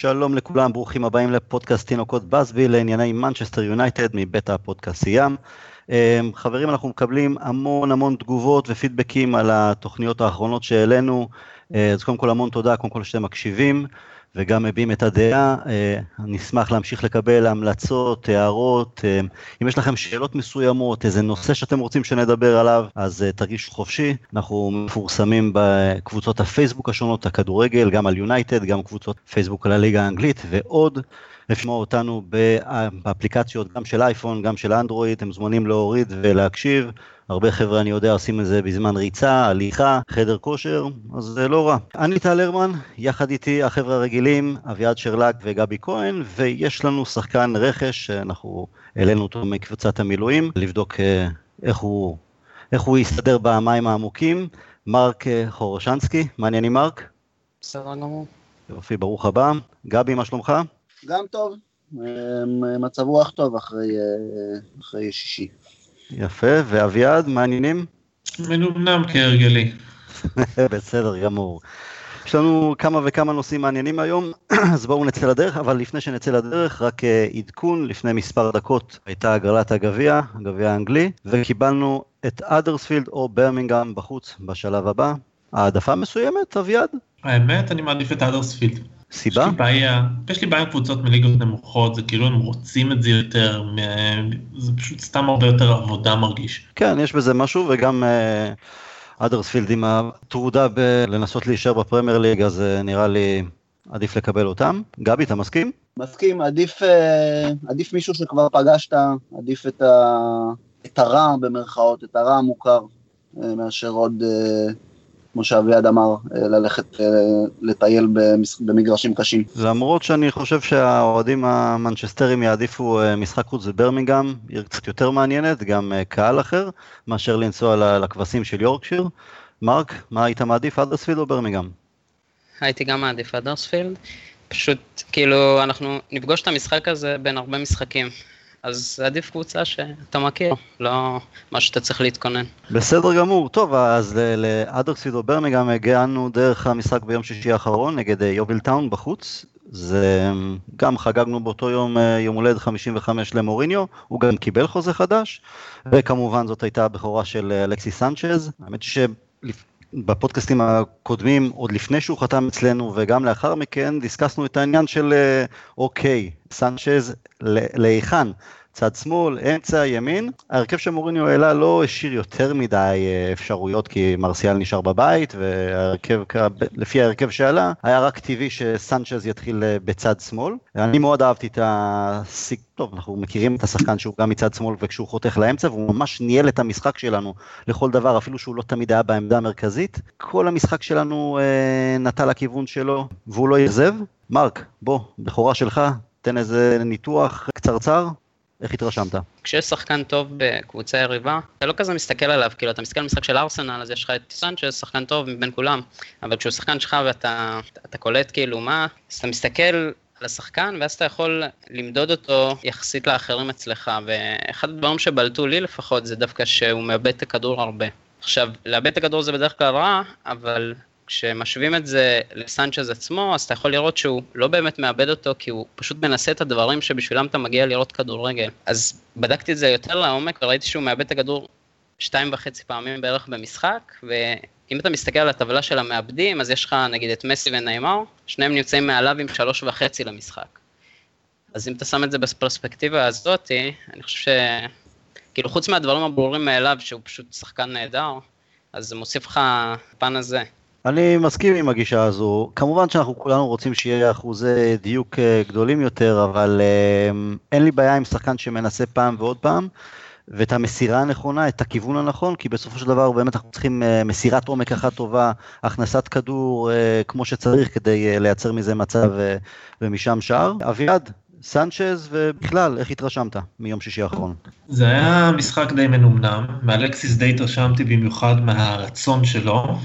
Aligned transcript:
שלום 0.00 0.34
לכולם, 0.34 0.72
ברוכים 0.72 1.04
הבאים 1.04 1.32
לפודקאסט 1.32 1.88
תינוקות 1.88 2.24
בסבי 2.24 2.68
לענייני 2.68 3.12
מנצ'סטר 3.12 3.62
יונייטד 3.62 4.08
מבית 4.14 4.50
הפודקאסט 4.50 5.04
ים. 5.06 5.36
אמ, 5.88 5.94
חברים, 6.34 6.70
אנחנו 6.70 6.88
מקבלים 6.88 7.36
המון 7.40 7.92
המון 7.92 8.16
תגובות 8.16 8.70
ופידבקים 8.70 9.34
על 9.34 9.50
התוכניות 9.52 10.20
האחרונות 10.20 10.62
שהעלינו, 10.62 11.28
אה, 11.74 11.92
אז 11.92 12.04
קודם 12.04 12.18
כל 12.18 12.30
המון 12.30 12.50
תודה, 12.50 12.76
קודם 12.76 12.90
כל 12.90 13.02
שאתם 13.02 13.22
מקשיבים. 13.22 13.86
וגם 14.34 14.62
מביעים 14.62 14.92
את 14.92 15.02
הדעה. 15.02 15.56
אה, 15.66 15.98
אני 16.24 16.36
אשמח 16.36 16.70
להמשיך 16.70 17.04
לקבל 17.04 17.46
המלצות, 17.46 18.28
הערות. 18.28 19.00
אה, 19.04 19.20
אם 19.62 19.68
יש 19.68 19.78
לכם 19.78 19.96
שאלות 19.96 20.34
מסוימות, 20.34 21.04
איזה 21.04 21.22
נושא 21.22 21.54
שאתם 21.54 21.78
רוצים 21.78 22.04
שנדבר 22.04 22.58
עליו, 22.58 22.86
אז 22.94 23.22
אה, 23.22 23.32
תרגישו 23.32 23.70
חופשי. 23.70 24.16
אנחנו 24.34 24.70
מפורסמים 24.70 25.50
בקבוצות 25.54 26.40
הפייסבוק 26.40 26.88
השונות, 26.88 27.26
הכדורגל, 27.26 27.90
גם 27.90 28.06
על 28.06 28.16
יונייטד, 28.16 28.64
גם 28.64 28.82
קבוצות 28.82 29.16
פייסבוק 29.30 29.66
על 29.66 29.72
הליגה 29.72 30.04
האנגלית 30.04 30.42
ועוד. 30.50 30.98
לשמוע 31.50 31.76
אותנו 31.76 32.22
באפליקציות 33.02 33.72
גם 33.72 33.84
של 33.84 34.02
אייפון, 34.02 34.42
גם 34.42 34.56
של 34.56 34.72
אנדרואיד, 34.72 35.16
אתם 35.16 35.26
מוזמנים 35.26 35.66
להוריד 35.66 36.12
ולהקשיב. 36.22 36.90
הרבה 37.30 37.50
חבר'ה, 37.50 37.80
אני 37.80 37.90
יודע, 37.90 38.12
עושים 38.12 38.40
את 38.40 38.46
זה 38.46 38.62
בזמן 38.62 38.96
ריצה, 38.96 39.46
הליכה, 39.46 40.00
חדר 40.10 40.38
כושר, 40.38 40.86
אז 41.16 41.24
זה 41.24 41.48
לא 41.48 41.68
רע. 41.68 41.76
אני 41.94 42.18
טל 42.18 42.40
הרמן, 42.40 42.72
יחד 42.98 43.30
איתי 43.30 43.62
החבר'ה 43.62 43.94
הרגילים, 43.94 44.56
אביעד 44.70 44.98
שרלק 44.98 45.36
וגבי 45.42 45.76
כהן, 45.82 46.22
ויש 46.36 46.84
לנו 46.84 47.06
שחקן 47.06 47.52
רכש, 47.56 48.06
שאנחנו 48.06 48.66
העלינו 48.96 49.22
אותו 49.22 49.44
מקבוצת 49.44 50.00
המילואים, 50.00 50.50
לבדוק 50.56 51.00
אה, 51.00 51.28
איך 51.62 51.76
הוא, 51.76 52.16
איך 52.72 52.82
הוא 52.82 52.98
יסתדר 52.98 53.38
במים 53.38 53.86
העמוקים. 53.86 54.48
מרק 54.86 55.26
אה, 55.26 55.44
חורשנסקי, 55.50 56.28
מעניינים 56.38 56.72
מרק? 56.72 57.02
בסדר 57.60 57.94
גמור. 57.94 58.26
יופי, 58.70 58.96
ברוך 58.96 59.26
הבא. 59.26 59.52
גבי, 59.86 60.14
מה 60.14 60.24
שלומך? 60.24 60.52
גם 61.06 61.24
טוב, 61.30 61.54
אה, 62.00 62.76
מצב 62.78 63.02
רוח 63.02 63.30
טוב 63.30 63.56
אחרי, 63.56 63.88
אחרי 64.80 65.12
שישי. 65.12 65.48
יפה, 66.10 66.60
ואביעד, 66.66 67.28
מעניינים? 67.28 67.86
מנומנם 68.38 69.02
כהרגלי. 69.12 69.72
בסדר 70.72 71.18
גמור. 71.24 71.60
יש 72.26 72.34
לנו 72.34 72.74
כמה 72.78 73.00
וכמה 73.04 73.32
נושאים 73.32 73.60
מעניינים 73.60 73.98
היום, 73.98 74.32
אז 74.74 74.86
בואו 74.86 75.04
נצא 75.04 75.26
לדרך, 75.26 75.56
אבל 75.56 75.76
לפני 75.76 76.00
שנצא 76.00 76.30
לדרך, 76.30 76.82
רק 76.82 77.04
אה, 77.04 77.28
עדכון, 77.34 77.86
לפני 77.86 78.12
מספר 78.12 78.50
דקות 78.50 78.98
הייתה 79.06 79.34
הגרלת 79.34 79.72
הגביע, 79.72 80.20
הגביע 80.34 80.70
האנגלי, 80.70 81.10
וקיבלנו 81.24 82.04
את 82.26 82.42
אדרספילד 82.42 83.08
או 83.08 83.28
ברמינגהם 83.28 83.94
בחוץ 83.94 84.36
בשלב 84.40 84.86
הבא. 84.86 85.14
העדפה 85.52 85.94
מסוימת, 85.94 86.56
אביעד? 86.56 86.88
האמת, 87.24 87.72
אני 87.72 87.82
מעדיף 87.82 88.12
את 88.12 88.22
אדרספילד. 88.22 88.78
סיבה? 89.12 89.42
יש 89.42 89.48
לי 89.50 89.56
בעיה, 89.56 90.06
יש 90.30 90.40
לי 90.40 90.46
בעיה 90.46 90.62
עם 90.62 90.70
קבוצות 90.70 91.04
מליגות 91.04 91.38
נמוכות, 91.38 91.94
זה 91.94 92.02
כאילו 92.02 92.26
הם 92.26 92.38
רוצים 92.38 92.92
את 92.92 93.02
זה 93.02 93.10
יותר, 93.10 93.64
זה 94.58 94.72
פשוט 94.76 95.00
סתם 95.00 95.28
הרבה 95.28 95.46
יותר 95.46 95.72
עבודה 95.72 96.16
מרגיש. 96.16 96.66
כן, 96.74 96.98
יש 97.00 97.12
בזה 97.12 97.34
משהו, 97.34 97.66
וגם 97.68 98.04
אדרספילד 99.18 99.68
uh, 99.68 99.72
עם 99.72 99.84
הטרודה 99.84 100.68
בלנסות 100.68 101.46
להישאר 101.46 101.72
בפרמייר 101.72 102.18
ליג, 102.18 102.42
אז 102.42 102.60
uh, 102.60 102.82
נראה 102.82 103.08
לי 103.08 103.42
עדיף 103.90 104.16
לקבל 104.16 104.46
אותם. 104.46 104.82
גבי, 105.00 105.24
אתה 105.24 105.34
מסכים? 105.34 105.72
מסכים, 105.96 106.40
עדיף, 106.40 106.82
uh, 106.82 107.68
עדיף 107.68 107.92
מישהו 107.92 108.14
שכבר 108.14 108.48
פגשת, 108.48 108.92
עדיף 109.38 109.66
את, 109.66 109.82
ה, 109.82 110.16
את 110.86 110.98
הרע 110.98 111.34
במרכאות, 111.40 112.04
את 112.04 112.16
הרע 112.16 112.36
המוכר, 112.36 112.80
מאשר 113.34 113.90
עוד... 113.90 114.22
כמו 115.38 115.44
שאביעד 115.44 115.86
אמר, 115.86 116.16
אה, 116.34 116.48
ללכת 116.48 117.00
אה, 117.00 117.06
לטייל 117.62 118.06
במגרשים 118.60 119.14
קשים. 119.14 119.44
למרות 119.56 120.02
שאני 120.02 120.30
חושב 120.30 120.60
שהאוהדים 120.60 121.44
המנצ'סטרים 121.44 122.42
יעדיפו 122.42 123.00
אה, 123.00 123.16
משחק 123.16 123.46
חוץ 123.46 123.66
בברמינגהם, 123.66 124.34
עיר 124.48 124.62
קצת 124.62 124.86
יותר 124.86 125.10
מעניינת, 125.10 125.62
גם 125.62 125.92
קהל 126.08 126.40
אחר, 126.40 126.70
מאשר 127.08 127.36
לנסוע 127.36 127.98
לכבשים 127.98 128.44
של 128.44 128.62
יורקשיר. 128.62 129.08
מרק, 129.62 129.94
מה 130.10 130.24
היית 130.24 130.42
מעדיף, 130.42 130.78
אדרספילד 130.78 131.18
או 131.18 131.26
ברמינגהם? 131.26 131.70
הייתי 132.60 132.84
גם 132.84 133.00
מעדיף 133.00 133.34
אדרספילד. 133.34 133.96
פשוט, 134.48 134.78
כאילו, 135.12 135.62
אנחנו 135.62 135.98
נפגוש 136.12 136.42
את 136.42 136.48
המשחק 136.48 136.88
הזה 136.88 137.16
בין 137.22 137.38
הרבה 137.38 137.58
משחקים. 137.58 138.08
אז 138.62 139.00
עדיף 139.04 139.30
קבוצה 139.30 139.64
שאתה 139.64 140.18
מכיר, 140.18 140.54
לא 140.80 141.20
מה 141.50 141.60
שאתה 141.60 141.80
צריך 141.80 142.00
להתכונן. 142.00 142.44
בסדר 142.70 143.14
גמור. 143.16 143.48
טוב, 143.48 143.74
אז 143.74 144.20
לאדרספיד 144.36 145.14
או 145.14 145.22
ברמיגם 145.22 145.68
הגענו 145.68 146.28
דרך 146.28 146.66
המשחק 146.66 147.02
ביום 147.02 147.22
שישי 147.22 147.52
האחרון 147.52 147.96
נגד 147.96 148.22
אה, 148.22 148.28
יוביל 148.28 148.58
טאון 148.58 148.90
בחוץ. 148.90 149.46
זה 149.70 150.30
גם 150.76 150.98
חגגנו 150.98 151.40
באותו 151.40 151.70
יום 151.70 151.98
אה, 151.98 152.18
יום 152.20 152.36
הולדת 152.36 152.58
55 152.58 153.34
למוריניו, 153.34 153.84
הוא 154.08 154.20
גם 154.20 154.36
קיבל 154.36 154.66
חוזה 154.66 154.94
חדש, 154.94 155.40
וכמובן 155.92 156.46
זאת 156.46 156.62
הייתה 156.62 156.84
הבכורה 156.84 157.24
של 157.24 157.52
אה, 157.52 157.64
אלכסי 157.64 157.90
סנצ'ז. 157.90 158.50
האמת 158.64 158.82
היא 159.42 159.52
שבפודקאסטים 159.94 160.60
הקודמים, 160.60 161.50
עוד 161.54 161.72
לפני 161.72 162.00
שהוא 162.00 162.18
חתם 162.18 162.48
אצלנו 162.48 162.92
וגם 162.96 163.24
לאחר 163.24 163.54
מכן, 163.54 164.00
דיסקסנו 164.00 164.46
את 164.46 164.56
העניין 164.56 164.86
של 164.86 165.14
אוקיי, 165.78 166.30
סנצ'ז 166.52 167.14
להיכן? 167.74 168.28
צד 168.78 168.94
שמאל, 168.94 169.38
אמצע, 169.38 169.86
ימין. 169.86 170.30
ההרכב 170.50 170.76
שמוריניו 170.76 171.28
העלה 171.28 171.54
לא 171.54 171.84
השאיר 171.84 172.12
יותר 172.12 172.54
מדי 172.54 172.76
אה, 172.76 173.32
אפשרויות 173.32 173.88
כי 173.88 174.16
מרסיאל 174.16 174.56
נשאר 174.56 174.80
בבית 174.80 175.34
והרכב, 175.38 176.22
לפי 176.76 177.02
ההרכב 177.02 177.30
שעלה, 177.30 177.72
היה 177.82 178.00
רק 178.00 178.18
טבעי 178.18 178.50
שסנצ'ז 178.50 179.26
יתחיל 179.26 179.64
אה, 179.64 179.76
בצד 179.84 180.20
שמאל. 180.20 180.54
אני 180.76 180.98
מאוד 180.98 181.22
אהבתי 181.22 181.46
את 181.46 181.58
הסיק... 181.62 182.60
טוב, 182.74 182.94
אנחנו 182.94 183.16
מכירים 183.16 183.56
את 183.56 183.62
השחקן 183.62 183.98
שהוא 183.98 184.14
גם 184.20 184.30
מצד 184.30 184.54
שמאל 184.54 184.76
וכשהוא 184.80 185.08
חותך 185.08 185.38
לאמצע 185.38 185.68
והוא 185.68 185.94
ממש 185.94 186.20
ניהל 186.20 186.48
את 186.48 186.58
המשחק 186.58 186.98
שלנו 186.98 187.34
לכל 187.68 187.90
דבר, 187.90 188.18
אפילו 188.18 188.38
שהוא 188.38 188.56
לא 188.56 188.62
תמיד 188.62 188.92
היה 188.92 189.02
בעמדה 189.02 189.36
המרכזית. 189.36 190.00
כל 190.16 190.48
המשחק 190.48 190.82
שלנו 190.82 191.38
אה, 191.40 191.98
נטה 191.98 192.26
לכיוון 192.26 192.66
שלו 192.66 193.08
והוא 193.26 193.48
לא 193.48 193.64
אכזב. 193.64 193.94
מרק, 194.30 194.64
בוא, 194.82 195.00
בכורה 195.18 195.54
שלך, 195.54 195.80
תן 196.22 196.38
איזה 196.38 196.78
ניתוח 196.84 197.48
קצרצר. 197.54 198.08
איך 198.62 198.74
התרשמת? 198.74 199.14
כשיש 199.44 199.64
שחקן 199.64 200.04
טוב 200.04 200.28
בקבוצה 200.36 200.98
יריבה, 200.98 201.40
אתה 201.58 201.66
לא 201.66 201.72
כזה 201.76 201.94
מסתכל 201.94 202.26
עליו, 202.26 202.50
כאילו 202.58 202.72
אתה 202.72 202.82
מסתכל 202.82 203.00
על 203.00 203.06
משחק 203.06 203.24
של 203.24 203.36
ארסנל, 203.36 203.82
אז 203.82 203.90
יש 203.90 204.04
לך 204.04 204.10
את 204.10 204.32
סנצ'ס, 204.32 204.80
שחקן 204.80 205.04
טוב 205.04 205.30
מבין 205.30 205.50
כולם, 205.54 205.80
אבל 206.22 206.36
כשהוא 206.36 206.50
שחקן 206.50 206.80
שלך 206.80 206.96
ואתה 207.04 207.60
אתה 207.86 207.98
קולט 207.98 208.30
כאילו 208.32 208.60
מה, 208.60 208.86
אז 209.12 209.18
אתה 209.18 209.26
מסתכל 209.26 209.62
על 209.62 209.92
השחקן, 210.26 210.76
ואז 210.80 210.92
אתה 210.92 211.04
יכול 211.04 211.42
למדוד 211.70 212.10
אותו 212.10 212.56
יחסית 212.64 213.06
לאחרים 213.06 213.50
אצלך, 213.50 213.90
ואחד 214.06 214.68
הדברים 214.68 214.98
שבלטו 214.98 215.46
לי 215.46 215.60
לפחות, 215.60 216.06
זה 216.06 216.16
דווקא 216.16 216.44
שהוא 216.44 216.82
מאבד 216.82 217.06
את 217.06 217.22
הכדור 217.22 217.60
הרבה. 217.60 217.86
עכשיו, 218.20 218.48
לאבד 218.66 218.86
את 218.86 218.96
הכדור 218.96 219.22
זה 219.22 219.32
בדרך 219.32 219.58
כלל 219.58 219.74
רע, 219.74 220.02
אבל 220.26 220.74
כשמשווים 221.08 221.74
את 221.74 221.86
זה 221.86 222.20
לסנצ'ז 222.34 222.90
עצמו, 222.90 223.34
אז 223.34 223.42
אתה 223.42 223.54
יכול 223.54 223.72
לראות 223.72 223.96
שהוא 223.96 224.22
לא 224.34 224.46
באמת 224.48 224.78
מאבד 224.78 225.08
אותו, 225.08 225.34
כי 225.38 225.50
הוא 225.50 225.66
פשוט 225.74 225.96
מנסה 226.02 226.32
את 226.32 226.40
הדברים 226.40 226.82
שבשבילם 226.82 227.26
אתה 227.26 227.38
מגיע 227.38 227.66
לראות 227.66 227.92
כדורגל. 227.92 228.48
אז 228.66 229.02
בדקתי 229.16 229.52
את 229.52 229.58
זה 229.58 229.68
יותר 229.68 229.94
לעומק, 229.94 230.38
וראיתי 230.42 230.66
שהוא 230.66 230.82
מאבד 230.82 231.00
את 231.00 231.10
הכדור 231.10 231.48
שתיים 231.98 232.32
וחצי 232.32 232.64
פעמים 232.64 233.00
בערך 233.00 233.28
במשחק, 233.28 233.92
ואם 234.02 234.80
אתה 234.80 234.90
מסתכל 234.90 235.18
על 235.18 235.28
הטבלה 235.28 235.62
של 235.62 235.78
המאבדים, 235.78 236.40
אז 236.40 236.50
יש 236.50 236.64
לך 236.64 236.76
נגיד 236.90 237.10
את 237.10 237.24
מסי 237.24 237.50
וניימר, 237.52 238.02
שניהם 238.26 238.54
נמצאים 238.54 238.86
מעליו 238.86 239.16
עם 239.20 239.28
שלוש 239.28 239.62
וחצי 239.62 240.04
למשחק. 240.04 240.58
אז 241.54 241.68
אם 241.68 241.72
אתה 241.72 241.84
שם 241.84 242.04
את 242.04 242.10
זה 242.10 242.18
בפרספקטיבה 242.18 243.06
הזאת, 243.06 243.50
אני 243.94 244.02
חושב 244.02 244.18
ש... 244.18 244.28
כאילו 245.34 245.48
חוץ 245.48 245.68
מהדברים 245.68 246.02
הברורים 246.02 246.44
מאליו, 246.44 246.76
שהוא 246.80 247.00
פשוט 247.04 247.32
שחקן 247.32 247.72
נהדר, 247.72 248.12
אז 248.72 248.86
זה 248.86 248.96
מוסיף 248.96 249.26
לך 249.26 249.40
פן 249.98 250.16
הזה. 250.16 250.42
אני 250.88 251.16
מסכים 251.16 251.54
עם 251.54 251.68
הגישה 251.68 252.02
הזו. 252.02 252.50
כמובן 252.56 252.88
שאנחנו 252.88 253.18
כולנו 253.18 253.46
רוצים 253.46 253.74
שיהיה 253.74 254.10
אחוזי 254.10 254.76
דיוק 254.82 255.18
אה, 255.18 255.42
גדולים 255.48 255.80
יותר, 255.80 256.24
אבל 256.24 256.60
אה, 256.60 257.10
אין 257.52 257.64
לי 257.64 257.70
בעיה 257.70 257.96
עם 257.96 258.04
שחקן 258.04 258.38
שמנסה 258.38 258.86
פעם 258.86 259.16
ועוד 259.18 259.36
פעם, 259.36 259.68
ואת 260.28 260.52
המסירה 260.52 261.00
הנכונה, 261.00 261.48
את 261.48 261.60
הכיוון 261.60 261.96
הנכון, 261.96 262.34
כי 262.34 262.48
בסופו 262.48 262.78
של 262.78 262.86
דבר 262.86 263.12
באמת 263.12 263.36
אנחנו 263.36 263.50
צריכים 263.50 263.82
אה, 263.82 264.04
מסירת 264.04 264.48
עומק 264.48 264.72
אחת 264.72 264.94
טובה, 264.94 265.32
הכנסת 265.62 266.08
כדור 266.08 266.70
כמו 267.08 267.24
שצריך 267.24 267.74
כדי 267.74 268.20
לייצר 268.20 268.52
מזה 268.52 268.74
מצב 268.74 269.10
ומשם 269.80 270.20
שער. 270.20 270.52
אביעד, 270.62 271.10
סנצ'ז 271.42 272.08
ובכלל, 272.10 272.78
איך 272.78 272.90
התרשמת 272.90 273.36
מיום 273.60 273.80
שישי 273.80 274.02
האחרון? 274.02 274.34
זה 274.68 274.86
היה 274.86 275.32
משחק 275.36 275.72
די 275.72 275.86
מנומנם, 275.86 276.44
מאלקסיס 276.62 277.16
די 277.16 277.30
התרשמתי 277.30 277.84
במיוחד 277.84 278.40
מהרצון 278.40 279.24
שלו, 279.24 279.78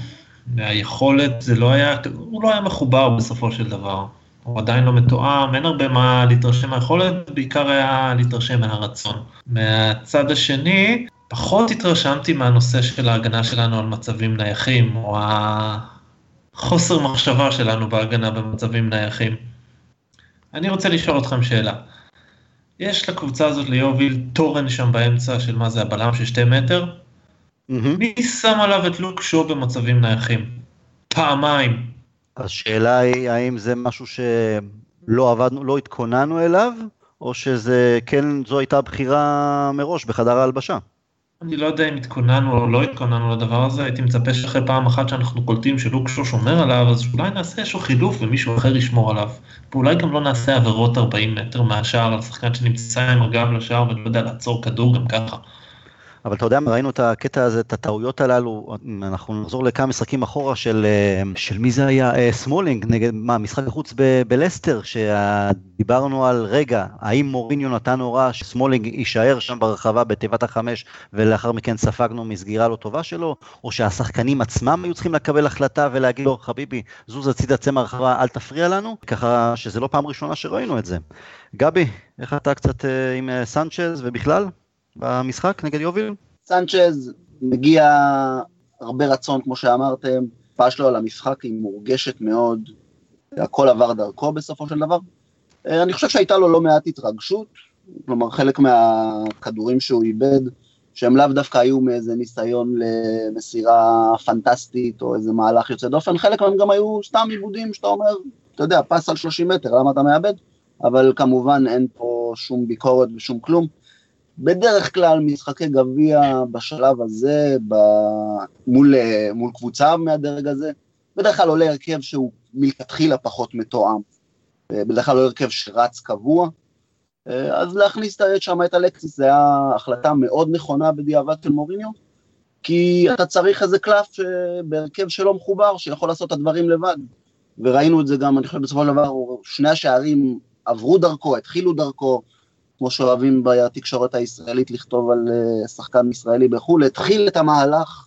והיכולת, 0.56 1.42
זה 1.42 1.54
לא 1.54 1.70
היה, 1.70 1.96
הוא 2.14 2.42
לא 2.42 2.52
היה 2.52 2.60
מחובר 2.60 3.08
בסופו 3.08 3.52
של 3.52 3.68
דבר. 3.68 4.06
הוא 4.42 4.58
עדיין 4.58 4.84
לא 4.84 4.92
מתואם, 4.92 5.54
אין 5.54 5.64
הרבה 5.64 5.88
מה 5.88 6.24
להתרשם 6.24 6.70
מהיכולת, 6.70 7.30
בעיקר 7.30 7.68
היה 7.68 8.14
להתרשם 8.16 8.60
מהרצון. 8.60 9.22
מהצד 9.46 10.30
השני, 10.30 11.06
פחות 11.28 11.70
התרשמתי 11.70 12.32
מהנושא 12.32 12.82
של 12.82 13.08
ההגנה 13.08 13.44
שלנו 13.44 13.78
על 13.78 13.86
מצבים 13.86 14.36
נייחים, 14.36 14.96
או 14.96 15.18
החוסר 16.54 16.98
מחשבה 16.98 17.52
שלנו 17.52 17.88
בהגנה 17.88 18.30
במצבים 18.30 18.90
נייחים. 18.90 19.36
אני 20.54 20.70
רוצה 20.70 20.88
לשאול 20.88 21.18
אתכם 21.18 21.42
שאלה. 21.42 21.74
יש 22.80 23.08
לקבוצה 23.08 23.46
הזאת 23.46 23.68
ליוביל 23.68 24.20
תורן 24.32 24.68
שם 24.68 24.92
באמצע 24.92 25.40
של 25.40 25.56
מה 25.56 25.70
זה 25.70 25.82
הבלם 25.82 26.14
של 26.14 26.24
שתי 26.24 26.44
מטר? 26.44 26.86
מי 27.68 28.14
שם 28.22 28.60
עליו 28.60 28.86
את 28.86 29.00
לוק 29.00 29.22
שו 29.22 29.44
במצבים 29.44 30.00
נייחים? 30.00 30.44
פעמיים. 31.08 31.86
השאלה 32.36 32.98
היא 32.98 33.30
האם 33.30 33.58
זה 33.58 33.74
משהו 33.74 34.06
שלא 34.06 35.32
עבדנו, 35.32 35.64
לא 35.64 35.78
התכוננו 35.78 36.40
אליו, 36.40 36.72
או 37.20 37.34
שזה 37.34 37.98
כן, 38.06 38.44
זו 38.44 38.58
הייתה 38.58 38.80
בחירה 38.80 39.70
מראש 39.74 40.04
בחדר 40.04 40.38
ההלבשה. 40.38 40.78
אני 41.42 41.56
לא 41.56 41.66
יודע 41.66 41.88
אם 41.88 41.96
התכוננו 41.96 42.58
או 42.58 42.66
לא 42.66 42.82
התכוננו 42.82 43.36
לדבר 43.36 43.64
הזה, 43.64 43.84
הייתי 43.84 44.02
מצפה 44.02 44.34
שאחרי 44.34 44.66
פעם 44.66 44.86
אחת 44.86 45.08
שאנחנו 45.08 45.44
קולטים 45.44 45.78
שלוק 45.78 46.08
שו 46.08 46.24
שומר 46.24 46.62
עליו, 46.62 46.88
אז 46.90 47.04
אולי 47.14 47.30
נעשה 47.30 47.60
איזשהו 47.60 47.80
חילוף 47.80 48.16
ומישהו 48.20 48.56
אחר 48.56 48.76
ישמור 48.76 49.10
עליו. 49.10 49.30
ואולי 49.72 49.94
גם 49.94 50.12
לא 50.12 50.20
נעשה 50.20 50.56
עבירות 50.56 50.98
40 50.98 51.34
מטר 51.34 51.62
מהשער 51.62 52.12
על 52.12 52.22
שחקן 52.22 52.54
שנמצא 52.54 53.10
עם 53.10 53.22
הגב 53.22 53.52
לשער 53.52 53.88
ולא 53.90 54.00
יודע 54.04 54.22
לעצור 54.22 54.62
כדור 54.62 54.94
גם 54.94 55.06
ככה. 55.08 55.36
אבל 56.24 56.36
אתה 56.36 56.46
יודע, 56.46 56.58
ראינו 56.66 56.90
את 56.90 57.00
הקטע 57.00 57.42
הזה, 57.42 57.60
את 57.60 57.72
הטעויות 57.72 58.20
הללו, 58.20 58.76
אנחנו 59.02 59.42
נחזור 59.42 59.64
לכמה 59.64 59.86
משחקים 59.86 60.22
אחורה 60.22 60.56
של, 60.56 60.86
אה, 60.88 61.22
של 61.36 61.58
מי 61.58 61.70
זה 61.70 61.86
היה, 61.86 62.14
אה, 62.14 62.32
סמולינג, 62.32 62.86
נגד, 62.88 63.10
מה, 63.14 63.38
משחק 63.38 63.66
החוץ 63.66 63.94
בלסטר, 64.28 64.80
שדיברנו 64.82 66.26
על, 66.26 66.44
רגע, 66.44 66.86
האם 67.00 67.26
מוריניו 67.26 67.68
נתן 67.68 68.00
הוראה 68.00 68.32
שסמולינג 68.32 68.86
יישאר 68.86 69.38
שם 69.38 69.58
ברחבה 69.58 70.04
בתיבת 70.04 70.42
החמש, 70.42 70.84
ולאחר 71.12 71.52
מכן 71.52 71.76
ספגנו 71.76 72.24
מסגירה 72.24 72.68
לא 72.68 72.76
טובה 72.76 73.02
שלו, 73.02 73.36
או 73.64 73.72
שהשחקנים 73.72 74.40
עצמם 74.40 74.80
היו 74.84 74.94
צריכים 74.94 75.14
לקבל 75.14 75.46
החלטה 75.46 75.88
ולהגיד 75.92 76.24
לו, 76.24 76.38
חביבי, 76.38 76.82
זוז 77.06 77.28
הצידה 77.28 77.56
צא 77.56 77.70
מהרחבה, 77.70 78.22
אל 78.22 78.28
תפריע 78.28 78.68
לנו, 78.68 78.96
ככה 79.06 79.52
שזה 79.56 79.80
לא 79.80 79.86
פעם 79.86 80.06
ראשונה 80.06 80.34
שראינו 80.34 80.78
את 80.78 80.86
זה. 80.86 80.98
גבי, 81.56 81.86
איך 82.18 82.34
אתה 82.34 82.54
קצת 82.54 82.84
אה, 82.84 83.14
עם 83.14 83.30
סנצ'ז 83.44 84.02
ובכלל? 84.04 84.46
במשחק 84.96 85.64
נגד 85.64 85.80
יוביל? 85.80 86.14
סנצ'ז 86.46 87.12
מגיע 87.42 87.88
הרבה 88.80 89.06
רצון, 89.06 89.42
כמו 89.42 89.56
שאמרתם, 89.56 90.24
ההשפעה 90.48 90.70
שלו 90.70 90.88
על 90.88 90.96
המשחק 90.96 91.42
היא 91.42 91.54
מורגשת 91.60 92.20
מאוד, 92.20 92.60
הכל 93.36 93.68
עבר 93.68 93.92
דרכו 93.92 94.32
בסופו 94.32 94.68
של 94.68 94.78
דבר. 94.78 94.98
אה, 95.66 95.82
אני 95.82 95.92
חושב 95.92 96.08
שהייתה 96.08 96.38
לו 96.38 96.48
לא 96.48 96.60
מעט 96.60 96.86
התרגשות, 96.86 97.46
כלומר 98.06 98.30
חלק 98.30 98.58
מהכדורים 98.58 99.80
שהוא 99.80 100.02
איבד, 100.02 100.40
שהם 100.94 101.16
לאו 101.16 101.26
דווקא 101.26 101.58
היו 101.58 101.80
מאיזה 101.80 102.14
ניסיון 102.14 102.74
למסירה 102.76 104.12
פנטסטית 104.24 105.02
או 105.02 105.14
איזה 105.14 105.32
מהלך 105.32 105.70
יוצא 105.70 105.88
דופן, 105.88 106.18
חלק 106.18 106.42
מהם 106.42 106.56
גם 106.56 106.70
היו 106.70 107.00
סתם 107.04 107.28
עיבודים 107.30 107.74
שאתה 107.74 107.86
אומר, 107.86 108.14
אתה 108.54 108.62
יודע, 108.62 108.80
פס 108.88 109.08
על 109.08 109.16
30 109.16 109.48
מטר, 109.48 109.78
למה 109.78 109.90
אתה 109.90 110.02
מאבד? 110.02 110.34
אבל 110.84 111.12
כמובן 111.16 111.64
אין 111.68 111.86
פה 111.94 112.32
שום 112.36 112.68
ביקורת 112.68 113.08
ושום 113.16 113.38
כלום. 113.38 113.66
בדרך 114.38 114.94
כלל 114.94 115.20
משחקי 115.20 115.66
גביע 115.66 116.42
בשלב 116.50 117.02
הזה, 117.02 117.56
ב... 117.68 117.74
מול, 118.66 118.94
מול 119.34 119.50
קבוצה 119.54 119.96
מהדרג 119.96 120.46
הזה, 120.46 120.70
בדרך 121.16 121.36
כלל 121.36 121.48
עולה 121.48 121.70
הרכב 121.70 122.00
שהוא 122.00 122.32
מלכתחילה 122.54 123.18
פחות 123.18 123.54
מתואם. 123.54 124.00
בדרך 124.72 125.06
כלל 125.06 125.16
לא 125.16 125.20
הרכב 125.20 125.48
שרץ 125.48 126.00
קבוע. 126.00 126.48
אז 127.52 127.76
להכניס 127.76 128.18
שם 128.40 128.62
את 128.62 128.74
אלקסיס 128.74 129.16
זה 129.16 129.24
היה 129.24 129.70
החלטה 129.74 130.14
מאוד 130.14 130.48
נכונה 130.50 130.92
בדיעבד 130.92 131.34
של 131.44 131.52
מוריניו, 131.52 131.88
כי 132.62 133.06
אתה 133.14 133.26
צריך 133.26 133.62
איזה 133.62 133.78
קלף 133.78 134.08
בהרכב 134.64 135.08
שלא 135.08 135.34
מחובר, 135.34 135.76
שיכול 135.76 136.08
לעשות 136.08 136.26
את 136.26 136.32
הדברים 136.32 136.70
לבד. 136.70 136.96
וראינו 137.58 138.00
את 138.00 138.06
זה 138.06 138.16
גם, 138.16 138.38
אני 138.38 138.46
חושב 138.46 138.62
בסופו 138.62 138.84
של 138.84 138.92
דבר, 138.92 139.12
שני 139.42 139.68
השערים 139.68 140.38
עברו 140.64 140.98
דרכו, 140.98 141.36
התחילו 141.36 141.72
דרכו, 141.72 142.22
כמו 142.84 142.90
שאוהבים 142.90 143.42
בתקשורת 143.44 144.14
הישראלית 144.14 144.70
לכתוב 144.70 145.10
על 145.10 145.28
אה, 145.32 145.68
שחקן 145.68 146.10
ישראלי 146.10 146.48
בחו"ל, 146.48 146.84
התחיל 146.84 147.28
את 147.28 147.36
המהלך 147.36 148.06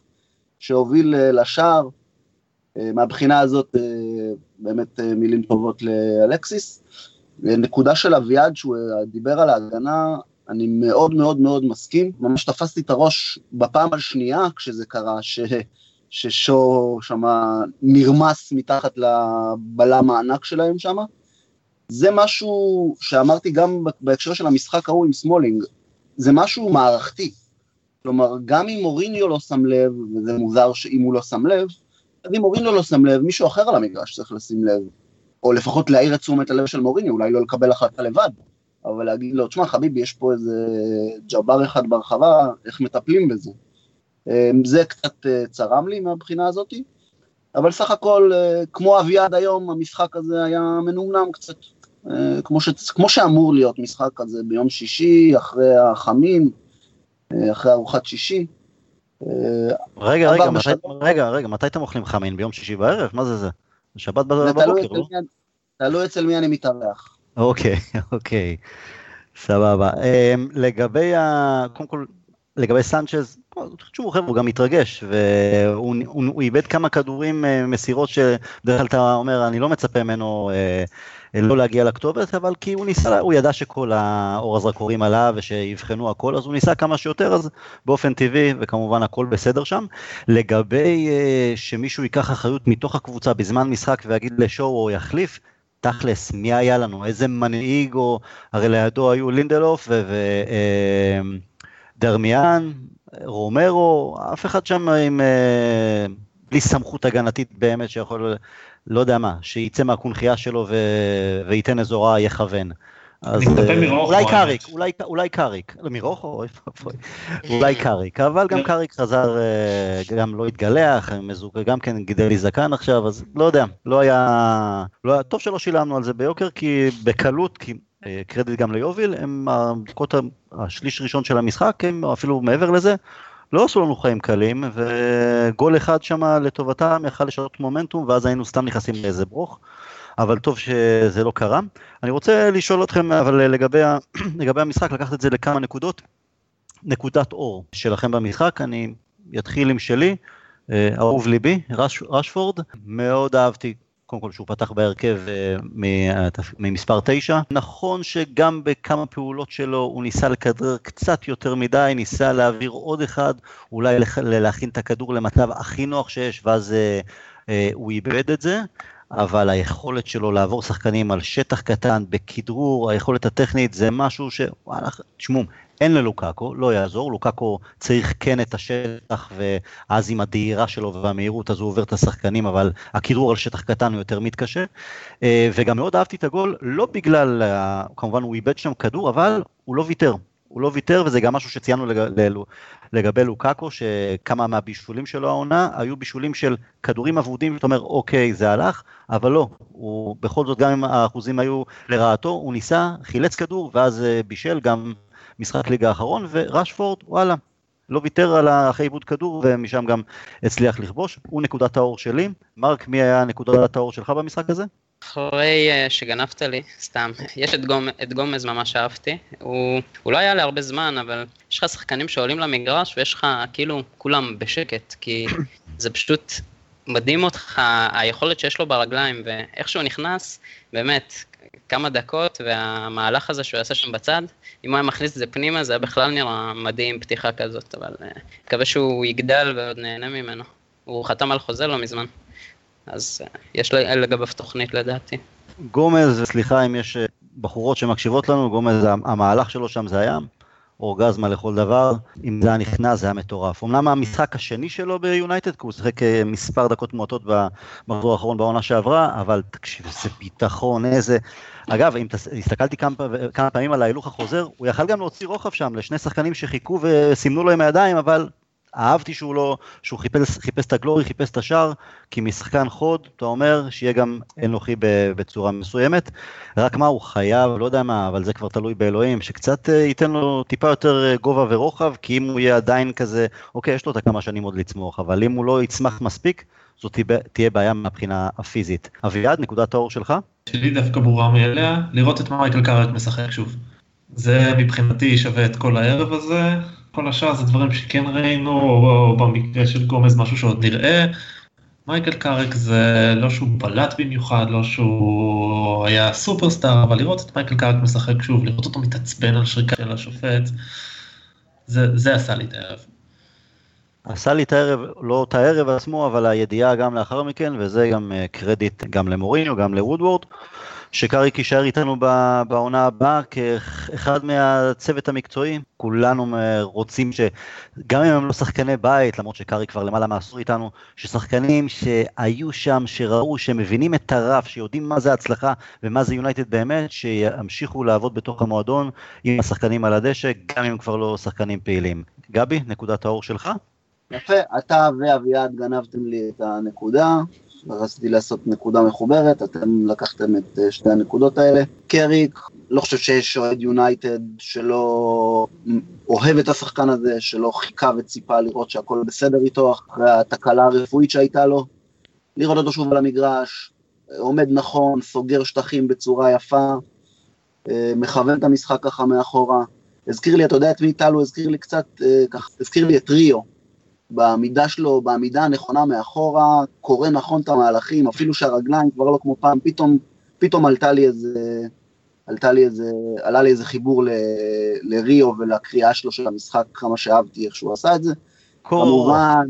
שהוביל 0.60 1.16
אה, 1.16 1.32
לשער. 1.32 1.88
אה, 2.78 2.92
מהבחינה 2.94 3.40
הזאת 3.40 3.76
באמת 4.60 5.00
מילים 5.00 5.42
טובות 5.42 5.82
לאלקסיס. 5.82 6.84
נקודה 7.40 7.96
של 7.96 8.16
אביעד 8.16 8.56
שהוא 8.56 8.78
דיבר 9.08 9.40
על 9.40 9.50
ההגנה, 9.50 10.18
אני 10.50 10.68
מאוד 10.68 11.14
מאוד 11.14 11.40
מאוד 11.40 11.66
מסכים, 11.66 12.12
ממש 12.20 12.46
תפסתי 12.46 12.82
את 12.82 12.90
הראש 12.90 13.40
בפעם 13.54 13.94
השנייה 13.94 14.48
כשזה 14.56 14.86
קרה, 14.86 15.18
ש... 15.22 15.40
ששו 16.10 16.98
שמה 17.02 17.62
נרמס 17.82 18.52
מתחת 18.52 18.98
לבלם 18.98 20.10
הענק 20.10 20.46
שלהם 20.46 20.80
שמה. 20.80 21.04
זה 21.92 22.10
משהו 22.14 22.96
שאמרתי 23.00 23.52
גם 23.52 23.84
בהקשר 24.02 24.34
של 24.34 24.48
המשחק 24.48 24.90
ההוא 24.90 25.06
עם 25.06 25.14
סמולינג, 25.14 25.64
זה 26.18 26.32
משהו 26.34 26.70
מערכתי. 26.70 27.32
כלומר, 28.04 28.34
גם 28.46 28.70
אם 28.70 28.80
מוריניו 28.82 29.28
לא 29.28 29.40
שם 29.40 29.66
לב, 29.66 29.92
וזה 30.16 30.38
מוזר 30.38 30.74
שאם 30.74 31.02
הוא 31.02 31.14
לא 31.14 31.22
שם 31.22 31.46
לב, 31.46 31.68
אז 32.24 32.32
אם 32.36 32.42
מוריניו 32.42 32.72
לא 32.72 32.84
שם 32.84 33.06
לב, 33.06 33.22
מישהו 33.22 33.48
אחר 33.48 33.70
על 33.70 33.76
המגרש 33.76 34.16
צריך 34.16 34.32
לשים 34.32 34.66
לב. 34.66 34.82
או 35.44 35.54
לפחות 35.54 35.90
להעיר 35.90 36.16
את 36.16 36.20
תשומת 36.20 36.50
הלב 36.50 36.66
של 36.66 36.80
מוריניו, 36.80 37.14
אולי 37.14 37.32
לא 37.32 37.42
לקבל 37.42 37.72
החלטה 37.72 38.02
לבד, 38.02 38.30
אבל 38.86 39.06
להגיד 39.06 39.36
לו, 39.36 39.48
תשמע 39.48 39.66
חביבי, 39.66 40.00
יש 40.00 40.14
פה 40.14 40.34
איזה 40.34 40.68
ג'בר 41.32 41.66
אחד 41.66 41.90
ברחבה, 41.90 42.50
איך 42.66 42.82
מטפלים 42.82 43.28
בזה? 43.28 43.52
אמ, 44.28 44.66
זה 44.66 44.86
קצת 44.86 45.26
אה, 45.26 45.44
צרם 45.48 45.88
לי 45.88 46.00
מהבחינה 46.00 46.48
הזאתי, 46.48 46.84
אבל 47.56 47.72
סך 47.72 47.92
הכל, 47.92 48.32
אה, 48.34 48.64
כמו 48.74 49.00
אביעד 49.00 49.34
היום, 49.34 49.70
המשחק 49.70 50.16
הזה 50.16 50.44
היה 50.44 50.62
מנומנם 50.86 51.32
קצת. 51.32 51.56
אה, 52.12 52.42
כמו, 52.44 52.62
ש... 52.62 52.70
כמו 52.90 53.10
שאמור 53.10 53.54
להיות 53.54 53.80
משחק 53.80 54.10
כזה 54.16 54.40
ביום 54.48 54.70
שישי, 54.70 55.38
אחרי 55.38 55.78
החמים, 55.78 56.52
אה, 57.34 57.52
אחרי 57.52 57.72
ארוחת 57.72 58.06
שישי. 58.06 58.46
אה, 59.24 59.30
רגע, 59.98 60.32
רגע, 60.32 60.50
מתי, 60.50 60.70
רגע, 61.02 61.30
רגע, 61.30 61.48
מתי 61.48 61.68
אתם 61.68 61.82
אוכלים 61.82 62.06
חמין? 62.06 62.38
ביום 62.38 62.52
שישי 62.52 62.76
בערב? 62.76 63.10
מה 63.14 63.26
זה 63.26 63.38
זה? 63.38 63.50
שבת 63.98 64.26
בבוקר, 64.26 64.88
לא? 64.92 65.06
תלוי 65.78 66.06
אצל 66.06 66.26
מי 66.26 66.38
אני 66.38 66.48
מתארח. 66.48 67.18
אוקיי, 67.38 67.76
אוקיי, 68.12 68.58
סבבה. 69.36 69.92
לגבי 70.54 71.16
ה... 71.16 71.66
קודם 71.74 71.90
כל, 71.90 72.06
לגבי 72.58 72.84
סנצ'ז, 72.84 73.38
תשמעו 73.92 74.12
חבר'ה, 74.12 74.28
הוא 74.28 74.36
גם 74.36 74.48
התרגש, 74.48 75.04
והוא 75.08 76.42
איבד 76.42 76.68
כמה 76.68 76.90
כדורים, 76.90 77.46
מסירות 77.68 78.10
שבדרך 78.10 78.78
כלל 78.78 78.86
אתה 78.86 79.14
אומר, 79.14 79.48
אני 79.48 79.60
לא 79.60 79.70
מצפה 79.70 80.04
ממנו 80.04 80.52
לא 81.42 81.58
להגיע 81.58 81.84
לכתובת, 81.84 82.36
אבל 82.36 82.54
כי 82.62 82.74
הוא 82.74 82.86
ניסה, 82.86 83.20
הוא 83.20 83.34
ידע 83.34 83.54
שכל 83.54 83.92
האור 83.92 84.58
הזרקורים 84.58 85.02
עליו 85.02 85.34
ושיבחנו 85.38 86.10
הכל, 86.10 86.36
אז 86.36 86.46
הוא 86.46 86.54
ניסה 86.54 86.76
כמה 86.76 86.98
שיותר, 86.98 87.34
אז 87.34 87.50
באופן 87.86 88.14
טבעי, 88.14 88.54
וכמובן 88.60 89.04
הכל 89.04 89.26
בסדר 89.26 89.64
שם. 89.64 89.86
לגבי 90.28 91.08
uh, 91.08 91.58
שמישהו 91.58 92.04
ייקח 92.04 92.32
אחריות 92.32 92.68
מתוך 92.68 92.96
הקבוצה 92.96 93.34
בזמן 93.34 93.70
משחק 93.70 94.04
ויגיד 94.06 94.34
לשואו 94.38 94.84
או 94.84 94.92
יחליף, 94.92 95.40
תכלס, 95.82 96.32
מי 96.32 96.54
היה 96.54 96.78
לנו? 96.78 97.06
איזה 97.06 97.28
מנהיג, 97.28 97.94
או 97.94 98.20
הרי 98.54 98.70
לידו 98.70 99.12
היו 99.12 99.32
לינדלוף 99.32 99.90
ודרמיאן, 101.98 102.72
אה, 103.14 103.20
רומרו, 103.26 104.18
אף 104.34 104.46
אחד 104.46 104.66
שם 104.66 104.90
עם... 104.90 105.22
Uh, 105.22 106.12
בלי 106.52 106.62
סמכות 106.62 107.06
הגנתית 107.06 107.50
באמת 107.58 107.90
שיכול 107.90 108.36
לא 108.88 109.00
יודע 109.00 109.18
מה, 109.18 109.36
שייצא 109.42 109.84
מהקונכייה 109.84 110.38
שלו 110.38 110.66
ו... 110.70 110.76
וייתן 111.48 111.80
איזו 111.80 111.96
הוראה 111.96 112.20
יכוון. 112.20 112.72
אז 113.22 113.42
אה, 113.58 113.90
אולי 113.90 114.26
קאריק, 114.26 114.62
אולי, 114.72 114.92
אולי 115.04 115.30
קאריק, 115.30 115.76
לא 115.82 115.90
מרוחו, 115.90 116.28
אוי 116.28 116.48
ואבוי, 116.68 116.94
אולי 117.50 117.76
קאריק, 117.76 118.20
אבל 118.20 118.48
גם 118.48 118.64
קאריק 118.64 118.94
חזר, 118.94 119.38
אה, 119.38 120.16
גם 120.16 120.36
לא 120.36 120.48
התגלח, 120.48 121.10
גם 121.66 121.80
כן 121.80 122.04
גידל 122.04 122.28
לי 122.28 122.38
זקן 122.38 122.74
עכשיו, 122.74 123.08
אז 123.08 123.26
לא 123.36 123.46
יודע, 123.46 123.66
לא 123.86 124.00
היה, 124.00 124.86
לא 125.04 125.14
היה, 125.14 125.24
טוב 125.24 125.42
שלא 125.42 125.60
שילמנו 125.60 125.98
על 125.98 126.04
זה 126.04 126.14
ביוקר, 126.14 126.50
כי 126.50 126.90
בקלות, 127.04 127.58
כי 127.58 127.74
אה, 128.06 128.22
קרדיט 128.28 128.60
גם 128.60 128.72
ליוביל, 128.72 129.14
הם 129.14 129.48
הדקות, 129.50 130.14
השליש 130.52 131.02
ראשון 131.02 131.24
של 131.24 131.38
המשחק, 131.38 131.84
הם 131.84 132.06
אפילו 132.06 132.42
מעבר 132.42 132.72
לזה, 132.72 132.96
לא 133.54 133.66
עשו 133.66 133.82
לנו 133.82 133.96
חיים 133.96 134.20
קלים, 134.20 134.64
וגול 134.74 135.78
אחד 135.78 136.04
שם 136.04 136.24
לטובתם 136.24 137.04
יכל 137.08 137.24
לשנות 137.24 137.60
מומנטום, 137.60 138.06
ואז 138.08 138.26
היינו 138.26 138.46
סתם 138.46 138.66
נכנסים 138.66 138.96
לאיזה 139.02 139.26
ברוך, 139.26 139.60
אבל 140.18 140.40
טוב 140.40 140.58
שזה 140.60 141.24
לא 141.24 141.32
קרה. 141.36 141.60
אני 142.04 142.12
רוצה 142.12 142.52
לשאול 142.52 142.84
אתכם, 142.84 143.12
אבל 143.12 143.36
לגבי, 143.36 143.82
לגבי 144.40 144.62
המשחק, 144.62 144.92
לקחת 144.92 145.14
את 145.14 145.22
זה 145.22 145.30
לכמה 145.30 145.60
נקודות. 145.60 146.02
נקודת 146.84 147.34
אור 147.34 147.66
שלכם 147.72 148.12
במשחק, 148.12 148.62
אני 148.62 148.94
אתחיל 149.40 149.70
עם 149.70 149.80
שלי, 149.80 150.16
אה, 150.72 150.90
אהוב 150.98 151.28
ליבי, 151.28 151.62
רש, 151.70 152.04
רשפורד, 152.10 152.60
מאוד 152.86 153.36
אהבתי 153.36 153.74
קודם 154.08 154.22
כל 154.22 154.32
שהוא 154.32 154.48
פתח 154.48 154.72
בהרכב 154.72 155.20
אה, 155.28 156.28
ממספר 156.60 157.00
9. 157.04 157.40
נכון 157.52 158.04
שגם 158.04 158.64
בכמה 158.64 159.06
פעולות 159.06 159.52
שלו 159.52 159.78
הוא 159.78 160.04
ניסה 160.04 160.30
לכדרר 160.30 160.78
קצת 160.78 161.28
יותר 161.28 161.56
מדי, 161.56 161.94
ניסה 161.96 162.34
להעביר 162.34 162.70
עוד 162.70 163.02
אחד, 163.02 163.34
אולי 163.72 163.98
להכין 164.18 164.70
את 164.70 164.78
הכדור 164.78 165.14
למצב 165.14 165.52
הכי 165.52 165.86
נוח 165.86 166.10
שיש, 166.10 166.42
ואז 166.46 166.74
אה, 166.74 167.00
אה, 167.50 167.70
הוא 167.74 167.92
איבד 167.92 168.32
את 168.32 168.42
זה. 168.42 168.62
אבל 169.12 169.50
היכולת 169.50 170.08
שלו 170.08 170.32
לעבור 170.32 170.62
שחקנים 170.62 171.12
על 171.12 171.22
שטח 171.22 171.62
קטן, 171.62 172.04
בכדרור, 172.10 172.92
היכולת 172.92 173.26
הטכנית, 173.26 173.74
זה 173.74 173.92
משהו 173.92 174.32
ש... 174.32 174.42
וואלה, 174.68 174.88
תשמעו, 175.18 175.44
אין 175.82 175.94
ללוקאקו, 175.94 176.56
לא 176.56 176.74
יעזור, 176.74 177.12
לוקאקו 177.12 177.60
צריך 177.80 178.14
כן 178.20 178.40
את 178.40 178.54
השטח, 178.54 179.32
ואז 179.38 180.12
עם 180.12 180.22
הדהירה 180.22 180.68
שלו 180.68 180.94
והמהירות 180.94 181.52
אז 181.52 181.60
הוא 181.60 181.70
עובר 181.70 181.84
את 181.84 181.94
השחקנים, 181.94 182.46
אבל 182.46 182.72
הכדרור 182.94 183.30
על 183.30 183.36
שטח 183.36 183.62
קטן 183.62 183.94
הוא 183.94 184.00
יותר 184.00 184.20
מתקשה. 184.20 184.66
אה, 185.24 185.50
וגם 185.54 185.78
מאוד 185.78 185.96
אהבתי 185.96 186.16
את 186.16 186.24
הגול, 186.24 186.56
לא 186.62 186.88
בגלל, 186.94 187.44
כמובן 187.98 188.24
הוא 188.24 188.36
איבד 188.36 188.58
שם 188.58 188.74
כדור, 188.74 189.10
אבל 189.10 189.44
הוא 189.66 189.76
לא 189.76 189.84
ויתר. 189.88 190.14
הוא 190.48 190.62
לא 190.62 190.72
ויתר, 190.74 191.04
וזה 191.06 191.22
גם 191.22 191.34
משהו 191.34 191.50
שציינו 191.50 191.86
לג... 191.86 191.98
לגבי 192.94 193.24
לוקאקו, 193.24 193.70
שכמה 193.72 194.48
מהבישולים 194.48 195.06
שלו 195.06 195.28
העונה 195.28 195.70
היו 195.74 195.98
בישולים 195.98 196.34
של 196.34 196.56
כדורים 196.84 197.18
אבודים, 197.18 197.54
זאת 197.54 197.64
אומרת, 197.64 197.82
אוקיי, 197.82 198.34
זה 198.34 198.52
הלך, 198.52 198.84
אבל 199.10 199.32
לא, 199.32 199.48
הוא 199.72 200.16
בכל 200.20 200.46
זאת, 200.46 200.58
גם 200.58 200.72
אם 200.72 200.84
האחוזים 200.84 201.40
היו 201.40 201.64
לרעתו, 201.90 202.30
הוא 202.30 202.54
ניסה, 202.54 202.92
חילץ 203.04 203.36
כדור, 203.36 203.72
ואז 203.74 204.04
אה, 204.04 204.22
בישל 204.28 204.60
גם 204.60 204.94
משחק 205.40 205.70
ליגה 205.70 205.90
האחרון, 205.90 206.28
ורשפורד, 206.30 206.98
וואלה, 207.08 207.36
לא 207.90 208.02
ויתר 208.04 208.36
על 208.36 208.48
אחרי 208.48 208.86
עיבוד 208.86 209.04
כדור, 209.04 209.44
ומשם 209.46 209.86
גם 209.86 210.02
הצליח 210.44 210.80
לכבוש. 210.80 211.20
הוא 211.28 211.42
נקודת 211.42 211.78
האור 211.78 211.98
שלי. 211.98 212.30
מרק, 212.58 212.88
מי 212.88 213.02
היה 213.02 213.26
נקודת 213.26 213.76
האור 213.76 213.94
שלך 213.94 214.10
במשחק 214.10 214.50
הזה? 214.50 214.64
אחרי 215.04 215.70
uh, 215.88 215.90
שגנבת 215.90 216.42
לי, 216.42 216.64
סתם, 216.80 217.12
יש 217.36 217.54
את, 217.54 217.66
גומ, 217.66 217.88
את 218.04 218.14
גומז 218.14 218.46
ממש 218.46 218.76
אהבתי, 218.76 219.18
הוא, 219.40 219.82
הוא 220.04 220.14
לא 220.14 220.18
היה 220.18 220.36
להרבה 220.36 220.62
זמן, 220.62 220.98
אבל 220.98 221.26
יש 221.52 221.58
לך 221.58 221.70
שחקנים 221.70 222.08
שעולים 222.08 222.40
למגרש 222.40 222.98
ויש 222.98 223.14
לך 223.14 223.28
כאילו 223.54 223.84
כולם 223.98 224.40
בשקט, 224.40 224.96
כי 225.02 225.28
זה 225.78 225.90
פשוט 225.90 226.34
מדהים 226.88 227.24
אותך, 227.24 227.62
היכולת 227.92 228.40
שיש 228.40 228.60
לו 228.60 228.66
ברגליים, 228.66 229.22
ואיך 229.26 229.70
שהוא 229.70 229.84
נכנס, 229.84 230.40
באמת, 230.74 231.14
כמה 231.70 231.90
דקות, 231.90 232.42
והמהלך 232.46 233.30
הזה 233.30 233.44
שהוא 233.44 233.58
יעשה 233.58 233.76
שם 233.76 233.92
בצד, 233.92 234.22
אם 234.66 234.70
הוא 234.70 234.78
היה 234.78 234.84
מכניס 234.84 235.12
את 235.12 235.18
זה 235.18 235.28
פנימה, 235.28 235.64
זה 235.64 235.74
היה 235.74 235.80
בכלל 235.80 236.12
נראה 236.12 236.54
מדהים, 236.54 237.00
פתיחה 237.00 237.32
כזאת, 237.32 237.76
אבל 237.76 237.94
uh, 238.00 238.20
מקווה 238.46 238.66
שהוא 238.66 239.06
יגדל 239.06 239.54
ועוד 239.58 239.80
נהנה 239.80 240.10
ממנו. 240.10 240.44
הוא 240.86 241.06
חתם 241.06 241.32
על 241.32 241.40
חוזה 241.40 241.68
לא 241.68 241.78
מזמן. 241.78 242.06
אז 242.86 243.22
uh, 243.26 243.38
יש 243.56 243.74
לגביו 243.74 244.28
תוכנית 244.36 244.74
לדעתי. 244.74 245.18
גומז, 245.72 246.24
סליחה 246.24 246.66
אם 246.66 246.76
יש 246.76 246.98
אה, 246.98 247.06
בחורות 247.42 247.78
שמקשיבות 247.78 248.30
לנו, 248.30 248.50
גומז, 248.50 248.88
המהלך 249.06 249.52
שלו 249.52 249.70
שם 249.70 249.88
זה 249.88 250.00
היה 250.00 250.18
אורגזמה 250.80 251.28
לכל 251.28 251.56
דבר, 251.56 251.94
אם 252.24 252.40
זה 252.42 252.48
היה 252.48 252.58
נכנס 252.58 253.00
זה 253.00 253.08
היה 253.08 253.14
מטורף. 253.14 253.64
אמנם 253.64 253.88
המשחק 253.88 254.36
השני 254.36 254.70
שלו 254.70 255.00
ביונייטד, 255.00 255.52
כי 255.52 255.62
הוא 255.62 255.72
שיחק 255.72 256.04
אה, 256.04 256.22
מספר 256.26 256.68
דקות 256.68 256.94
מועטות 256.94 257.24
במחזור 257.26 258.12
האחרון 258.12 258.38
בעונה 258.38 258.62
שעברה, 258.62 259.22
אבל 259.22 259.42
תקשיב, 259.52 259.86
איזה 259.86 260.10
ביטחון, 260.20 260.86
איזה... 260.86 261.18
אגב, 261.70 261.96
אם 261.96 262.08
הסתכלתי 262.40 262.78
כמה, 262.78 262.96
כמה 263.34 263.50
פעמים 263.50 263.72
על 263.72 263.82
ההילוך 263.82 264.08
החוזר, 264.08 264.48
הוא 264.58 264.68
יכל 264.68 264.86
גם 264.86 265.00
להוציא 265.00 265.28
רוחב 265.28 265.52
שם 265.52 265.76
לשני 265.76 265.98
שחקנים 265.98 266.34
שחיכו 266.34 266.80
וסימנו 266.82 267.44
לו 267.44 267.52
עם 267.52 267.62
הידיים, 267.62 267.98
אבל 267.98 268.30
אהבתי 268.76 269.14
שהוא 269.14 269.36
לא, 269.36 269.58
שהוא 269.84 270.00
חיפש, 270.00 270.38
חיפש 270.38 270.66
את 270.66 270.74
הגלורי, 270.74 271.04
חיפש 271.04 271.30
את 271.30 271.38
השער, 271.38 271.74
כי 272.12 272.22
משחקן 272.22 272.70
חוד, 272.70 273.08
אתה 273.16 273.26
אומר, 273.26 273.70
שיהיה 273.70 273.94
גם 273.94 274.20
אנוכי 274.46 274.76
בצורה 275.16 275.52
מסוימת. 275.52 276.12
רק 276.58 276.78
מה, 276.78 276.86
הוא 276.86 277.02
חייב, 277.02 277.52
לא 277.60 277.66
יודע 277.66 277.84
מה, 277.84 278.08
אבל 278.08 278.24
זה 278.24 278.34
כבר 278.34 278.48
תלוי 278.50 278.74
באלוהים, 278.74 279.22
שקצת 279.22 279.70
אה, 279.70 279.76
ייתן 279.76 280.12
לו 280.12 280.44
טיפה 280.44 280.68
יותר 280.68 281.06
אה, 281.06 281.16
גובה 281.22 281.46
ורוחב, 281.50 281.94
כי 282.02 282.18
אם 282.18 282.24
הוא 282.24 282.40
יהיה 282.40 282.56
עדיין 282.56 282.94
כזה, 282.94 283.28
אוקיי, 283.56 283.76
יש 283.76 283.86
לו 283.86 283.92
את 283.92 283.98
הכמה 283.98 284.22
שנים 284.22 284.44
עוד 284.44 284.56
לצמוח, 284.56 285.00
אבל 285.00 285.24
אם 285.24 285.32
הוא 285.32 285.46
לא 285.46 285.64
יצמח 285.64 286.02
מספיק, 286.02 286.44
זאת 286.82 287.00
תהיה 287.34 287.50
בעיה 287.50 287.74
מהבחינה 287.74 288.30
הפיזית. 288.38 288.90
אביעד, 289.04 289.40
נקודת 289.40 289.74
האור 289.74 289.92
שלך? 289.92 290.14
שלי 290.50 290.70
דווקא 290.70 291.00
ברורה 291.00 291.32
מאליה, 291.32 291.82
לראות 291.94 292.22
את 292.22 292.30
מייקל 292.30 292.64
קאריק 292.64 292.90
משחק 292.90 293.32
שוב. 293.32 293.56
זה 294.16 294.54
מבחינתי 294.58 295.18
שווה 295.18 295.46
את 295.46 295.56
כל 295.56 295.78
הערב 295.78 296.14
הזה, 296.14 296.56
כל 296.98 297.08
השאר 297.08 297.34
זה 297.34 297.44
דברים 297.44 297.72
שכן 297.72 298.04
ראינו, 298.14 298.52
או, 298.52 298.90
או 298.90 299.18
במקרה 299.18 299.68
של 299.68 299.86
גומז 299.86 300.16
משהו 300.16 300.38
שעוד 300.38 300.66
נראה. 300.66 301.06
מייקל 301.88 302.12
קאריק 302.12 302.54
זה 302.54 303.14
לא 303.18 303.30
שהוא 303.30 303.50
בלט 303.58 303.94
במיוחד, 303.98 304.46
לא 304.50 304.64
שהוא 304.64 305.86
היה 305.86 306.14
סופרסטאר, 306.14 306.84
אבל 306.84 306.98
לראות 306.98 307.22
את 307.22 307.36
מייקל 307.36 307.56
קאריק 307.56 307.76
משחק 307.84 308.22
שוב, 308.22 308.46
לראות 308.46 308.66
אותו 308.66 308.80
מתעצבן 308.80 309.36
על 309.36 309.46
שריקה 309.46 309.76
של 309.76 309.92
השופט, 309.92 310.42
זה, 311.66 311.98
זה 311.98 312.16
עשה 312.16 312.36
לי 312.36 312.44
את 312.44 312.54
הערב. 312.54 312.80
עשה 314.04 314.34
לי 314.34 314.44
את 314.44 314.54
הערב, 314.54 314.80
לא 315.02 315.26
את 315.30 315.34
הערב 315.34 315.70
עצמו, 315.70 316.08
אבל 316.08 316.26
הידיעה 316.26 316.76
גם 316.76 316.96
לאחר 316.96 317.24
מכן, 317.24 317.54
וזה 317.58 317.90
גם 317.94 318.12
אה, 318.12 318.26
קרדיט 318.32 318.84
גם 318.90 319.08
למוריניו, 319.08 319.56
גם 319.56 319.74
לוודוורד. 319.74 320.22
שקאריק 320.92 321.38
יישאר 321.38 321.64
איתנו 321.64 321.96
בעונה 322.48 322.86
הבאה 322.86 323.24
כאחד 323.24 324.26
מהצוות 324.26 325.10
המקצועי. 325.10 325.60
כולנו 325.78 326.36
רוצים 326.62 327.12
שגם 327.12 328.02
אם 328.04 328.14
הם 328.14 328.26
לא 328.26 328.34
שחקני 328.34 328.78
בית, 328.78 329.20
למרות 329.20 329.36
שקאריק 329.36 329.72
כבר 329.72 329.84
למעלה 329.84 330.08
מעשור 330.08 330.40
איתנו, 330.40 330.72
ששחקנים 330.96 331.70
שהיו 331.70 332.52
שם, 332.52 332.84
שראו, 332.86 333.38
שמבינים 333.38 333.94
את 333.94 334.12
הרף, 334.12 334.48
שיודעים 334.48 334.90
מה 334.90 335.00
זה 335.00 335.14
הצלחה 335.14 335.54
ומה 335.84 336.04
זה 336.04 336.16
יונייטד 336.16 336.50
באמת, 336.50 336.92
שימשיכו 336.92 337.84
לעבוד 337.84 338.14
בתוך 338.14 338.42
המועדון 338.42 338.90
עם 339.24 339.40
השחקנים 339.40 339.86
על 339.86 339.94
הדשא, 339.94 340.32
גם 340.56 340.64
אם 340.64 340.78
כבר 340.78 340.96
לא 340.96 341.18
שחקנים 341.18 341.60
פעילים. 341.64 342.04
גבי, 342.32 342.60
נקודת 342.68 343.06
האור 343.06 343.24
שלך? 343.24 343.50
יפה, 344.12 344.34
אתה 344.58 344.90
ואביעד 345.00 345.56
גנבתם 345.56 346.06
לי 346.06 346.32
את 346.36 346.42
הנקודה. 346.42 347.18
רציתי 347.70 348.10
לעשות 348.10 348.48
נקודה 348.48 348.82
מחוברת, 348.82 349.44
אתם 349.44 349.88
לקחתם 349.88 350.38
את 350.38 350.60
אה, 350.60 350.72
שתי 350.72 350.90
הנקודות 350.90 351.38
האלה. 351.38 351.64
קריק, 351.88 352.40
לא 352.70 352.82
חושב 352.82 352.98
שיש 352.98 353.38
אוהד 353.38 353.62
יונייטד 353.62 354.20
שלא 354.38 355.48
אוהב 356.10 356.38
את 356.38 356.50
השחקן 356.50 356.90
הזה, 356.90 357.16
שלא 357.20 357.52
חיכה 357.52 357.92
וציפה 357.98 358.42
לראות 358.42 358.70
שהכל 358.70 359.04
בסדר 359.06 359.38
איתו, 359.46 359.72
אחרי 359.72 360.12
התקלה 360.12 360.66
הרפואית 360.66 361.12
שהייתה 361.12 361.46
לו. 361.46 361.66
לראות 362.38 362.58
אותו 362.58 362.72
שוב 362.72 362.92
על 362.92 362.98
המגרש, 362.98 363.74
עומד 364.18 364.48
נכון, 364.52 365.02
סוגר 365.02 365.44
שטחים 365.44 365.88
בצורה 365.88 366.32
יפה, 366.32 366.74
אה, 367.70 367.94
מכוון 367.96 368.40
את 368.40 368.44
המשחק 368.44 368.80
ככה 368.82 369.06
מאחורה. 369.06 369.64
הזכיר 370.08 370.36
לי, 370.36 370.46
אתה 370.46 370.56
יודע 370.56 370.72
את 370.72 370.82
מי 370.82 370.94
הוא 371.12 371.22
הזכיר 371.22 371.48
לי 371.48 371.58
קצת, 371.58 371.86
אה, 372.02 372.24
ככה, 372.32 372.50
הזכיר 372.62 372.88
לי 372.88 372.98
את 372.98 373.10
ריו, 373.10 373.40
בעמידה 374.10 374.70
שלו, 374.70 375.02
בעמידה 375.02 375.44
הנכונה 375.44 375.86
מאחורה, 375.86 376.64
קורא 376.82 377.10
נכון 377.10 377.42
את 377.42 377.50
המהלכים, 377.50 378.08
אפילו 378.08 378.34
שהרגליים 378.34 378.92
כבר 378.92 379.06
לא 379.06 379.20
כמו 379.22 379.36
פעם, 379.40 379.60
פתאום, 379.64 379.98
פתאום 380.40 380.66
עלתה 380.66 380.92
לי 380.92 381.06
איזה, 381.06 381.62
עלתה 382.28 382.52
לי 382.52 382.66
איזה, 382.66 382.92
עלה 383.24 383.42
לי 383.42 383.50
איזה 383.50 383.66
חיבור 383.66 384.04
ל, 384.04 384.10
לריו 384.82 385.32
ולקריאה 385.40 385.94
שלו 385.94 386.12
של 386.12 386.28
המשחק, 386.28 386.66
כמה 386.74 386.98
שאהבתי 386.98 387.46
איך 387.46 387.56
שהוא 387.56 387.74
עשה 387.74 387.96
את 387.96 388.04
זה. 388.04 388.14
קור 388.62 388.86
כמובן, 388.86 389.48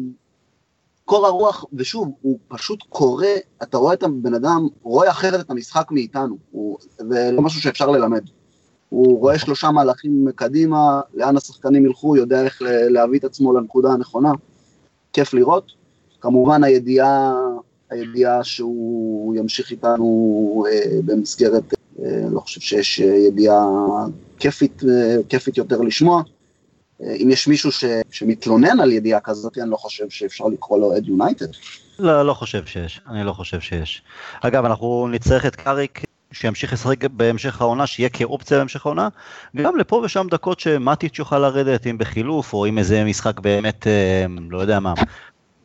קור 1.05 1.27
הרוח, 1.27 1.65
ושוב, 1.73 2.11
הוא 2.21 2.39
פשוט 2.47 2.83
קורא, 2.89 3.25
אתה 3.63 3.77
רואה 3.77 3.93
את 3.93 4.03
הבן 4.03 4.33
אדם, 4.33 4.67
רואה 4.83 5.09
אחרת 5.09 5.39
את 5.39 5.49
המשחק 5.49 5.87
מאיתנו, 5.91 6.37
הוא, 6.51 6.77
זה 6.97 7.29
לא 7.33 7.41
משהו 7.41 7.61
שאפשר 7.61 7.89
ללמד. 7.89 8.23
הוא 8.89 9.20
רואה 9.20 9.39
שלושה 9.39 9.72
מהלכים 9.72 10.27
קדימה, 10.36 11.01
לאן 11.13 11.38
השחקנים 11.38 11.86
ילכו, 11.86 12.17
יודע 12.17 12.44
איך 12.44 12.62
להביא 12.89 13.20
את 13.20 13.24
עצמו 13.24 13.53
לנקודה 13.53 13.91
הנכונה, 13.91 14.32
כיף 15.13 15.34
לראות. 15.34 15.72
כמובן 16.22 16.63
הידיעה, 16.63 17.34
הידיעה 17.89 18.44
שהוא 18.44 19.36
ימשיך 19.36 19.72
איתנו 19.72 20.65
אה, 20.72 21.00
במסגרת, 21.06 21.74
אה, 22.06 22.22
לא 22.32 22.39
חושב 22.39 22.62
שיש 22.62 23.00
ידיעה 23.00 23.65
כיפית, 24.39 24.84
אה, 24.89 25.15
כיפית 25.29 25.58
יותר 25.58 25.82
לשמוע. 25.82 26.22
אה, 27.03 27.13
אם 27.13 27.29
יש 27.32 27.48
מישהו 27.48 27.72
ש, 27.72 27.86
שמתלונן 28.12 28.79
על 28.79 28.91
ידיעה 28.91 29.20
כזאת, 29.20 29.58
אני 29.58 29.70
לא 29.70 29.77
חושב 29.77 30.10
שאפשר 30.10 30.46
לקרוא 30.46 30.79
לו 30.79 30.98
אד 30.98 31.08
יונייטד. 31.08 31.48
לא, 32.00 32.25
לא 32.25 32.34
חושב 32.34 32.65
שיש, 32.65 33.01
אני 33.10 33.24
לא 33.24 33.34
חושב 33.34 33.60
שיש. 33.60 34.01
אגב, 34.41 34.65
אנחנו 34.65 35.08
נצטרך 35.12 35.46
את 35.46 35.56
קאריק 35.56 36.06
שימשיך 36.31 36.74
לשחק 36.74 37.05
בהמשך 37.05 37.62
העונה, 37.62 37.88
שיהיה 37.88 38.10
כאופציה 38.10 38.57
בהמשך 38.57 38.86
העונה, 38.86 39.07
וגם 39.55 39.77
לפה 39.77 40.01
ושם 40.05 40.27
דקות 40.31 40.60
שמטיץ' 40.60 41.19
יוכל 41.19 41.39
לרדת, 41.39 41.88
אם 41.88 41.98
בחילוף, 41.98 42.53
או 42.53 42.65
אם 42.65 42.77
איזה 42.77 43.03
משחק 43.03 43.39
באמת, 43.39 43.88
אה, 43.88 44.25
לא 44.50 44.62
יודע 44.62 44.79
מה, 44.79 44.93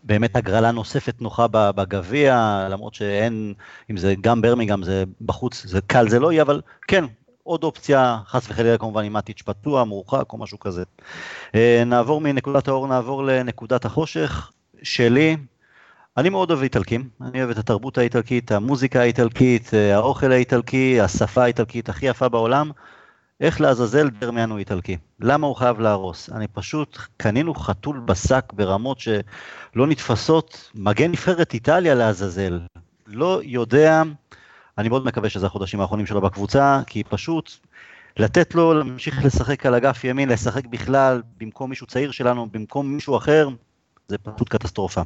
באמת 0.04 0.37
הגרלה 0.37 0.71
נוספת 0.71 1.21
נוחה 1.21 1.47
בגביע, 1.50 2.66
למרות 2.71 2.95
שאין, 2.95 3.54
אם 3.90 3.97
זה 3.97 4.14
גם 4.21 4.42
ברמיגם, 4.42 4.83
זה 4.83 5.04
בחוץ, 5.21 5.66
זה 5.66 5.81
קל 5.87 6.09
זה 6.09 6.21
לא 6.21 6.33
יהיה, 6.33 6.42
אבל 6.42 6.61
כן, 6.88 7.04
עוד 7.42 7.64
אופציה, 7.64 8.19
חס 8.26 8.50
וחלילה 8.50 8.78
כמובן 8.78 9.04
עם 9.04 9.12
מטיץ' 9.12 9.42
פתוח, 9.42 9.87
מורחק 9.87 10.33
או 10.33 10.38
משהו 10.38 10.61
כזה. 10.61 10.83
אה, 11.54 11.83
נעבור 11.87 12.21
מנקודת 12.21 12.69
האור, 12.69 12.88
נעבור 12.88 13.25
לנקודת 13.25 13.85
החושך 13.85 14.50
שלי. 14.83 15.37
אני 16.16 16.28
מאוד 16.28 16.50
אוהב 16.50 16.62
איטלקים, 16.62 17.09
אני 17.23 17.38
אוהב 17.38 17.50
את 17.50 17.59
התרבות 17.59 17.99
האיטלקית, 17.99 18.52
המוזיקה 18.52 19.00
האיטלקית, 19.00 19.75
אה, 19.75 19.95
האוכל 19.95 20.33
האיטלקי, 20.33 21.00
השפה 21.00 21.42
האיטלקית 21.42 21.88
הכי 21.88 22.07
יפה 22.07 22.28
בעולם. 22.28 22.71
איך 23.40 23.61
לעזאזל 23.61 24.09
דרמיאן 24.09 24.50
הוא 24.50 24.59
איטלקי? 24.59 24.97
למה 25.21 25.47
הוא 25.47 25.57
חייב 25.57 25.81
להרוס? 25.81 26.31
אני 26.31 26.49
פשוט, 26.49 26.99
קנינו 27.16 27.54
חתול 27.54 28.00
בשק 28.00 28.52
ברמות 28.52 28.99
שלא 29.00 29.87
נתפסות. 29.87 30.71
מגן 30.75 31.11
נבחרת 31.11 31.54
איטליה 31.54 31.95
לעזאזל. 31.95 32.61
לא 33.07 33.40
יודע, 33.45 34.02
אני 34.78 34.88
מאוד 34.88 35.04
מקווה 35.04 35.28
שזה 35.28 35.47
החודשים 35.47 35.81
האחרונים 35.81 36.07
שלו 36.07 36.21
בקבוצה, 36.21 36.81
כי 36.87 37.04
פשוט 37.04 37.50
לתת 38.16 38.54
לו 38.54 38.75
להמשיך 38.75 39.25
לשחק 39.25 39.66
על 39.66 39.75
אגף 39.75 40.04
ימין, 40.04 40.28
לשחק 40.28 40.66
בכלל, 40.66 41.23
במקום 41.38 41.71
מישהו 41.71 41.87
צעיר 41.87 42.11
שלנו, 42.11 42.47
במקום 42.52 42.95
מישהו 42.95 43.16
אחר, 43.16 43.49
זה 44.09 44.19
פשוט 44.19 44.49
קטסטרופה. 44.49 45.02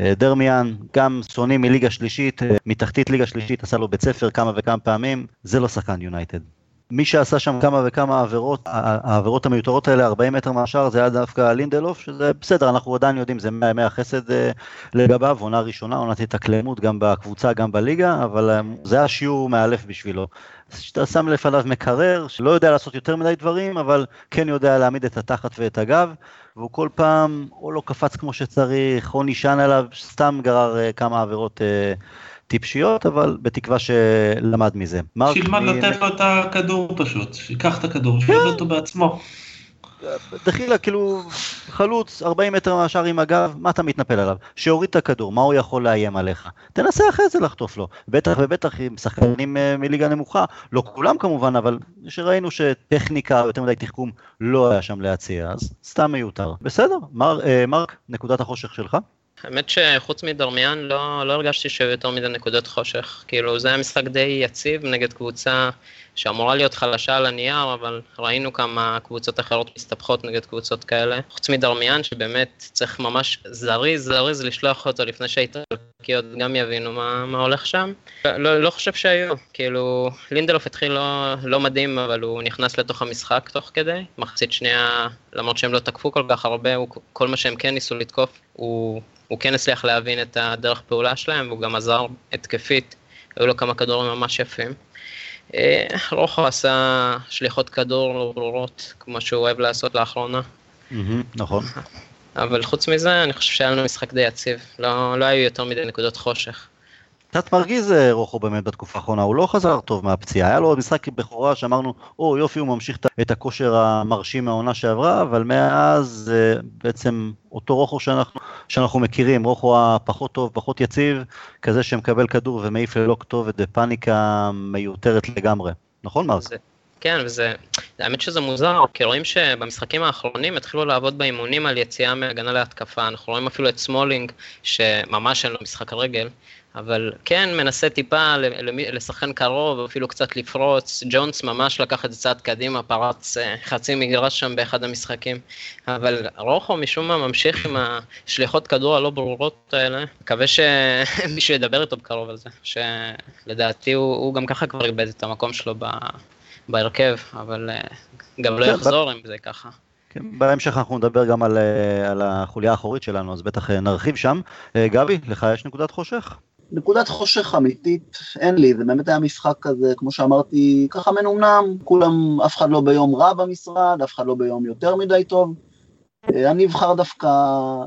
אה, 0.00 0.14
דרמיאן, 0.14 0.74
גם 0.96 1.20
שונאים 1.32 1.60
מליגה 1.60 1.90
שלישית, 1.90 2.42
אה, 2.42 2.56
מתחתית 2.66 3.10
ליגה 3.10 3.26
שלישית, 3.26 3.62
עשה 3.62 3.76
לו 3.78 3.88
בית 3.88 4.00
ספר 4.00 4.30
כמה 4.30 4.52
וכמה 4.56 4.78
פעמים, 4.78 5.26
זה 5.42 5.60
לא 5.60 5.68
שחקן 5.68 6.02
יונייטד. 6.02 6.55
מי 6.90 7.04
שעשה 7.04 7.38
שם 7.38 7.58
כמה 7.60 7.82
וכמה 7.86 8.20
עבירות, 8.20 8.60
העבירות 8.64 9.46
המיותרות 9.46 9.88
האלה, 9.88 10.06
40 10.06 10.32
מטר 10.32 10.52
מהשאר, 10.52 10.90
זה 10.90 10.98
היה 10.98 11.08
דווקא 11.08 11.52
לינדלוף, 11.52 12.00
שזה 12.00 12.32
בסדר, 12.40 12.70
אנחנו 12.70 12.94
עדיין 12.94 13.16
יודעים, 13.16 13.38
זה 13.38 13.50
100 13.50 13.70
ימי 13.70 13.82
החסד 13.82 14.30
אה, 14.30 14.50
לגביו, 14.94 15.36
עונה 15.40 15.60
ראשונה, 15.60 15.96
עונת 15.96 16.20
התאקלמות 16.20 16.80
גם 16.80 16.98
בקבוצה, 16.98 17.52
גם 17.52 17.72
בליגה, 17.72 18.24
אבל 18.24 18.60
זה 18.84 18.96
היה 18.96 19.08
שיעור 19.08 19.48
מאלף 19.48 19.84
בשבילו. 19.86 20.26
שאתה 20.78 21.06
שם 21.06 21.28
לפניו 21.28 21.62
מקרר, 21.66 22.28
שלא 22.28 22.50
יודע 22.50 22.70
לעשות 22.70 22.94
יותר 22.94 23.16
מדי 23.16 23.34
דברים, 23.38 23.78
אבל 23.78 24.06
כן 24.30 24.48
יודע 24.48 24.78
להעמיד 24.78 25.04
את 25.04 25.16
התחת 25.16 25.50
ואת 25.58 25.78
הגב, 25.78 26.14
והוא 26.56 26.70
כל 26.72 26.88
פעם 26.94 27.48
או 27.62 27.72
לא 27.72 27.82
קפץ 27.84 28.16
כמו 28.16 28.32
שצריך, 28.32 29.14
או 29.14 29.22
נשען 29.22 29.60
עליו, 29.60 29.86
סתם 29.94 30.40
גרר 30.42 30.78
אה, 30.78 30.92
כמה 30.92 31.22
עבירות 31.22 31.60
אה, 31.62 31.94
טיפשיות, 32.46 33.06
אבל 33.06 33.38
בתקווה 33.42 33.78
שלמד 33.78 34.72
מזה. 34.74 35.00
שילמד 35.32 35.60
מ... 35.60 35.66
לתת 35.66 36.00
לו 36.00 36.08
את 36.08 36.20
הכדור 36.20 36.94
פשוט, 36.96 37.34
שיקח 37.34 37.78
את 37.78 37.84
הכדור, 37.84 38.20
כן. 38.26 38.32
אותו 38.32 38.66
בעצמו. 38.66 39.20
דחילה, 40.46 40.78
כאילו, 40.78 41.22
חלוץ, 41.68 42.22
40 42.22 42.52
מטר 42.52 42.74
מהשאר 42.74 43.04
עם 43.04 43.18
הגב, 43.18 43.54
מה 43.58 43.70
אתה 43.70 43.82
מתנפל 43.82 44.20
עליו? 44.20 44.36
שיוריד 44.56 44.88
את 44.90 44.96
הכדור, 44.96 45.32
מה 45.32 45.40
הוא 45.42 45.54
יכול 45.54 45.84
לאיים 45.84 46.16
עליך? 46.16 46.48
תנסה 46.72 47.04
אחרי 47.08 47.28
זה 47.28 47.40
לחטוף 47.40 47.76
לו. 47.76 47.88
בטח 48.08 48.36
ובטח 48.38 48.80
עם 48.80 48.96
שחקנים 48.96 49.56
אה, 49.56 49.76
מליגה 49.76 50.08
נמוכה, 50.08 50.44
לא 50.72 50.82
כולם 50.94 51.18
כמובן, 51.18 51.56
אבל 51.56 51.78
שראינו 52.08 52.50
שטכניקה, 52.50 53.42
יותר 53.46 53.62
מדי 53.62 53.74
תחכום, 53.76 54.10
לא 54.40 54.70
היה 54.70 54.82
שם 54.82 55.00
להציע, 55.00 55.50
אז 55.50 55.72
סתם 55.84 56.12
מיותר. 56.12 56.54
בסדר, 56.62 56.98
מר, 57.12 57.40
אה, 57.44 57.64
מרק, 57.66 57.96
נקודת 58.08 58.40
החושך 58.40 58.74
שלך? 58.74 58.96
האמת 59.44 59.68
שחוץ 59.68 60.22
מדרמיאן 60.22 60.78
לא, 60.78 61.26
לא 61.26 61.32
הרגשתי 61.32 61.68
שהיו 61.68 61.90
יותר 61.90 62.10
מדי 62.10 62.28
נקודות 62.28 62.66
חושך. 62.66 63.24
כאילו 63.28 63.58
זה 63.58 63.68
היה 63.68 63.76
משחק 63.76 64.04
די 64.04 64.38
יציב 64.42 64.84
נגד 64.84 65.12
קבוצה 65.12 65.70
שאמורה 66.14 66.54
להיות 66.54 66.74
חלשה 66.74 67.16
על 67.16 67.26
הנייר, 67.26 67.74
אבל 67.74 68.00
ראינו 68.18 68.52
כמה 68.52 68.98
קבוצות 69.04 69.40
אחרות 69.40 69.70
מסתבכות 69.76 70.24
נגד 70.24 70.46
קבוצות 70.46 70.84
כאלה. 70.84 71.20
חוץ 71.30 71.48
מדרמיאן 71.48 72.02
שבאמת 72.02 72.64
צריך 72.72 73.00
ממש 73.00 73.38
זריז 73.44 74.04
זריז 74.04 74.42
לשלוח 74.42 74.86
אותו 74.86 75.04
לפני 75.04 75.28
שהאיטלקיות 76.06 76.38
גם 76.38 76.56
יבינו 76.56 76.92
מה, 76.92 77.26
מה 77.26 77.38
הולך 77.38 77.66
שם. 77.66 77.92
לא, 78.24 78.60
לא 78.60 78.70
חושב 78.70 78.92
שהיו, 78.92 79.34
כאילו 79.52 80.10
לינדלוף 80.30 80.66
התחיל 80.66 80.92
לא, 80.92 81.34
לא 81.42 81.60
מדהים, 81.60 81.98
אבל 81.98 82.20
הוא 82.20 82.42
נכנס 82.42 82.78
לתוך 82.78 83.02
המשחק 83.02 83.48
תוך 83.52 83.70
כדי. 83.74 84.04
מחצית 84.18 84.52
שנייה, 84.52 85.08
למרות 85.32 85.58
שהם 85.58 85.72
לא 85.72 85.78
תקפו 85.78 86.12
כל 86.12 86.24
כך 86.28 86.44
הרבה, 86.44 86.74
הוא, 86.74 86.88
כל 87.12 87.28
מה 87.28 87.36
שהם 87.36 87.56
כן 87.56 87.74
ניסו 87.74 87.94
לתקוף, 87.94 88.40
הוא 88.52 89.02
הוא 89.28 89.38
כן 89.38 89.54
הצליח 89.54 89.84
להבין 89.84 90.22
את 90.22 90.36
הדרך 90.40 90.80
פעולה 90.80 91.16
שלהם, 91.16 91.48
והוא 91.48 91.60
גם 91.60 91.74
עזר 91.74 92.06
התקפית, 92.32 92.96
היו 93.36 93.46
לו 93.46 93.56
כמה 93.56 93.74
כדורים 93.74 94.10
ממש 94.10 94.38
יפים. 94.38 94.72
אה, 95.54 95.86
רוחו 96.12 96.46
עשה 96.46 97.16
שליחות 97.28 97.70
כדור 97.70 98.14
לא 98.14 98.32
ברורות, 98.34 98.94
כמו 99.00 99.20
שהוא 99.20 99.40
אוהב 99.40 99.60
לעשות 99.60 99.94
לאחרונה. 99.94 100.40
נכון. 101.36 101.64
אבל 102.36 102.62
חוץ 102.62 102.88
מזה, 102.88 103.22
אני 103.22 103.32
חושב 103.32 103.52
שהיה 103.52 103.70
לנו 103.70 103.84
משחק 103.84 104.14
די 104.14 104.20
יציב, 104.20 104.60
לא, 104.78 105.18
לא 105.18 105.24
היו 105.24 105.44
יותר 105.44 105.64
מדי 105.64 105.84
נקודות 105.84 106.16
חושך. 106.16 106.68
קצת 107.30 107.52
מרגיז 107.52 107.92
אה, 107.92 108.12
רוחו 108.12 108.38
באמת 108.38 108.64
בתקופה 108.64 108.98
האחרונה, 108.98 109.22
הוא 109.22 109.34
לא 109.34 109.46
חזר 109.46 109.80
טוב 109.80 110.04
מהפציעה, 110.04 110.48
היה 110.48 110.60
לו 110.60 110.76
משחק 110.76 111.08
בכורה 111.08 111.54
שאמרנו, 111.54 111.94
או 112.18 112.38
יופי 112.38 112.58
הוא 112.58 112.68
ממשיך 112.68 112.98
את 113.20 113.30
הכושר 113.30 113.74
המרשים 113.74 114.44
מהעונה 114.44 114.74
שעברה, 114.74 115.22
אבל 115.22 115.42
מאז 115.42 116.06
זה 116.06 116.54
אה, 116.56 116.60
בעצם 116.84 117.32
אותו 117.52 117.76
רוחו 117.76 118.00
שאנחנו, 118.00 118.40
שאנחנו 118.68 119.00
מכירים, 119.00 119.44
רוחו 119.44 119.78
הפחות 119.78 120.32
טוב, 120.32 120.50
פחות 120.52 120.80
יציב, 120.80 121.24
כזה 121.62 121.82
שמקבל 121.82 122.26
כדור 122.26 122.60
ומעיף 122.64 122.96
ללא 122.96 123.16
כתובת 123.20 123.60
בפאניקה 123.60 124.50
מיותרת 124.54 125.28
לגמרי, 125.28 125.72
נכון 126.04 126.26
מרק? 126.26 126.42
כן, 127.00 127.18
וזה, 127.24 127.52
האמת 127.98 128.20
שזה 128.20 128.40
מוזר, 128.40 128.84
כי 128.94 129.04
רואים 129.04 129.24
שבמשחקים 129.24 130.02
האחרונים 130.02 130.56
התחילו 130.56 130.84
לעבוד 130.84 131.18
באימונים 131.18 131.66
על 131.66 131.78
יציאה 131.78 132.14
מהגנה 132.14 132.52
להתקפה, 132.52 133.08
אנחנו 133.08 133.32
רואים 133.32 133.46
אפילו 133.46 133.68
את 133.68 133.78
סמולינג, 133.78 134.32
שממש 134.62 135.44
אין 135.44 135.52
לו 135.52 135.58
משחק 135.62 135.92
הרגל, 135.92 136.28
אבל 136.76 137.12
כן 137.24 137.56
מנסה 137.56 137.90
טיפה 137.90 138.34
לשחקן 138.92 139.32
קרוב, 139.32 139.84
אפילו 139.84 140.08
קצת 140.08 140.36
לפרוץ. 140.36 141.02
ג'ונס 141.10 141.42
ממש 141.42 141.80
לקח 141.80 142.04
את 142.04 142.12
זה 142.12 142.18
צעד 142.18 142.40
קדימה, 142.40 142.82
פרץ 142.82 143.36
אה, 143.36 143.54
חצי 143.64 143.94
מגרש 143.94 144.40
שם 144.40 144.56
באחד 144.56 144.84
המשחקים. 144.84 145.40
אבל 145.88 146.26
רוחו 146.36 146.76
משום 146.76 147.08
מה 147.08 147.16
ממשיך 147.16 147.66
עם 147.66 147.76
השליחות 147.76 148.66
כדור 148.66 148.96
הלא 148.96 149.10
ברורות 149.10 149.74
האלה. 149.74 150.04
מקווה 150.20 150.46
שמישהו 150.46 151.54
ידבר 151.58 151.80
איתו 151.80 151.96
בקרוב 151.96 152.30
על 152.30 152.36
זה, 152.36 152.50
שלדעתי 152.62 153.92
הוא, 153.92 154.16
הוא 154.16 154.34
גם 154.34 154.46
ככה 154.46 154.66
כבר 154.66 154.84
איבד 154.84 155.08
את 155.08 155.22
המקום 155.22 155.52
שלו 155.52 155.74
ב, 155.78 155.86
בהרכב, 156.68 157.16
אבל 157.32 157.70
אה, 157.70 157.80
גם 158.40 158.58
לא 158.58 158.64
כן, 158.64 158.72
יחזור 158.72 159.12
אם 159.12 159.20
זה 159.24 159.38
ככה. 159.38 159.68
כן, 160.10 160.38
בהמשך 160.38 160.76
אנחנו 160.76 160.98
נדבר 160.98 161.24
גם 161.24 161.42
על, 161.42 161.58
אה, 161.58 162.10
על 162.10 162.22
החוליה 162.22 162.70
האחורית 162.70 163.02
שלנו, 163.02 163.32
אז 163.32 163.42
בטח 163.42 163.70
נרחיב 163.70 164.16
שם. 164.16 164.40
גבי, 164.76 165.18
לך 165.28 165.46
יש 165.54 165.64
נקודת 165.64 165.90
חושך? 165.90 166.38
נקודת 166.72 167.08
חושך 167.08 167.54
אמיתית 167.56 168.18
אין 168.38 168.54
לי, 168.54 168.74
זה 168.74 168.84
באמת 168.84 169.08
היה 169.08 169.18
משחק 169.18 169.56
כזה, 169.60 169.94
כמו 169.96 170.12
שאמרתי, 170.12 170.88
ככה 170.90 171.12
מנומנם, 171.12 171.64
כולם, 171.84 172.40
אף 172.40 172.56
אחד 172.56 172.70
לא 172.70 172.80
ביום 172.80 173.14
רע 173.14 173.34
במשרד, 173.34 174.02
אף 174.04 174.14
אחד 174.14 174.26
לא 174.26 174.34
ביום 174.34 174.66
יותר 174.66 174.96
מדי 174.96 175.24
טוב. 175.24 175.54
אה, 176.34 176.50
אני 176.50 176.66
אבחר 176.66 176.94
דווקא, 176.94 177.28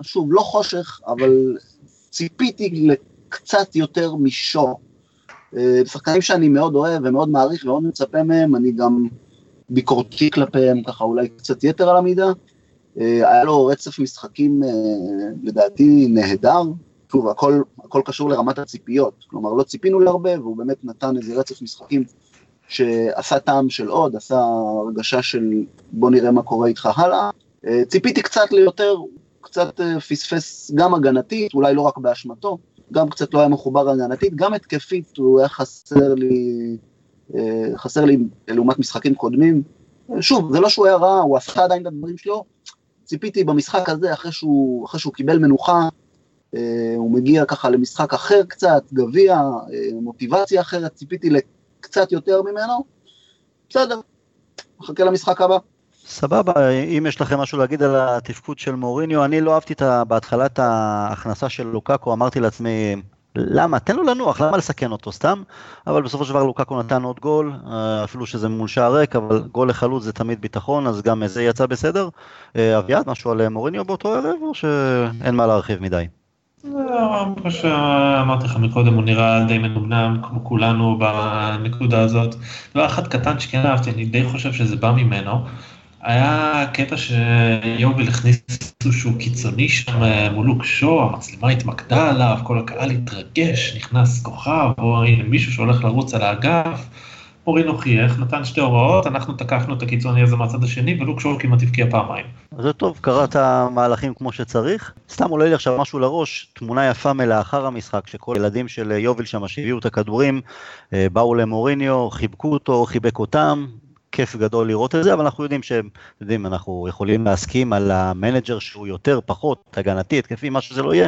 שוב, 0.02 0.28
לא 0.32 0.42
חושך, 0.42 1.00
אבל 1.08 1.58
ציפיתי 2.10 2.88
לקצת 2.88 3.76
יותר 3.76 4.16
משו. 4.16 4.76
אה, 5.58 5.82
שחקנים 5.86 6.22
שאני 6.22 6.50
מאוד 6.50 6.76
אוהב 6.76 7.02
ומאוד 7.06 7.30
מעריך 7.30 7.64
ומאוד 7.64 7.84
מצפה 7.84 8.24
מהם, 8.24 8.56
אני 8.56 8.72
גם 8.72 9.08
ביקורתי 9.70 10.32
כלפיהם, 10.32 10.84
ככה 10.84 11.04
אולי 11.04 11.30
קצת 11.30 11.64
יתר 11.64 11.90
על 11.90 11.98
המידה. 11.98 12.32
אה, 13.00 13.32
היה 13.32 13.44
לו 13.44 13.66
רצף 13.66 14.00
משחקים 14.00 14.62
לדעתי 15.44 16.08
נהדר, 16.10 16.62
שוב, 17.12 17.28
הכל, 17.28 17.62
הכל 17.84 18.02
קשור 18.06 18.30
לרמת 18.30 18.60
הציפיות, 18.60 19.14
כלומר 19.30 19.54
לא 19.54 19.64
ציפינו 19.64 20.00
להרבה, 20.00 20.40
והוא 20.40 20.58
באמת 20.58 20.78
נתן 20.84 21.18
איזה 21.18 21.40
רצף 21.40 21.62
משחקים 21.62 22.04
שעשה 22.68 23.40
טעם 23.40 23.70
של 23.70 23.88
עוד, 23.88 24.16
עשה 24.16 24.40
הרגשה 24.40 25.22
של 25.22 25.64
בוא 25.92 26.12
נראה 26.12 26.32
מה 26.32 26.44
קורה 26.44 26.68
איתך 26.68 26.90
הלאה. 26.96 27.30
אה, 27.68 27.86
ציפיתי 27.88 28.22
קצת 28.22 28.52
ליותר, 28.52 28.96
קצת 29.42 29.82
אה, 29.82 30.00
פספס 30.00 30.72
גם 30.76 30.94
הגנתית, 30.94 31.54
אולי 31.54 31.74
לא 31.74 31.82
רק 31.82 31.98
באשמתו, 31.98 32.58
גם 32.92 33.10
קצת 33.10 33.34
לא 33.34 33.40
היה 33.40 33.48
מחובר 33.48 33.90
הגנתית, 33.90 34.36
גם 34.36 34.54
התקפית 34.54 35.18
הוא 35.18 35.40
היה 35.40 35.50
חסר 35.50 36.14
לי, 36.14 36.78
אה, 37.36 37.78
חסר 37.78 38.06
לי 38.06 38.18
לעומת 38.48 38.80
משחקים 38.80 39.16
קודמים. 39.16 39.64
שוב, 40.20 40.54
זה 40.54 40.60
לא 40.60 40.70
שהוא 40.70 40.86
היה 40.86 40.96
רע, 40.96 41.20
הוא 41.20 41.38
עשה 41.38 41.64
עדיין 41.64 41.82
את 41.82 41.88
הדברים 41.88 42.18
שלו, 42.18 42.46
ציפיתי 43.04 43.44
במשחק 43.44 43.90
הזה, 43.90 44.14
אחרי 44.14 44.32
שהוא, 44.32 44.86
אחרי 44.86 45.00
שהוא 45.00 45.14
קיבל 45.14 45.40
מנוחה, 45.40 45.90
אה, 46.56 46.94
הוא 46.98 47.12
מגיע 47.12 47.46
ככה 47.46 47.70
למשחק 47.70 48.14
אחר 48.14 48.44
קצת, 48.48 48.84
גביע, 48.94 49.36
אה, 49.36 50.02
מוטיבציה 50.02 50.62
אחרת, 50.62 50.94
ציפיתי 50.94 51.30
לקצת 51.30 52.12
יותר 52.12 52.42
ממנו, 52.42 52.84
בסדר, 53.70 54.00
מחכה 54.80 55.04
למשחק 55.04 55.42
הבא. 55.42 55.58
סבבה, 56.10 56.70
אם 56.70 57.06
יש 57.08 57.22
לכם 57.22 57.40
משהו 57.40 57.58
להגיד 57.58 57.84
על 57.84 57.96
התפקוד 57.96 58.60
של 58.60 58.76
מוריניו, 58.76 59.26
אני 59.26 59.42
לא 59.42 59.54
אהבתי 59.54 59.74
את 59.74 59.82
בהתחלת 60.08 60.60
ההכנסה 60.60 61.50
של 61.50 61.68
לוקאקו, 61.68 62.14
אמרתי 62.14 62.40
לעצמי, 62.40 62.96
למה? 63.36 63.80
תן 63.80 63.96
לו 63.96 64.04
לנוח, 64.04 64.42
למה 64.42 64.58
לסכן 64.58 64.92
אותו 64.92 65.12
סתם? 65.12 65.44
אבל 65.88 66.02
בסופו 66.02 66.26
של 66.26 66.30
דבר 66.30 66.44
לוקאקו 66.44 66.80
נתן 66.80 67.04
עוד 67.04 67.20
גול, 67.20 67.54
אה, 67.72 68.04
אפילו 68.04 68.26
שזה 68.26 68.50
מול 68.50 68.68
שער 68.68 68.96
ריק, 68.96 69.16
אבל 69.16 69.40
גול 69.52 69.70
לחלוץ 69.70 70.04
זה 70.04 70.14
תמיד 70.14 70.42
ביטחון, 70.42 70.88
אז 70.88 71.02
גם 71.02 71.28
זה 71.28 71.44
יצא 71.44 71.66
בסדר. 71.66 72.10
אביעד, 72.56 73.10
משהו 73.10 73.32
על 73.32 73.50
מוריניו 73.50 73.86
באותו 73.86 74.14
ערב, 74.14 74.36
או 74.42 74.56
שאין 74.56 75.36
מה 75.36 75.48
להרחיב 75.48 75.82
מדי? 75.82 76.06
לא, 76.64 77.26
כמו 77.42 77.52
שאמרתי 77.52 78.46
לך 78.46 78.58
מקודם, 78.58 78.94
הוא 78.94 79.04
נראה 79.04 79.46
די 79.48 79.58
מנומנם, 79.58 80.22
כמו 80.24 80.44
כולנו 80.44 81.00
בנקודה 81.00 82.02
הזאת. 82.02 82.36
דבר 82.74 82.86
אחד 82.86 83.08
קטן 83.08 83.40
שכן 83.40 83.66
אהבתי, 83.66 83.92
אני 83.92 84.06
די 84.06 84.24
חושב 84.24 84.54
שזה 84.54 84.76
בא 84.76 84.92
ממנו. 84.92 85.46
היה 86.02 86.66
קטע 86.74 86.96
שיובל 86.98 88.08
הכניס 88.08 88.42
איזשהו 88.86 89.12
קיצוני 89.20 89.70
שם 89.70 90.04
אה, 90.04 90.30
מול 90.30 90.48
לוקשו, 90.48 91.02
המצלמה 91.02 91.50
התמקדה 91.50 92.10
עליו, 92.10 92.38
כל 92.44 92.60
הקהל 92.60 92.92
התרגש, 92.92 93.76
נכנס 93.76 94.24
כוכב, 94.24 94.70
או 94.78 95.04
הנה 95.04 95.24
מישהו 95.24 95.52
שהולך 95.52 95.84
לרוץ 95.84 96.14
על 96.14 96.22
האגף. 96.22 96.90
מורינו 97.48 97.78
חייך, 97.78 98.20
נתן 98.20 98.46
שתי 98.46 98.62
הוראות, 98.62 99.08
אנחנו 99.08 99.34
תקפנו 99.34 99.74
את 99.74 99.82
הקיצוני 99.82 100.22
הזה 100.22 100.36
מהצד 100.36 100.64
השני, 100.64 101.02
ולוק 101.02 101.20
שור 101.20 101.40
כמעט 101.40 101.64
הבקיע 101.64 101.86
פעמיים. 101.90 102.26
זה 102.58 102.74
טוב, 102.74 102.98
קראת 103.02 103.36
מהלכים 103.72 104.14
כמו 104.14 104.32
שצריך. 104.32 104.94
סתם 105.10 105.30
עולה 105.30 105.46
לי 105.46 105.54
עכשיו 105.54 105.78
משהו 105.78 106.00
לראש, 106.00 106.52
תמונה 106.54 106.90
יפה 106.90 107.14
מלאחר 107.14 107.66
המשחק, 107.66 108.08
שכל 108.08 108.36
ילדים 108.38 108.68
של 108.68 108.92
יוביל 108.92 109.26
שם 109.26 109.48
שהביאו 109.48 109.80
את 109.80 109.86
הכדורים, 109.86 110.42
אה, 110.94 111.08
באו 111.14 111.36
למוריניו, 111.36 112.10
חיבקו 112.10 112.52
אותו, 112.52 112.86
חיבק 112.86 113.20
אותם, 113.20 113.66
כיף 114.12 114.36
גדול 114.36 114.68
לראות 114.68 114.96
את 114.96 115.04
זה, 115.04 115.14
אבל 115.14 115.24
אנחנו 115.26 115.44
יודעים 115.44 115.64
שהם, 115.64 115.90
יודעים, 116.22 116.46
אנחנו 116.46 116.86
יכולים 116.90 117.26
להסכים 117.26 117.74
על 117.74 117.92
המנג'ר 117.92 118.60
שהוא 118.60 118.88
יותר, 118.88 119.20
פחות, 119.26 119.78
הגנתי, 119.78 120.20
התקפי, 120.20 120.50
מה 120.50 120.62
שזה 120.62 120.84
לא 120.84 120.94
יהיה, 120.94 121.08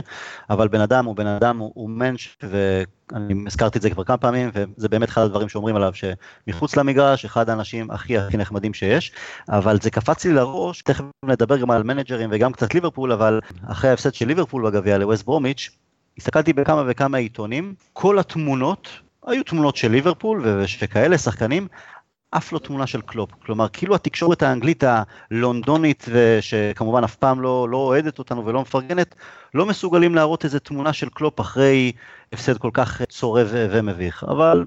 אבל 0.50 0.68
בן 0.68 0.82
אדם 0.82 1.06
הוא 1.06 1.16
בן 1.16 1.28
אדם, 1.28 1.58
הוא, 1.58 1.72
הוא 1.76 1.90
מענטש, 1.90 2.38
ואני 2.44 3.34
הזכרתי 3.48 3.78
את 3.78 3.82
זה 3.84 3.90
כבר 3.90 4.04
כמה 4.04 4.18
פעמים, 4.18 4.50
וזה 4.54 4.90
באמת 4.90 5.10
אחד 5.10 5.22
הדברים 5.22 5.50
שאומרים 5.50 5.76
עליו, 5.76 5.94
שמחוץ 5.94 6.76
למגרש, 6.76 7.26
אחד 7.26 7.50
האנשים 7.50 7.92
הכי 7.92 8.18
הכי 8.18 8.38
נחמדים 8.38 8.74
שיש, 8.74 9.12
אבל 9.50 9.78
זה 9.82 9.90
קפץ 9.90 10.26
לי 10.26 10.34
לראש, 10.34 10.82
תכף 10.82 11.04
נדבר 11.26 11.58
גם 11.58 11.72
על 11.72 11.84
מנג'רים 11.84 12.30
וגם 12.32 12.54
קצת 12.54 12.74
ליברפול, 12.74 13.12
אבל 13.12 13.40
אחרי 13.68 13.90
ההפסד 13.90 14.14
של 14.14 14.28
ליברפול 14.28 14.70
בגביע 14.70 14.98
לווסט 14.98 15.26
ברומיץ', 15.26 15.70
הסתכלתי 16.18 16.54
בכמה 16.54 16.84
וכמה 16.88 17.18
עיתונים, 17.18 17.74
כל 17.94 18.20
התמונות 18.20 18.88
היו 19.28 19.44
תמונות 19.44 19.76
של 19.76 19.92
ליברפול 19.92 20.42
ושכאלה 20.46 21.18
שחקנים, 21.18 21.68
אף 22.32 22.54
לא 22.54 22.60
תמונה 22.60 22.88
של 22.88 23.02
קלופ. 23.02 23.30
כלומר, 23.46 23.68
כאילו 23.74 23.96
התקשורת 23.96 24.44
האנגלית 24.44 24.84
הלונדונית, 25.32 26.06
שכמובן 26.42 27.04
אף 27.04 27.16
פעם 27.16 27.42
לא, 27.42 27.70
לא 27.70 27.78
אוהדת 27.78 28.20
אותנו 28.20 28.46
ולא 28.46 28.62
מפרגנת, 28.62 29.16
לא 29.54 29.66
מסוגלים 29.66 30.16
להראות 30.16 30.46
איזה 30.46 30.60
תמונה 30.60 30.94
של 30.94 31.10
קלופ 31.10 31.42
אחרי 31.42 31.92
הפסד 32.34 32.58
כל 32.58 32.70
כך 32.74 33.02
צורב 33.02 33.48
ומביך. 33.52 34.24
אבל 34.24 34.66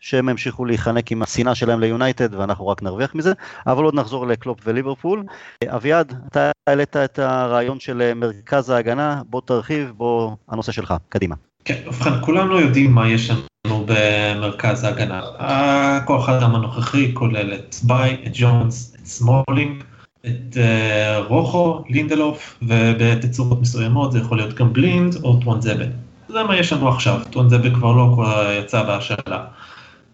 שהם 0.00 0.28
ימשיכו 0.28 0.64
להיחנק 0.64 1.12
עם 1.12 1.22
השנאה 1.22 1.54
שלהם 1.54 1.80
ליונייטד 1.80 2.34
ואנחנו 2.34 2.68
רק 2.68 2.82
נרוויח 2.82 3.14
מזה, 3.14 3.32
אבל 3.66 3.84
עוד 3.84 3.94
נחזור 3.94 4.26
לקלופ 4.26 4.58
וליברפול. 4.64 5.24
אביעד, 5.66 6.14
אתה 6.28 6.50
העלית 6.66 6.96
את 6.96 7.18
הרעיון 7.18 7.80
של 7.80 8.14
מרכז 8.14 8.70
ההגנה, 8.70 9.22
בוא 9.26 9.40
תרחיב, 9.44 9.92
בוא 9.96 10.30
הנושא 10.48 10.72
שלך, 10.72 10.94
קדימה. 11.08 11.34
כן, 11.64 11.82
ובכן, 11.86 12.10
כולנו 12.20 12.60
יודעים 12.60 12.92
מה 12.92 13.08
יש 13.08 13.30
לנו 13.30 13.79
במרכז 13.90 14.84
ההגנה. 14.84 15.22
הכוח 15.38 16.28
האדם 16.28 16.54
הנוכחי 16.54 17.14
כולל 17.14 17.54
את 17.54 17.76
ביי, 17.82 18.16
את 18.26 18.30
ג'ונס, 18.34 18.96
את 19.00 19.06
סמולינג, 19.06 19.82
את 20.26 20.56
uh, 20.56 21.28
רוחו, 21.28 21.84
לינדלוף, 21.88 22.58
ובתצורות 22.62 23.60
מסוימות 23.60 24.12
זה 24.12 24.18
יכול 24.18 24.36
להיות 24.38 24.54
גם 24.54 24.72
בלינד 24.72 25.16
או 25.24 25.40
טואנזבי. 25.40 25.84
זה 26.28 26.42
מה 26.42 26.56
יש 26.56 26.72
לנו 26.72 26.88
עכשיו, 26.88 27.20
טואנזבי 27.30 27.70
כבר 27.70 27.92
לא 27.92 28.24
יצא 28.58 28.82
בהשאלה. 28.82 29.44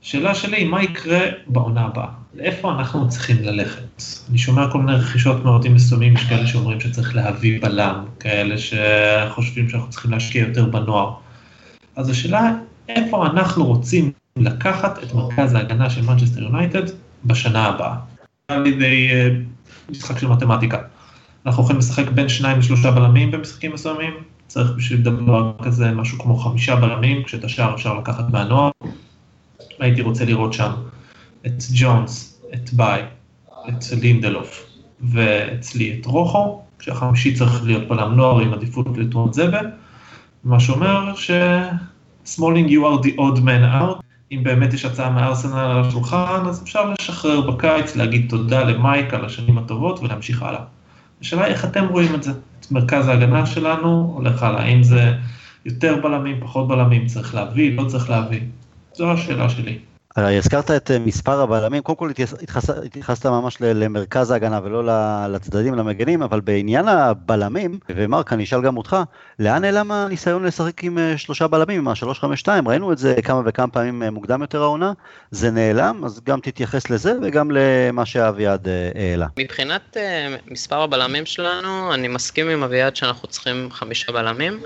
שאלה 0.00 0.34
שלי, 0.34 0.64
מה 0.64 0.82
יקרה 0.82 1.20
בעונה 1.46 1.84
הבאה? 1.84 2.06
לאיפה 2.34 2.72
אנחנו 2.72 3.08
צריכים 3.08 3.36
ללכת? 3.42 4.02
אני 4.30 4.38
שומע 4.38 4.70
כל 4.70 4.78
מיני 4.78 4.98
רכישות 4.98 5.44
מאוד 5.44 5.68
מסוימים, 5.68 6.14
יש 6.14 6.24
כאלה 6.24 6.46
שאומרים 6.46 6.80
שצריך 6.80 7.16
להביא 7.16 7.60
בלם, 7.60 8.04
כאלה 8.20 8.54
שחושבים 8.58 9.68
שאנחנו 9.68 9.90
צריכים 9.90 10.10
להשקיע 10.10 10.46
יותר 10.46 10.64
בנוער. 10.64 11.12
אז 11.96 12.10
השאלה, 12.10 12.52
איפה 12.88 13.26
אנחנו 13.26 13.66
רוצים 13.66 14.12
לקחת 14.36 15.02
את 15.02 15.14
מרכז 15.14 15.54
ההגנה 15.54 15.90
של 15.90 16.02
מנצ'סטר 16.02 16.42
יונייטד 16.42 16.82
בשנה 17.24 17.64
הבאה? 17.64 17.96
על 18.48 18.66
ידי 18.66 19.08
אה, 19.12 19.28
משחק 19.90 20.18
של 20.18 20.28
מתמטיקה. 20.28 20.78
אנחנו 21.46 21.62
יכולים 21.62 21.78
לשחק 21.78 22.08
בין 22.10 22.28
שניים 22.28 22.58
לשלושה 22.58 22.90
בלמים 22.90 23.30
במשחקים 23.30 23.72
מסוימים, 23.72 24.14
צריך 24.46 24.70
בשביל 24.76 25.00
דבר 25.00 25.52
כזה 25.62 25.92
משהו 25.92 26.18
כמו 26.18 26.36
חמישה 26.36 26.76
בלמים, 26.76 27.22
כשאת 27.22 27.44
השאר 27.44 27.74
אפשר 27.74 27.94
לקחת 27.94 28.30
מהנוער. 28.30 28.70
הייתי 29.78 30.02
רוצה 30.02 30.24
לראות 30.24 30.52
שם 30.52 30.70
את 31.46 31.62
ג'ונס, 31.74 32.42
את 32.54 32.72
ביי, 32.72 33.02
את 33.68 33.84
לינדלוף 34.02 34.66
ואולי 35.00 35.98
את 36.00 36.06
רוחו, 36.06 36.62
כשהחמישי 36.78 37.34
צריך 37.34 37.64
להיות 37.64 37.88
בלם 37.88 38.14
נוער 38.14 38.40
עם 38.40 38.52
עדיפות 38.52 38.86
לטואנזבי. 38.98 39.66
מה 40.44 40.60
שאומר 40.60 41.14
ש-Smalling 42.26 42.68
you 42.68 42.82
are 42.84 43.06
the 43.06 43.18
odd 43.18 43.38
man 43.38 43.64
out, 43.80 44.02
אם 44.32 44.40
באמת 44.44 44.74
יש 44.74 44.84
הצעה 44.84 45.10
מארסנל 45.10 45.58
על 45.58 45.80
השולחן, 45.80 46.46
אז 46.48 46.62
אפשר 46.62 46.92
לשחרר 47.00 47.50
בקיץ, 47.50 47.96
להגיד 47.96 48.26
תודה 48.28 48.64
למייק 48.64 49.14
על 49.14 49.24
השנים 49.24 49.58
הטובות 49.58 50.00
ולהמשיך 50.00 50.42
הלאה. 50.42 50.60
השאלה 51.20 51.44
היא 51.44 51.52
איך 51.52 51.64
אתם 51.64 51.86
רואים 51.86 52.14
את 52.14 52.22
זה, 52.22 52.30
את 52.60 52.70
מרכז 52.70 53.08
ההגנה 53.08 53.46
שלנו, 53.46 54.12
הולך 54.14 54.42
הלאה, 54.42 54.62
האם 54.62 54.82
זה 54.82 55.14
יותר 55.64 55.96
בלמים, 56.02 56.40
פחות 56.40 56.68
בלמים, 56.68 57.06
צריך 57.06 57.34
להביא, 57.34 57.76
לא 57.76 57.84
צריך 57.84 58.10
להביא, 58.10 58.40
זו 58.94 59.12
השאלה 59.12 59.48
שלי. 59.48 59.78
הזכרת 60.16 60.70
את 60.70 60.90
אה, 60.90 60.98
מספר 60.98 61.40
הבלמים, 61.40 61.82
קודם 61.82 61.98
כל 61.98 62.10
התייחסת 62.84 63.26
ממש 63.26 63.56
למרכז 63.60 64.30
ההגנה 64.30 64.60
ולא 64.62 64.82
לצדדים, 65.28 65.74
למגנים, 65.74 66.22
אבל 66.22 66.40
בעניין 66.40 66.88
הבלמים, 66.88 67.78
ומרק, 67.88 68.32
אני 68.32 68.44
אשאל 68.44 68.62
גם 68.62 68.76
אותך, 68.76 68.96
לאן 69.38 69.62
נעלם 69.62 69.92
הניסיון 69.92 70.44
לשחק 70.44 70.84
עם 70.84 70.98
אה, 70.98 71.18
שלושה 71.18 71.46
בלמים, 71.46 71.78
עם 71.78 71.88
ה-352? 71.88 72.48
ראינו 72.66 72.92
את 72.92 72.98
זה 72.98 73.14
כמה 73.22 73.42
וכמה 73.46 73.68
פעמים 73.68 74.02
אה, 74.02 74.10
מוקדם 74.10 74.40
יותר 74.40 74.62
העונה, 74.62 74.92
זה 75.30 75.50
נעלם, 75.50 76.04
אז 76.04 76.20
גם 76.24 76.40
תתייחס 76.40 76.90
לזה 76.90 77.12
וגם 77.22 77.50
למה 77.50 78.06
שאביעד 78.06 78.68
העלה. 78.94 79.26
מבחינת 79.38 79.96
מספר 80.46 80.80
הבלמים 80.80 81.26
שלנו, 81.26 81.94
אני 81.94 82.08
מסכים 82.08 82.48
עם 82.48 82.62
אביעד 82.62 82.96
שאנחנו 82.96 83.28
צריכים 83.28 83.68
חמישה 83.72 84.12
בלמים, 84.12 84.60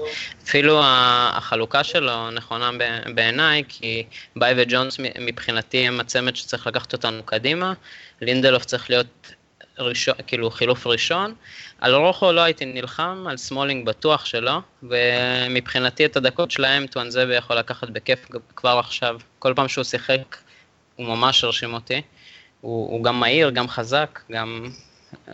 אפילו 0.45 0.81
החלוקה 0.85 1.85
שלו 1.85 2.31
נכונה 2.31 2.71
בעיניי, 3.15 3.63
כי 3.69 4.05
ביי 4.37 4.55
וג'ונס 4.57 4.99
מבחינתי 5.41 5.87
הם 5.87 6.01
הצמד 6.01 6.37
שצריך 6.37 6.67
לקחת 6.67 6.93
אותנו 6.93 7.23
קדימה, 7.23 7.73
לינדלוף 8.21 8.65
צריך 8.65 8.91
להיות 8.91 9.33
ראשון, 9.79 10.15
כאילו 10.27 10.51
חילוף 10.51 10.87
ראשון, 10.87 11.35
על 11.81 11.95
רוחו 11.95 12.33
לא 12.33 12.41
הייתי 12.41 12.65
נלחם, 12.65 13.25
על 13.29 13.37
סמולינג 13.37 13.87
בטוח 13.87 14.25
שלא, 14.25 14.59
ומבחינתי 14.83 16.05
את 16.05 16.17
הדקות 16.17 16.51
שלהם 16.51 16.87
טואנזבי 16.87 17.35
יכול 17.35 17.57
לקחת 17.57 17.89
בכיף 17.89 18.27
כבר 18.57 18.79
עכשיו, 18.79 19.21
כל 19.39 19.53
פעם 19.57 19.69
שהוא 19.69 19.85
שיחק 19.85 20.37
הוא 20.97 21.07
ממש 21.07 21.45
הרשים 21.45 21.75
אותי, 21.75 22.03
הוא, 22.61 22.91
הוא 22.91 23.05
גם 23.05 23.21
מהיר, 23.21 23.51
גם 23.51 23.69
חזק, 23.69 24.21
גם 24.33 24.71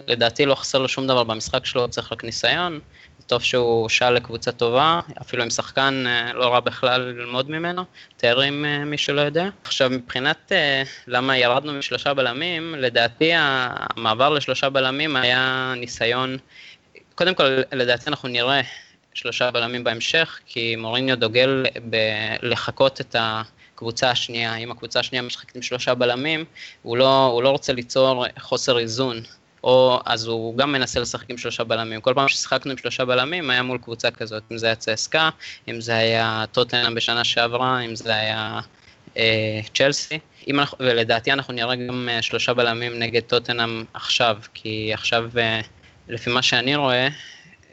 לדעתי 0.06 0.46
לא 0.46 0.54
חסר 0.54 0.78
לו 0.78 0.88
שום 0.88 1.06
דבר 1.06 1.24
במשחק 1.24 1.66
שלו, 1.66 1.88
צריך 1.88 2.12
רק 2.12 2.24
ניסיון, 2.24 2.80
טוב 3.26 3.42
שהוא 3.42 3.88
הושאל 3.88 4.12
לקבוצה 4.12 4.52
טובה, 4.52 5.00
אפילו 5.20 5.42
עם 5.42 5.50
שחקן 5.50 6.04
אה, 6.06 6.32
לא 6.32 6.48
רע 6.48 6.60
בכלל 6.60 7.00
ללמוד 7.00 7.50
ממנו, 7.50 7.82
טרי 8.16 8.40
אם 8.40 8.64
אה, 8.64 8.84
מי 8.84 8.98
שלא 8.98 9.20
יודע. 9.20 9.48
עכשיו 9.64 9.90
מבחינת 9.90 10.52
אה, 10.52 10.82
למה 11.06 11.38
ירדנו 11.38 11.72
משלושה 11.72 12.14
בלמים, 12.14 12.74
לדעתי 12.78 13.30
המעבר 13.34 14.28
לשלושה 14.28 14.70
בלמים 14.70 15.16
היה 15.16 15.74
ניסיון, 15.76 16.36
קודם 17.14 17.34
כל 17.34 17.62
לדעתי 17.72 18.10
אנחנו 18.10 18.28
נראה 18.28 18.60
שלושה 19.14 19.50
בלמים 19.50 19.84
בהמשך, 19.84 20.40
כי 20.46 20.76
מוריניו 20.76 21.16
דוגל 21.16 21.66
בלחקות 21.84 23.00
את 23.00 23.14
ה... 23.14 23.42
הקבוצה 23.74 24.10
השנייה, 24.10 24.56
אם 24.56 24.70
הקבוצה 24.70 25.00
השנייה 25.00 25.22
משחקת 25.22 25.56
עם 25.56 25.62
שלושה 25.62 25.94
בלמים, 25.94 26.44
הוא 26.82 26.96
לא, 26.96 27.26
הוא 27.26 27.42
לא 27.42 27.50
רוצה 27.50 27.72
ליצור 27.72 28.24
חוסר 28.38 28.78
איזון 28.78 29.22
או 29.66 30.00
אז 30.05 30.26
הוא 30.26 30.57
גם 30.57 30.72
מנסה 30.72 31.00
לשחק 31.00 31.31
עם 31.31 31.38
שלושה 31.38 31.64
בלמים. 31.64 32.00
כל 32.00 32.12
פעם 32.14 32.29
ששיחקנו 32.29 32.70
עם 32.70 32.79
שלושה 32.79 33.05
בלמים 33.05 33.50
היה 33.50 33.62
מול 33.62 33.79
קבוצה 33.79 34.11
כזאת, 34.11 34.42
אם 34.52 34.59
זה 34.59 34.66
היה 34.66 34.74
צסקה, 34.74 35.31
אם 35.68 35.81
זה 35.81 35.96
היה 35.96 36.44
טוטנאם 36.52 36.94
בשנה 36.94 37.24
שעברה, 37.24 37.81
אם 37.81 37.96
זה 37.96 38.14
היה 38.14 38.61
אה, 39.16 39.61
צ'לסי. 39.74 40.18
אנחנו, 40.50 40.79
ולדעתי 40.81 41.33
אנחנו 41.33 41.55
נראה 41.55 41.76
גם 41.76 42.09
אה, 42.09 42.22
שלושה 42.22 42.55
בלמים 42.55 42.98
נגד 42.98 43.22
טוטנאם 43.22 43.85
עכשיו, 43.94 44.38
כי 44.55 44.90
עכשיו, 44.94 45.31
אה, 45.38 45.61
לפי 46.09 46.31
מה 46.31 46.42
שאני 46.42 46.76
רואה, 46.76 47.09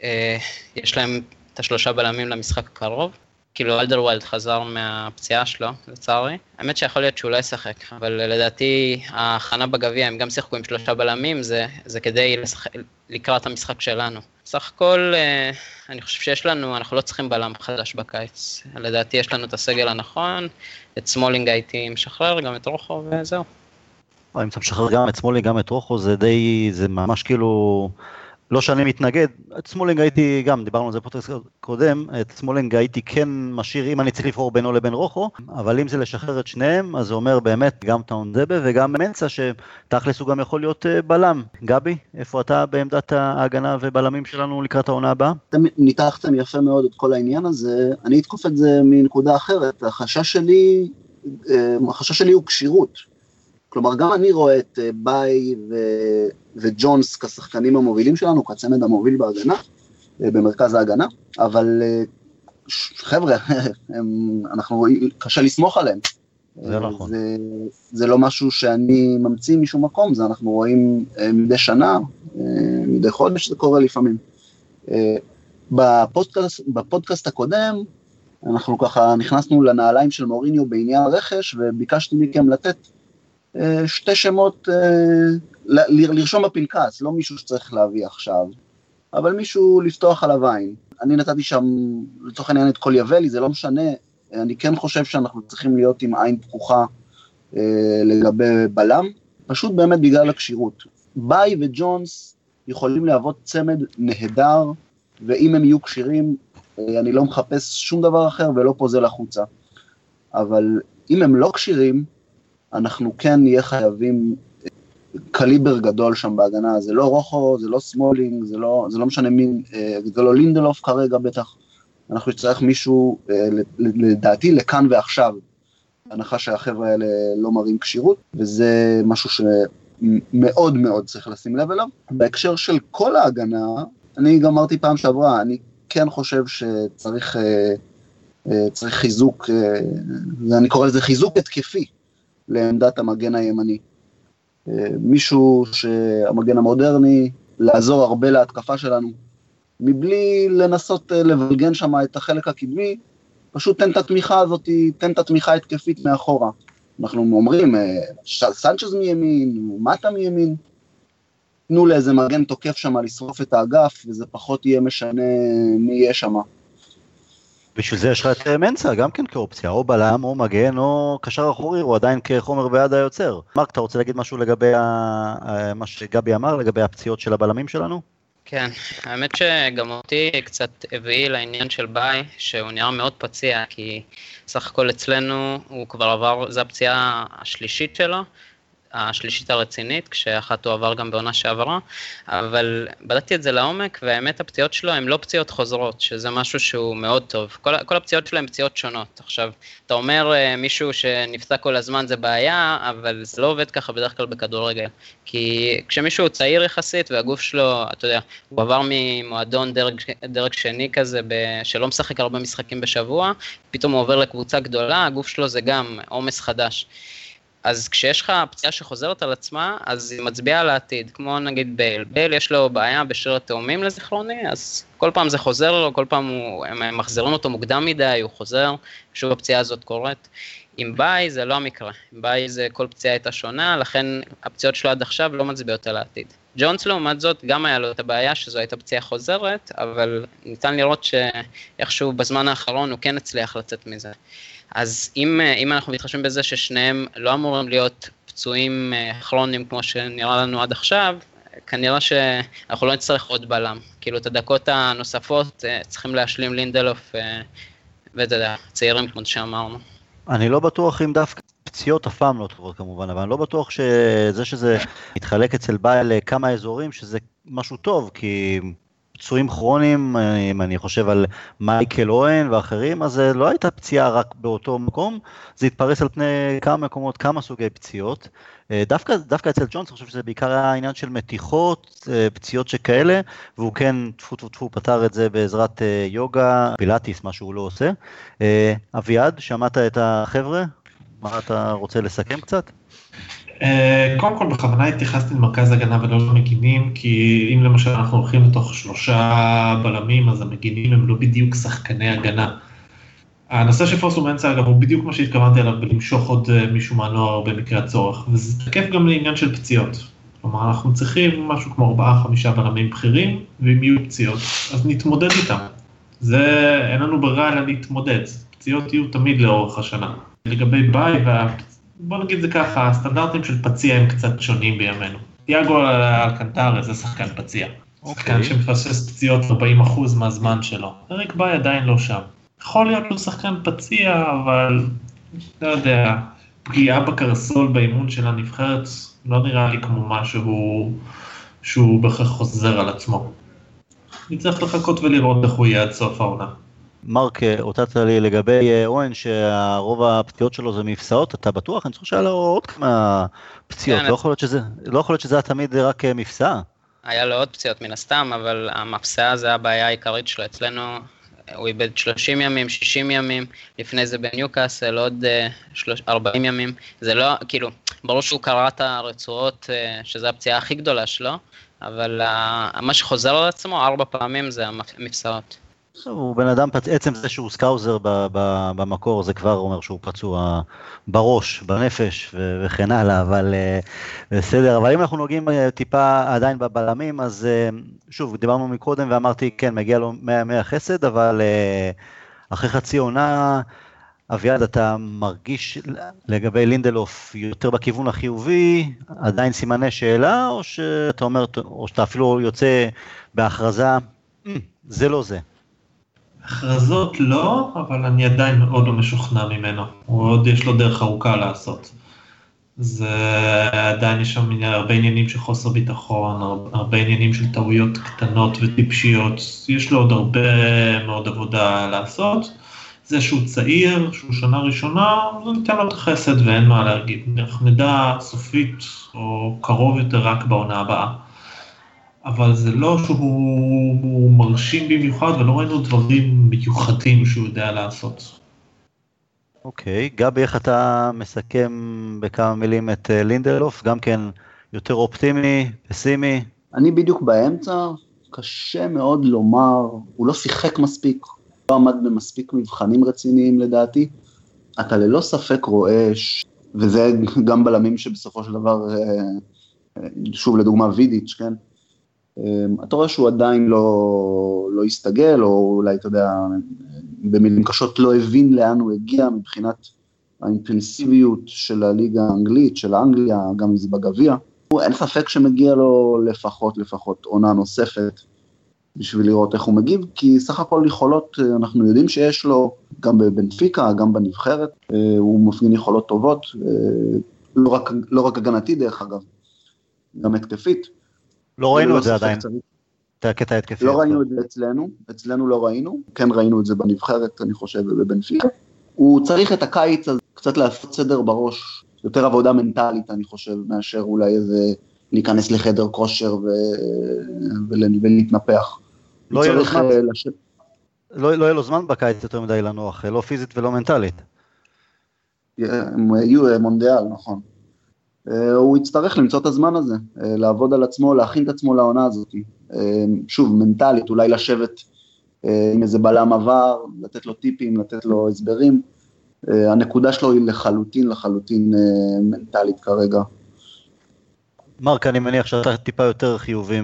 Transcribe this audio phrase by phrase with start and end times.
[0.04, 0.38] אה,
[0.76, 1.22] יש להם
[1.54, 3.12] את השלושה בלמים למשחק הקרוב.
[3.56, 6.38] כאילו אלדרווילד חזר מהפציעה שלו, לצערי.
[6.58, 10.94] האמת שיכול להיות שהוא לא ישחק, אבל לדעתי ההכנה בגביע, הם גם שיחקו עם שלושה
[10.94, 12.72] בלמים, זה, זה כדי לשחק,
[13.10, 14.20] לקראת המשחק שלנו.
[14.46, 15.52] סך הכל, אה,
[15.90, 18.64] אני חושב שיש לנו, אנחנו לא צריכים בלם חדש בקיץ.
[18.76, 20.48] לדעתי יש לנו את הסגל הנכון,
[20.98, 23.44] את סמולינג הייתי משחרר, גם את רוחו, וזהו.
[24.36, 27.90] אם אתה משחרר גם את סמולינג, גם את רוחו, זה די, זה ממש כאילו...
[28.54, 29.28] לא שאני מתנגד,
[29.60, 34.02] את סמולינג הייתי גם, דיברנו על זה בפודקאסט קודם, את סמולינג הייתי כן משאיר, אם
[34.02, 37.40] אני צריך לבחור בינו לבין רוחו, אבל אם זה לשחרר את שניהם, אז זה אומר
[37.40, 41.44] באמת גם טואנזבה וגם מנסה, שתכלס הוא גם יכול להיות אה, בלם.
[41.66, 45.34] גבי, איפה אתה בעמדת ההגנה ובלמים שלנו לקראת העונה הבאה?
[45.50, 49.84] אתם ניתחתם יפה מאוד את כל העניין הזה, אני אתקוף את זה מנקודה אחרת.
[49.84, 50.88] החשש שלי
[51.90, 53.13] החשש שלי הוא כשירות.
[53.74, 59.56] כלומר, גם אני רואה את ביי ו- וג'ונס כשחקנים המובילים שלנו, כצמד המוביל בהגנה,
[60.20, 61.06] במרכז ההגנה,
[61.40, 61.82] אבל
[62.96, 63.38] חבר'ה,
[63.96, 64.86] הם, אנחנו,
[65.18, 66.00] קשה לסמוך עליהם.
[66.64, 67.10] זה נכון.
[67.10, 67.38] זה,
[67.92, 72.00] זה לא משהו שאני ממציא משום מקום, זה אנחנו רואים מדי שנה,
[72.88, 74.18] מדי חודש זה קורה לפעמים.
[75.72, 77.76] בפודקאסט, בפודקאסט הקודם,
[78.50, 83.03] אנחנו ככה נכנסנו לנעליים של מוריניו בעניין רכש, וביקשתי מכם לתת אה,
[83.86, 88.46] שתי שמות, אה, לרשום בפנקס, לא מישהו שצריך להביא עכשיו,
[89.14, 90.76] אבל מישהו לפתוח עליו עין.
[91.02, 91.66] אני נתתי שם,
[92.22, 93.92] לצורך העניין, את כל יבלי, זה לא משנה,
[94.34, 96.86] אני כן חושב שאנחנו צריכים להיות עם עין פקוחה
[97.56, 99.06] אה, לגבי בלם,
[99.48, 100.84] פשוט באמת בגלל הכשירות.
[101.16, 102.36] ביי וג'ונס
[102.68, 104.72] יכולים להוות צמד נהדר,
[105.26, 106.36] ואם הם יהיו כשירים,
[106.80, 109.44] אה, אני לא מחפש שום דבר אחר ולא פוזל החוצה.
[110.34, 112.04] אבל אם הם לא כשירים,
[112.74, 114.70] אנחנו כן נהיה חייבים אה,
[115.32, 119.30] קליבר גדול שם בהגנה, זה לא רוחו, זה לא סמולינג, זה לא, זה לא משנה
[119.30, 121.56] מי, אה, זה לא לינדלוף כרגע בטח,
[122.12, 123.18] אנחנו נצטרך מישהו,
[123.80, 125.34] לדעתי, לכאן ועכשיו,
[126.12, 127.06] הנחה שהחבר'ה האלה
[127.38, 131.88] לא מראים כשירות, וזה משהו שמאוד מאוד צריך לשים לב אליו.
[132.12, 133.66] בהקשר של כל ההגנה,
[134.18, 135.58] אני גם אמרתי פעם שעברה, אני
[135.90, 137.74] כן חושב שצריך אה,
[138.52, 139.80] אה, צריך חיזוק, אה,
[140.50, 141.86] ואני קורא לזה חיזוק התקפי
[142.48, 143.78] לעמדת המגן הימני.
[145.00, 149.10] מישהו שהמגן המודרני, לעזור הרבה להתקפה שלנו,
[149.80, 152.98] מבלי לנסות לבלגן שם את החלק הקדמי,
[153.52, 156.50] פשוט תן את התמיכה הזאת, תן את התמיכה ההתקפית מאחורה.
[157.02, 157.76] אנחנו אומרים,
[158.54, 160.56] סנצ'ז מימין, מטה מימין,
[161.68, 165.22] תנו לאיזה מגן תוקף שם לשרוף את האגף, וזה פחות יהיה משנה
[165.80, 166.34] מי יהיה שם.
[167.76, 171.50] בשביל זה יש לך את מנסה גם כן כאופציה, או בלם, או מגן, או קשר
[171.52, 173.40] אחורי, הוא עדיין כחומר ביד היוצר.
[173.56, 175.74] מרק, אתה רוצה להגיד משהו לגבי ה...
[175.76, 178.02] מה שגבי אמר, לגבי הפציעות של הבלמים שלנו?
[178.46, 178.70] כן,
[179.04, 184.04] האמת שגם אותי קצת הביא לעניין של ביי, שהוא נראה מאוד פציע, כי
[184.48, 188.18] סך הכל אצלנו הוא כבר עבר, זו הפציעה השלישית שלו,
[188.94, 191.80] השלישית הרצינית, כשאחת הוא עבר גם בעונה שעברה,
[192.28, 196.96] אבל בדקתי את זה לעומק, והאמת הפציעות שלו הן לא פציעות חוזרות, שזה משהו שהוא
[196.96, 197.58] מאוד טוב.
[197.62, 199.20] כל, כל הפציעות שלו הן פציעות שונות.
[199.24, 199.52] עכשיו,
[199.86, 204.18] אתה אומר אה, מישהו שנפצע כל הזמן זה בעיה, אבל זה לא עובד ככה בדרך
[204.18, 204.88] כלל בכדורגל.
[205.26, 211.22] כי כשמישהו צעיר יחסית והגוף שלו, אתה יודע, הוא עבר ממועדון דרג, דרג שני כזה,
[211.28, 213.32] ב, שלא משחק הרבה משחקים בשבוע,
[213.72, 216.86] פתאום הוא עובר לקבוצה גדולה, הגוף שלו זה גם עומס חדש.
[217.64, 222.04] אז כשיש לך פציעה שחוזרת על עצמה, אז היא מצביעה על העתיד, כמו נגיד בייל.
[222.04, 226.28] בייל יש לו בעיה בשריר התאומים לזיכרוני, אז כל פעם זה חוזר לו, כל פעם
[226.28, 228.76] הוא, הם מחזירים אותו מוקדם מדי, הוא חוזר,
[229.14, 230.30] שוב הפציעה הזאת קורית.
[230.78, 234.06] עם ביי זה לא המקרה, עם ביי זה כל פציעה הייתה שונה, לכן
[234.44, 236.34] הפציעות שלו עד עכשיו לא מצביעות על העתיד.
[236.58, 241.04] ג'ונס לעומת זאת גם היה לו את הבעיה שזו הייתה פציעה חוזרת, אבל ניתן לראות
[241.04, 244.12] שאיכשהו בזמן האחרון הוא כן הצליח לצאת מזה.
[244.74, 249.84] אז אם, אה, אם אנחנו מתחשבים בזה ששניהם לא אמורים להיות פצועים אה, כרוניים כמו
[249.84, 251.16] שנראה לנו עד עכשיו,
[251.68, 253.80] כנראה שאנחנו לא נצטרך עוד בלם.
[254.02, 257.16] כאילו את הדקות הנוספות אה, צריכים להשלים לינדלוף
[258.16, 259.78] ואתה יודע, צעירים כמו שאמרנו.
[260.30, 263.70] אני לא בטוח אם דווקא פציעות אף פעם לא טובות כמובן, אבל אני לא בטוח
[263.70, 264.78] שזה שזה
[265.16, 268.60] מתחלק אצל בעל לכמה אזורים שזה משהו טוב, כי
[269.18, 270.16] פצועים כרוניים,
[270.52, 271.26] אם אני חושב על
[271.60, 275.20] מייקל אוהן ואחרים, אז זה לא הייתה פציעה רק באותו מקום,
[275.56, 276.26] זה התפרס על פני
[276.62, 278.28] כמה מקומות, כמה סוגי פציעות.
[278.72, 282.68] אה, דווקא, דווקא אצל ג'ונס, אני חושב שזה בעיקר היה עניין של מתיחות, אה, פציעות
[282.68, 283.22] שכאלה,
[283.58, 287.62] והוא כן, טפו טפו טפו, פתר את זה בעזרת אה, יוגה, פילאטיס, מה שהוא לא
[287.62, 287.92] עושה.
[288.96, 290.64] אביעד, שמעת את החבר'ה?
[291.22, 292.72] מה אתה רוצה לסכם קצת?
[293.62, 298.74] אה, קודם כל בכוונה התייחסתי למרכז הגנה ולא למגינים, כי אם למשל אנחנו הולכים לתוך
[298.74, 302.58] שלושה בלמים, אז המגינים הם לא בדיוק שחקני הגנה.
[303.50, 307.42] הנושא של פוסו מנסה אגב הוא בדיוק מה שהתכוונתי עליו בלמשוך עוד אה, מישהו מהנוער
[307.42, 310.08] במקרה הצורך, וזה תקף גם לעניין של פציעות.
[310.42, 314.40] כלומר אנחנו צריכים משהו כמו ארבעה חמישה בלמים בכירים, ואם יהיו פציעות
[314.74, 315.58] אז נתמודד איתם.
[316.20, 318.20] זה, אין לנו ברירה אלא להתמודד,
[318.52, 320.14] פציעות יהיו תמיד לאורך השנה.
[320.46, 321.73] לגבי ביי והפציעות,
[322.08, 325.18] בוא נגיד זה ככה, הסטנדרטים של פציע הם קצת שונים בימינו.
[325.46, 325.82] תיאגו
[326.26, 327.68] אלקנטרה זה שחקן פציע.
[327.68, 328.10] Okay.
[328.10, 328.44] שחקן אוקיי.
[328.44, 329.54] שמפסס פציעות 40%
[330.18, 330.94] מהזמן שלו.
[331.12, 332.20] אריק ביי עדיין לא שם.
[332.62, 334.86] יכול להיות לו שחקן פציע, אבל
[335.62, 336.16] לא יודע,
[336.64, 338.88] פגיעה בקרסול באימון של הנבחרת
[339.26, 340.92] לא נראה לי כמו משהו
[341.62, 343.32] שהוא בהכרח חוזר על עצמו.
[344.30, 346.48] נצטרך לחכות ולראות איך הוא יהיה עד סוף העונה.
[347.04, 351.86] מרק, אותת לי לגבי אוהן, שהרוב הפציעות שלו זה מפסעות, אתה בטוח?
[351.86, 353.26] אני חושב שהיה לו עוד כמה
[353.68, 356.62] פציעות, כן, לא, יכול שזה, לא יכול להיות שזה היה תמיד רק מפסעה.
[357.04, 360.46] היה לו עוד פציעות מן הסתם, אבל המפסעה זה הבעיה העיקרית שלו.
[360.46, 360.82] אצלנו
[361.56, 363.46] הוא איבד 30 ימים, 60 ימים,
[363.80, 365.26] לפני זה בניוקאסל עוד
[366.08, 366.74] 40 ימים.
[367.02, 367.70] זה לא, כאילו,
[368.04, 369.70] ברור שהוא קרע את הרצועות,
[370.04, 371.38] שזו הפציעה הכי גדולה שלו,
[371.82, 372.22] אבל
[372.82, 375.58] מה שחוזר על עצמו ארבע פעמים זה המפסעות.
[376.06, 377.98] הוא בן אדם, עצם זה שהוא סקאוזר
[378.76, 380.62] במקור, זה כבר אומר שהוא פצוע
[381.08, 383.80] בראש, בנפש וכן הלאה, אבל אה,
[384.32, 384.78] בסדר.
[384.78, 387.70] אבל אם אנחנו נוגעים אה, טיפה עדיין בבלמים, אז אה,
[388.10, 391.42] שוב, דיברנו מקודם ואמרתי, כן, מגיע לו 100 חסד, אבל
[392.50, 393.62] אחרי חצי עונה,
[394.30, 395.78] אביעד, אתה מרגיש
[396.28, 402.88] לגבי לינדלוף יותר בכיוון החיובי, עדיין סימני שאלה, או שאתה אומר, או שאתה אפילו יוצא
[403.34, 403.88] בהכרזה,
[404.88, 405.40] זה לא זה.
[406.46, 409.84] הכרזות לא, אבל אני עדיין מאוד לא משוכנע ממנו.
[410.06, 411.92] הוא עוד יש לו דרך ארוכה לעשות.
[412.78, 419.42] זה עדיין יש שם הרבה עניינים של חוסר ביטחון, הרבה עניינים של טעויות קטנות וטיפשיות,
[419.70, 420.40] יש לו עוד הרבה
[421.06, 422.52] מאוד עבודה לעשות.
[423.06, 427.20] זה שהוא צעיר, שהוא שנה ראשונה, זה ניתן לו את החסד ואין מה להגיד.
[427.38, 431.14] אנחנו נדע סופית או קרוב יותר רק בעונה הבאה.
[432.26, 438.40] אבל זה לא שהוא מרשים במיוחד ולא ראינו דברים מיוחדים שהוא יודע לעשות.
[439.66, 441.72] אוקיי, okay, גבי, איך אתה מסכם
[442.22, 443.84] בכמה מילים את אה, לינדלוף?
[443.84, 444.20] גם כן
[444.74, 446.44] יותר אופטימי, פסימי?
[446.76, 447.90] אני בדיוק באמצע,
[448.32, 449.82] קשה מאוד לומר,
[450.16, 451.26] הוא לא שיחק מספיק,
[451.72, 454.10] לא עמד במספיק מבחנים רציניים לדעתי.
[454.80, 456.46] אתה ללא ספק רואה, ש...
[456.76, 457.12] וזה
[457.44, 458.96] גם בלמים שבסופו של דבר, אה,
[459.98, 461.54] אה, שוב לדוגמה וידיץ', כן?
[462.38, 466.32] אמ, אתה רואה שהוא עדיין לא, לא הסתגל, או אולי, אתה יודע,
[467.24, 469.88] במילים קשות לא הבין לאן הוא הגיע מבחינת
[470.42, 474.36] האינטנסיביות של הליגה האנגלית, של אנגליה, גם אם זה בגביע.
[474.82, 478.20] אין ספק שמגיע לו לפחות, לפחות עונה נוספת
[478.96, 483.94] בשביל לראות איך הוא מגיב, כי סך הכל יכולות, אנחנו יודעים שיש לו, גם בבנפיקה,
[483.94, 487.20] גם בנבחרת, אה, הוא מפגין יכולות טובות, אה,
[487.56, 489.22] לא רק, לא רק הגנתי דרך אגב,
[490.22, 491.03] גם התקפית.
[491.58, 492.40] לא ראינו את זה עדיין.
[493.20, 493.86] את הקטע ההתקפי.
[493.86, 497.80] לא ראינו את זה אצלנו, אצלנו לא ראינו, כן ראינו את זה בנבחרת, אני חושב,
[497.80, 498.48] ובבנפיקה.
[498.96, 504.00] הוא צריך את הקיץ הזה קצת לעשות סדר בראש, יותר עבודה מנטלית, אני חושב, מאשר
[504.00, 504.74] אולי איזה
[505.12, 506.48] להיכנס לחדר כושר ו...
[507.70, 508.80] ולהתנפח.
[509.32, 509.86] לא יהיה לו זמן.
[509.86, 510.28] אה, לש...
[511.12, 514.16] לא, לא יהיה לו זמן בקיץ יותר מדי לנוח, לא פיזית ולא מנטלית.
[515.58, 517.40] הם יהיו מונדיאל, נכון.
[518.32, 522.06] אה, הוא יצטרך למצוא את הזמן הזה, אה, לעבוד על עצמו, להכין את עצמו לעונה
[522.06, 522.36] הזאת.
[522.74, 524.82] אה, שוב, מנטלית, אולי לשבת
[525.74, 528.82] עם איזה בלם עבר, לתת לו טיפים, לתת לו הסברים.
[529.48, 531.74] הנקודה שלו היא לחלוטין, לחלוטין
[532.22, 533.22] מנטלית כרגע.
[534.80, 536.80] מרק, אני מניח שאתה טיפה יותר חיובי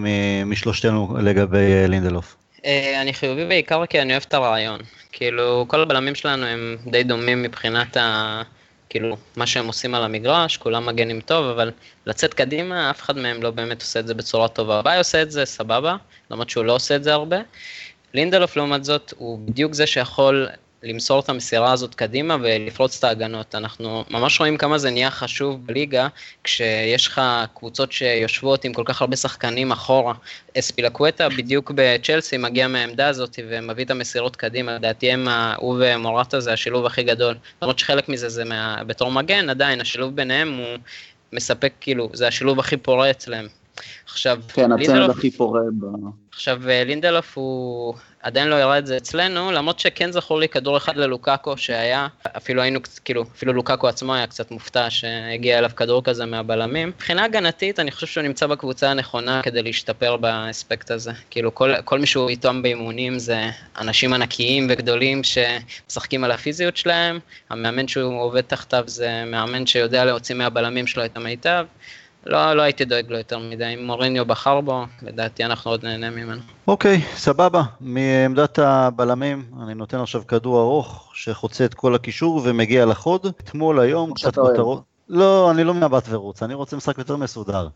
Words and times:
משלושתנו 0.46 1.18
לגבי 1.22 1.88
לינדלוף. 1.88 2.36
אני 3.02 3.14
חיובי 3.14 3.46
בעיקר 3.46 3.86
כי 3.86 4.02
אני 4.02 4.12
אוהב 4.12 4.24
את 4.28 4.34
הרעיון. 4.34 4.80
כאילו, 5.12 5.66
כל 5.68 5.82
הבלמים 5.82 6.16
שלנו 6.16 6.46
הם 6.46 6.78
די 6.92 7.04
דומים 7.04 7.42
מבחינת 7.44 7.98
ה... 7.98 8.42
כאילו, 8.90 9.18
מה 9.36 9.48
שהם 9.48 9.68
עושים 9.68 9.96
על 9.96 10.04
המגרש, 10.04 10.58
כולם 10.58 10.86
מגנים 10.86 11.22
טוב, 11.22 11.46
אבל 11.46 11.72
לצאת 12.06 12.34
קדימה, 12.34 12.90
אף 12.90 13.02
אחד 13.02 13.18
מהם 13.18 13.44
לא 13.44 13.52
באמת 13.52 13.82
עושה 13.82 14.00
את 14.00 14.08
זה 14.08 14.14
בצורה 14.14 14.48
טובה. 14.48 14.82
ביי 14.82 14.98
עושה 14.98 15.22
את 15.22 15.32
זה, 15.32 15.46
סבבה, 15.46 15.96
למרות 16.32 16.50
שהוא 16.50 16.66
לא 16.66 16.76
עושה 16.76 16.96
את 16.96 17.04
זה 17.04 17.14
הרבה. 17.14 17.38
לינדלוף, 18.14 18.58
לעומת 18.58 18.84
זאת, 18.84 19.14
הוא 19.18 19.40
בדיוק 19.40 19.74
זה 19.74 19.88
שיכול 19.88 20.48
למסור 20.84 21.20
את 21.20 21.30
המסירה 21.30 21.72
הזאת 21.72 21.96
קדימה 21.96 22.38
ולפרוץ 22.42 22.98
את 22.98 23.04
ההגנות. 23.04 23.56
אנחנו 23.56 24.04
ממש 24.10 24.40
רואים 24.40 24.58
כמה 24.58 24.78
זה 24.78 24.92
נהיה 24.92 25.12
חשוב 25.12 25.68
בליגה, 25.68 26.08
כשיש 26.44 27.08
לך 27.08 27.22
קבוצות 27.54 27.92
שיושבות 27.92 28.66
עם 28.66 28.74
כל 28.74 28.84
כך 28.86 29.02
הרבה 29.02 29.16
שחקנים 29.16 29.72
אחורה. 29.72 30.14
אספילקווטה 30.60 31.30
בדיוק 31.30 31.72
בצ'לסי 31.76 32.38
מגיע 32.38 32.68
מהעמדה 32.68 33.08
הזאת 33.08 33.40
ומביא 33.50 33.86
את 33.86 33.92
המסירות 33.92 34.36
קדימה, 34.36 34.76
לדעתי 34.76 35.12
הם, 35.12 35.28
הוא 35.58 35.76
ומורטה 35.80 36.40
זה 36.40 36.54
השילוב 36.54 36.86
הכי 36.86 37.04
גדול. 37.04 37.36
למרות 37.62 37.80
שחלק 37.80 38.10
מזה 38.10 38.30
זה 38.30 38.46
מה, 38.46 38.84
בתור 38.88 39.12
מגן, 39.12 39.50
עדיין 39.50 39.82
השילוב 39.82 40.16
ביניהם 40.16 40.58
הוא 40.58 40.78
מספק, 41.34 41.74
כאילו, 41.82 42.10
זה 42.14 42.28
השילוב 42.28 42.60
הכי 42.60 42.78
פורה 42.78 43.12
אצלם. 43.12 43.48
עכשיו, 44.06 44.40
כן, 44.54 44.72
הצמד 44.72 45.10
הכי 45.10 45.32
פורה 45.32 45.62
ב... 45.80 45.86
עכשיו, 46.32 46.70
אה, 46.70 46.84
לינדלוף 46.84 47.38
הוא 47.38 47.94
עדיין 48.22 48.48
לא 48.48 48.56
הראה 48.56 48.78
את 48.78 48.88
זה 48.88 48.98
אצלנו, 48.98 49.52
למרות 49.52 49.80
שכן 49.80 50.12
זכור 50.12 50.40
לי 50.40 50.50
כדור 50.50 50.78
אחד 50.78 50.98
ללוקאקו 50.98 51.58
שהיה, 51.58 52.08
אפילו 52.38 52.62
היינו, 52.62 52.80
כאילו, 53.06 53.26
אפילו 53.36 53.54
לוקאקו 53.54 53.88
עצמו 53.88 54.16
היה 54.16 54.28
קצת 54.28 54.52
מופתע 54.52 54.90
שהגיע 54.90 55.58
אליו 55.58 55.70
כדור 55.76 56.04
כזה 56.04 56.26
מהבלמים. 56.26 56.88
מבחינה 56.88 57.24
הגנתית, 57.24 57.80
אני 57.80 57.92
חושב 57.92 58.08
שהוא 58.08 58.24
נמצא 58.24 58.48
בקבוצה 58.48 58.92
הנכונה 58.92 59.42
כדי 59.44 59.64
להשתפר 59.64 60.18
באספקט 60.18 60.92
הזה. 60.92 61.12
כאילו, 61.30 61.56
כל, 61.56 61.82
כל 61.86 62.00
מי 62.00 62.08
שהוא 62.08 62.30
איתם 62.30 62.62
באימונים 62.62 63.20
זה 63.20 63.50
אנשים 63.78 64.14
ענקיים 64.14 64.68
וגדולים 64.70 65.22
שמשחקים 65.24 66.24
על 66.24 66.32
הפיזיות 66.32 66.78
שלהם, 66.78 67.20
המאמן 67.50 67.88
שהוא 67.88 68.22
עובד 68.22 68.42
תחתיו 68.42 68.84
זה 68.88 69.24
מאמן 69.26 69.66
שיודע 69.66 70.06
להוציא 70.06 70.36
מהבלמים 70.36 70.88
שלו 70.88 71.06
את 71.06 71.18
המיטב. 71.18 71.66
לא, 72.26 72.54
לא 72.54 72.62
הייתי 72.62 72.86
דואג 72.86 73.12
לו 73.12 73.18
יותר 73.18 73.40
מדי, 73.40 73.74
אם 73.74 73.86
מוריניו 73.86 74.26
בחר 74.26 74.62
בו, 74.62 74.86
לדעתי 75.02 75.46
אנחנו 75.46 75.72
עוד 75.72 75.86
נהנה 75.86 76.10
ממנו. 76.10 76.42
אוקיי, 76.68 77.02
סבבה. 77.16 77.62
מעמדת 77.82 78.60
הבלמים, 78.60 79.44
אני 79.64 79.76
נותן 79.76 80.00
עכשיו 80.00 80.28
כדור 80.28 80.62
ארוך 80.62 81.12
שחוצה 81.14 81.66
את 81.66 81.74
כל 81.74 81.96
הקישור 81.96 82.42
ומגיע 82.44 82.86
לחוד. 82.86 83.26
אתמול 83.26 83.80
היום 83.80 84.14
קצת 84.14 84.36
כותרות. 84.36 84.89
לא, 85.10 85.52
אני 85.52 85.64
לא 85.64 85.74
מהבת 85.74 86.04
ורוץ, 86.10 86.44
אני 86.44 86.54
רוצה 86.54 86.78
משחק 86.78 86.98
יותר 86.98 87.16
מסודר. 87.16 87.68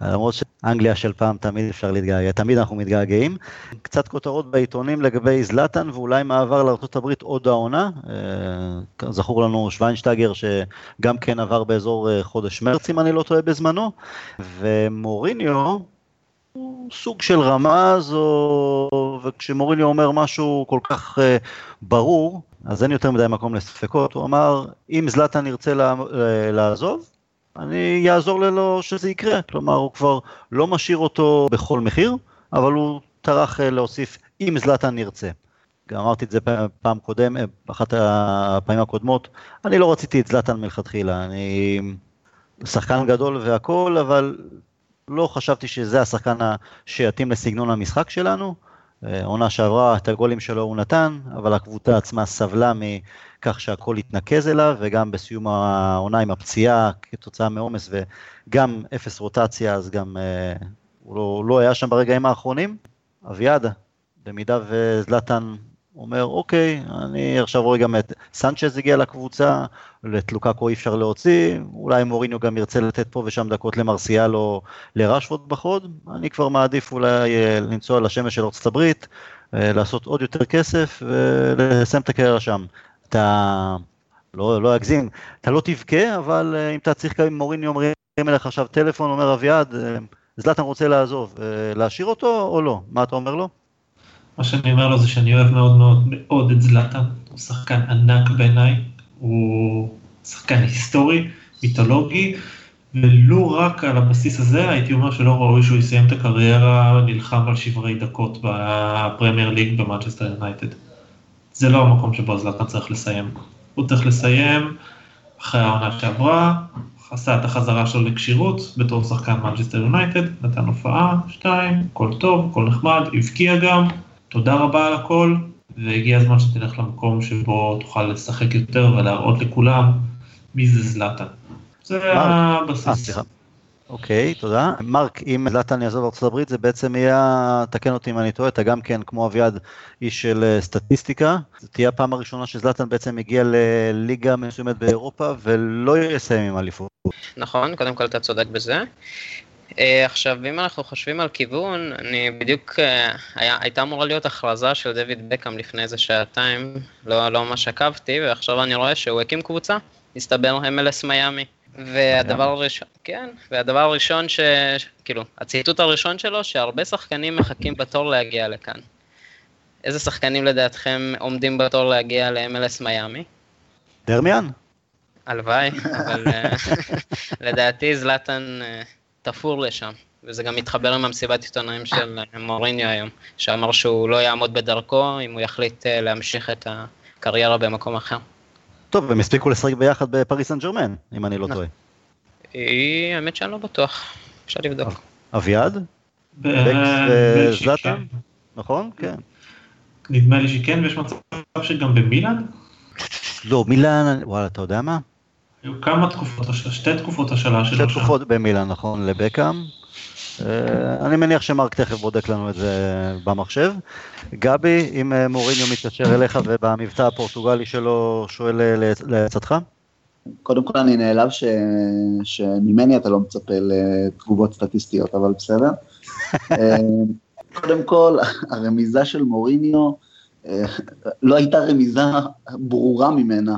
למרות 0.00 0.34
שאנגליה 0.34 0.94
של 0.94 1.12
פעם 1.12 1.36
תמיד 1.36 1.68
אפשר 1.68 1.90
להתגעגע, 1.90 2.32
תמיד 2.32 2.58
אנחנו 2.58 2.76
מתגעגעים. 2.76 3.36
קצת 3.82 4.08
כותרות 4.08 4.50
בעיתונים 4.50 5.02
לגבי 5.02 5.44
זלאטן 5.44 5.90
ואולי 5.90 6.22
מעבר 6.22 6.62
לארה"ב 6.62 7.08
עוד 7.22 7.48
העונה. 7.48 7.90
אה, 9.02 9.12
זכור 9.12 9.42
לנו 9.42 9.70
שוויינשטגר 9.70 10.32
שגם 10.32 11.18
כן 11.18 11.40
עבר 11.40 11.64
באזור 11.64 12.10
אה, 12.10 12.22
חודש 12.22 12.62
מרץ, 12.62 12.90
אם 12.90 13.00
אני 13.00 13.12
לא 13.12 13.22
טועה 13.22 13.42
בזמנו. 13.42 13.92
ומוריניו, 14.58 15.78
הוא 16.52 16.90
סוג 16.92 17.22
של 17.22 17.40
רמז, 17.40 18.12
או... 18.12 19.20
וכשמוריניו 19.24 19.86
אומר 19.86 20.10
משהו 20.10 20.64
כל 20.68 20.80
כך 20.84 21.18
uh, 21.18 21.22
ברור, 21.82 22.42
אז 22.66 22.82
אין 22.82 22.92
יותר 22.92 23.10
מדי 23.10 23.26
מקום 23.28 23.54
לספקות, 23.54 24.12
הוא 24.12 24.24
אמר, 24.24 24.64
אם 24.90 25.06
זלאטן 25.08 25.46
ירצה 25.46 25.74
לעזוב, 26.52 27.10
אני 27.56 28.10
אעזור 28.10 28.40
לו 28.40 28.82
שזה 28.82 29.10
יקרה, 29.10 29.42
כלומר 29.42 29.74
הוא 29.74 29.92
כבר 29.92 30.18
לא 30.52 30.66
משאיר 30.66 30.98
אותו 30.98 31.48
בכל 31.50 31.80
מחיר, 31.80 32.16
אבל 32.52 32.72
הוא 32.72 33.00
טרח 33.20 33.60
להוסיף 33.60 34.18
אם 34.40 34.54
זלאטן 34.58 34.98
ירצה. 34.98 35.30
גם 35.88 36.00
אמרתי 36.00 36.24
את 36.24 36.30
זה 36.30 36.38
פעם 36.82 36.98
קודם, 36.98 37.36
באחת 37.66 37.94
הפעמים 37.96 38.82
הקודמות, 38.82 39.28
אני 39.64 39.78
לא 39.78 39.92
רציתי 39.92 40.20
את 40.20 40.26
זלאטן 40.26 40.60
מלכתחילה, 40.60 41.24
אני 41.24 41.80
שחקן 42.64 43.06
גדול 43.06 43.36
והכל, 43.36 43.96
אבל 44.00 44.38
לא 45.08 45.26
חשבתי 45.26 45.68
שזה 45.68 46.00
השחקן 46.00 46.36
שיתאים 46.86 47.30
לסגנון 47.30 47.70
המשחק 47.70 48.10
שלנו. 48.10 48.54
אה, 49.06 49.24
עונה 49.24 49.50
שעברה, 49.50 49.96
את 49.96 50.08
הגולים 50.08 50.40
שלו 50.40 50.62
הוא 50.62 50.76
נתן, 50.76 51.20
אבל 51.34 51.52
הקבוצה 51.52 51.96
עצמה 51.96 52.26
סבלה 52.26 52.72
מכך 52.74 53.60
שהכל 53.60 53.96
התנקז 53.96 54.48
אליו, 54.48 54.76
וגם 54.80 55.10
בסיום 55.10 55.46
העונה 55.46 56.18
עם 56.18 56.30
הפציעה 56.30 56.90
כתוצאה 57.02 57.48
מעומס 57.48 57.90
וגם 57.90 58.82
אפס 58.94 59.20
רוטציה, 59.20 59.74
אז 59.74 59.90
גם 59.90 60.16
אה, 60.16 60.66
הוא 61.02 61.16
לא, 61.16 61.44
לא 61.46 61.58
היה 61.58 61.74
שם 61.74 61.90
ברגעים 61.90 62.26
האחרונים. 62.26 62.76
אביעד, 63.30 63.66
במידה 64.24 64.60
וזלטן 64.68 65.54
אומר, 65.96 66.24
אוקיי, 66.24 66.82
אני 67.02 67.40
עכשיו 67.40 67.62
רואה 67.62 67.78
גם 67.78 67.96
את 67.96 68.12
סנצ'ז 68.34 68.78
הגיע 68.78 68.96
לקבוצה, 68.96 69.64
את 70.18 70.32
לוקאקו 70.32 70.68
אי 70.68 70.74
אפשר 70.74 70.96
להוציא, 70.96 71.58
אולי 71.74 72.04
מוריניו 72.04 72.40
גם 72.40 72.56
ירצה 72.56 72.80
לתת 72.80 73.06
פה 73.10 73.22
ושם 73.26 73.48
דקות 73.48 73.76
למרסיאל 73.76 74.36
או 74.36 74.62
לרשפורד 74.96 75.48
בחוד, 75.48 75.98
אני 76.14 76.30
כבר 76.30 76.48
מעדיף 76.48 76.92
אולי 76.92 77.36
אה, 77.36 77.60
לנסוע 77.60 78.00
לשמש 78.00 78.34
של 78.34 78.44
ארצות 78.44 78.66
הברית, 78.66 79.08
אה, 79.54 79.72
לעשות 79.72 80.06
עוד 80.06 80.22
יותר 80.22 80.44
כסף 80.44 81.02
ולסיים 81.06 82.02
את 82.02 82.08
הקריירה 82.08 82.40
שם. 82.40 82.64
אתה, 83.08 83.76
לא, 84.34 84.62
לא 84.62 84.76
אגזים, 84.76 85.08
אתה 85.40 85.50
לא 85.50 85.60
תבכה, 85.60 86.16
אבל 86.16 86.54
אה, 86.56 86.70
אם 86.70 86.78
אתה 86.78 86.94
צריך, 86.94 87.20
אם 87.20 87.38
מוריניו 87.38 87.68
אומרים 87.68 87.94
אליך 88.18 88.46
עכשיו 88.46 88.66
טלפון, 88.66 89.10
אומר 89.10 89.34
אביעד, 89.34 89.74
זלטן 90.36 90.62
רוצה 90.62 90.88
לעזוב, 90.88 91.34
להשאיר 91.74 92.06
אותו 92.06 92.40
או 92.40 92.62
לא? 92.62 92.80
מה 92.90 93.02
אתה 93.02 93.16
אומר 93.16 93.34
לו? 93.34 93.63
מה 94.38 94.44
שאני 94.44 94.72
אומר 94.72 94.88
לו 94.88 94.98
זה 94.98 95.08
שאני 95.08 95.34
אוהב 95.34 95.50
מאוד 95.50 95.76
מאוד 95.76 96.04
מאוד 96.08 96.50
את 96.50 96.62
זלאטן, 96.62 97.04
הוא 97.30 97.38
שחקן 97.38 97.80
ענק 97.80 98.30
בעיניי, 98.30 98.74
הוא 99.18 99.88
שחקן 100.24 100.62
היסטורי, 100.62 101.28
מיתולוגי, 101.62 102.34
ולו 102.94 103.50
רק 103.50 103.84
על 103.84 103.96
הבסיס 103.96 104.40
הזה 104.40 104.70
הייתי 104.70 104.92
אומר 104.92 105.10
שלא 105.10 105.32
ראוי 105.32 105.62
שהוא 105.62 105.78
יסיים 105.78 106.06
את 106.06 106.12
הקריירה 106.12 107.00
נלחם 107.06 107.48
על 107.48 107.56
שברי 107.56 107.94
דקות 107.94 108.38
בפרמייר 108.42 109.50
ליג 109.50 109.80
במנצ'סטר 109.80 110.24
יונייטד. 110.24 110.68
זה 111.52 111.68
לא 111.68 111.82
המקום 111.82 112.14
שבו 112.14 112.38
זלאטן 112.38 112.64
צריך 112.64 112.90
לסיים. 112.90 113.30
הוא 113.74 113.88
צריך 113.88 114.06
לסיים 114.06 114.76
אחרי 115.40 115.60
העונה 115.60 116.00
שעברה, 116.00 116.54
עשה 117.10 117.38
את 117.38 117.44
החזרה 117.44 117.86
שלו 117.86 118.02
לכשירות 118.02 118.74
בתור 118.76 119.04
שחקן 119.04 119.34
מנצ'סטר 119.42 119.78
יונייטד, 119.78 120.22
נתן 120.42 120.64
הופעה, 120.64 121.16
שתיים, 121.28 121.74
הכל 121.92 122.10
טוב, 122.20 122.50
הכל 122.50 122.64
נחמד, 122.64 123.02
הבקיע 123.12 123.56
גם, 123.56 123.88
תודה 124.34 124.54
רבה 124.54 124.86
על 124.86 124.94
הכל, 124.94 125.36
והגיע 125.76 126.18
הזמן 126.18 126.38
שתלך 126.38 126.78
למקום 126.78 127.22
שבו 127.22 127.78
תוכל 127.80 128.02
לשחק 128.02 128.54
יותר 128.54 128.92
ולהראות 128.96 129.40
לכולם 129.40 129.92
מי 130.54 130.66
זה 130.66 130.82
זלאטן. 130.82 131.24
זה 131.84 132.12
הבסיס. 132.12 133.18
אה, 133.18 133.22
אוקיי, 133.88 134.34
תודה. 134.34 134.72
מרק, 134.80 135.22
אם 135.26 135.46
זלאטן 135.50 135.82
יעזוב 135.82 136.14
הברית, 136.22 136.48
זה 136.48 136.58
בעצם 136.58 136.96
יהיה, 136.96 137.64
תקן 137.70 137.92
אותי 137.92 138.10
אם 138.10 138.18
אני 138.18 138.32
טועה, 138.32 138.48
אתה 138.48 138.62
גם 138.62 138.80
כן, 138.80 139.00
כמו 139.06 139.26
אביעד, 139.26 139.58
איש 140.02 140.22
של 140.22 140.44
אה, 140.44 140.60
סטטיסטיקה. 140.60 141.36
זו 141.60 141.68
תהיה 141.68 141.88
הפעם 141.88 142.12
הראשונה 142.12 142.46
שזלאטן 142.46 142.88
בעצם 142.88 143.18
הגיע 143.18 143.42
לליגה 143.46 144.36
מסוימת 144.36 144.78
באירופה 144.78 145.32
ולא 145.42 145.98
יסיים 145.98 146.52
עם 146.52 146.58
אליפות. 146.58 146.88
נכון, 147.36 147.76
קודם 147.76 147.94
כל 147.94 148.04
אתה 148.04 148.20
צודק 148.20 148.46
בזה. 148.46 148.82
Uh, 149.70 149.76
עכשיו, 150.04 150.38
אם 150.48 150.60
אנחנו 150.60 150.84
חושבים 150.84 151.20
על 151.20 151.28
כיוון, 151.28 151.92
אני 151.98 152.30
בדיוק, 152.30 152.72
uh, 152.72 153.18
היה, 153.34 153.58
הייתה 153.60 153.82
אמורה 153.82 154.06
להיות 154.06 154.26
הכרזה 154.26 154.74
של 154.74 154.92
דויד 154.92 155.28
בקאם 155.28 155.58
לפני 155.58 155.82
איזה 155.82 155.98
שעתיים, 155.98 156.74
לא, 157.06 157.28
לא 157.28 157.44
ממש 157.44 157.68
עקבתי, 157.68 158.20
ועכשיו 158.20 158.62
אני 158.62 158.74
רואה 158.74 158.94
שהוא 158.94 159.20
הקים 159.20 159.42
קבוצה, 159.42 159.76
מסתבר 160.16 160.58
MLS 160.58 161.06
מיאמי. 161.06 161.44
והדבר 161.78 162.50
הראשון, 162.50 162.88
כן, 163.04 163.30
והדבר 163.50 163.78
הראשון 163.78 164.28
ש... 164.28 164.40
כאילו, 165.04 165.24
הציטוט 165.38 165.80
הראשון 165.80 166.18
שלו, 166.18 166.44
שהרבה 166.44 166.84
שחקנים 166.84 167.36
מחכים 167.36 167.74
בתור 167.74 168.10
להגיע 168.10 168.48
לכאן. 168.48 168.80
איזה 169.84 169.98
שחקנים 169.98 170.44
לדעתכם 170.44 171.12
עומדים 171.18 171.58
בתור 171.58 171.84
להגיע 171.84 172.30
ל-MLS 172.30 172.84
מיאמי? 172.84 173.24
דרמיאן? 174.06 174.48
הלוואי, 175.26 175.70
אבל 176.06 176.24
אה, 176.26 176.50
לדעתי 177.46 177.96
זלאטן 177.96 178.60
תפור 179.24 179.60
לשם, 179.60 179.92
וזה 180.24 180.42
גם 180.42 180.56
מתחבר 180.56 180.92
עם 180.92 181.04
המסיבת 181.04 181.44
עיתונאים 181.44 181.86
של 181.86 182.18
מוריניו 182.38 182.88
היום, 182.88 183.08
שאמר 183.36 183.72
שהוא 183.72 184.08
לא 184.08 184.16
יעמוד 184.16 184.54
בדרכו 184.54 185.20
אם 185.20 185.32
הוא 185.32 185.40
יחליט 185.40 185.86
אה, 185.86 186.00
להמשיך 186.00 186.50
את 186.50 186.66
הקריירה 186.70 187.58
במקום 187.58 187.96
אחר. 187.96 188.18
טוב, 188.90 189.10
הם 189.10 189.20
הספיקו 189.20 189.50
לשחק 189.50 189.74
ביחד 189.74 190.10
בפריס 190.10 190.48
סן 190.48 190.58
ג'רמן, 190.58 190.94
אם 191.12 191.26
אני 191.26 191.38
לא 191.38 191.46
טועה. 191.46 191.66
האמת 193.14 193.36
שאני 193.36 193.50
לא 193.50 193.58
בטוח, 193.58 194.14
אפשר 194.46 194.60
לבדוק. 194.64 195.00
אביעד? 195.34 195.84
בקס 196.38 196.88
וזלאטן? 197.10 198.04
נכון? 198.56 198.90
כן. 198.96 199.14
נדמה 200.10 200.38
לי 200.38 200.48
שכן, 200.48 200.84
ויש 200.84 200.96
מצב 200.96 201.16
שגם 201.62 201.94
במילאן? 201.94 202.36
לא, 203.44 203.64
מילאן, 203.68 204.20
וואלה, 204.22 204.46
אתה 204.46 204.60
יודע 204.60 204.82
מה? 204.82 204.98
היו 205.64 205.80
כמה 205.80 206.10
תקופות, 206.10 206.46
שתי 206.52 206.96
תקופות 206.98 207.30
השאלה 207.30 207.64
שלו. 207.64 207.88
שתי 207.88 208.00
תקופות 208.00 208.28
במילאן, 208.28 208.68
נכון, 208.68 209.06
לבקאם. 209.06 209.64
אה, 210.40 211.06
אני 211.06 211.16
מניח 211.16 211.42
שמרק 211.42 211.74
תכף 211.74 212.00
בודק 212.00 212.28
לנו 212.28 212.50
את 212.50 212.54
זה 212.54 212.72
במחשב. 213.24 213.72
גבי, 214.34 214.90
אם 214.92 215.12
אה, 215.12 215.28
מוריניו 215.28 215.66
מתקשר 215.72 216.14
אליך 216.14 216.38
ובמבטא 216.44 217.02
הפורטוגלי 217.02 217.66
שלו 217.66 218.26
שואל 218.28 218.60
אה, 218.60 218.92
לעצתך? 219.06 219.54
קודם 220.42 220.64
כל 220.64 220.78
אני 220.78 220.96
נעלב 220.96 221.30
ש... 221.30 221.44
שממני 222.24 222.96
אתה 222.96 223.08
לא 223.08 223.20
מצפה 223.20 223.54
לתגובות 223.60 224.54
סטטיסטיות, 224.54 225.14
אבל 225.14 225.32
בסדר. 225.38 225.70
קודם 227.60 227.82
כל, 227.82 228.18
הרמיזה 228.50 229.04
של 229.04 229.22
מוריניו, 229.22 229.92
לא 231.22 231.34
הייתה 231.34 231.58
רמיזה 231.58 232.02
ברורה 232.50 233.10
ממנה. 233.10 233.56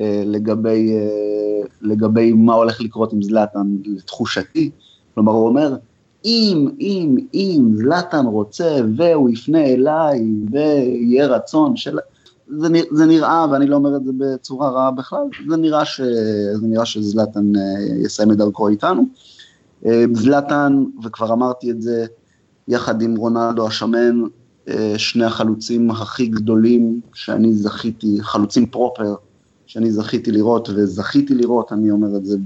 אה, 0.00 0.22
לגבי, 0.26 0.94
אה, 0.94 1.62
לגבי 1.82 2.32
מה 2.32 2.54
הולך 2.54 2.80
לקרות 2.80 3.12
עם 3.12 3.22
זלאטן, 3.22 3.76
לתחושתי. 3.84 4.70
כלומר, 5.14 5.32
הוא 5.32 5.48
אומר, 5.48 5.76
אם, 6.24 6.68
אם, 6.80 7.16
אם 7.34 7.70
זלאטן 7.74 8.26
רוצה 8.26 8.78
והוא 8.96 9.30
יפנה 9.30 9.64
אליי 9.64 10.24
ויהיה 10.50 11.26
רצון 11.26 11.76
של... 11.76 11.98
זה, 12.48 12.68
זה 12.90 13.06
נראה, 13.06 13.46
ואני 13.50 13.66
לא 13.66 13.76
אומר 13.76 13.96
את 13.96 14.04
זה 14.04 14.12
בצורה 14.18 14.70
רעה 14.70 14.90
בכלל, 14.90 15.24
זה 15.48 15.56
נראה, 15.56 15.84
ש, 15.84 16.00
זה 16.52 16.66
נראה 16.66 16.86
שזלאטן 16.86 17.56
אה, 17.56 17.62
יסיים 18.04 18.32
את 18.32 18.36
דרכו 18.36 18.68
איתנו. 18.68 19.02
זלאטן, 20.12 20.84
וכבר 21.04 21.32
אמרתי 21.32 21.70
את 21.70 21.82
זה, 21.82 22.06
יחד 22.68 23.02
עם 23.02 23.16
רונלדו 23.16 23.66
השמן, 23.66 24.22
שני 24.96 25.24
החלוצים 25.24 25.90
הכי 25.90 26.26
גדולים 26.26 27.00
שאני 27.14 27.52
זכיתי, 27.52 28.18
חלוצים 28.20 28.66
פרופר, 28.66 29.14
שאני 29.66 29.92
זכיתי 29.92 30.32
לראות, 30.32 30.68
וזכיתי 30.68 31.34
לראות, 31.34 31.72
אני 31.72 31.90
אומר 31.90 32.16
את 32.16 32.26
זה 32.26 32.36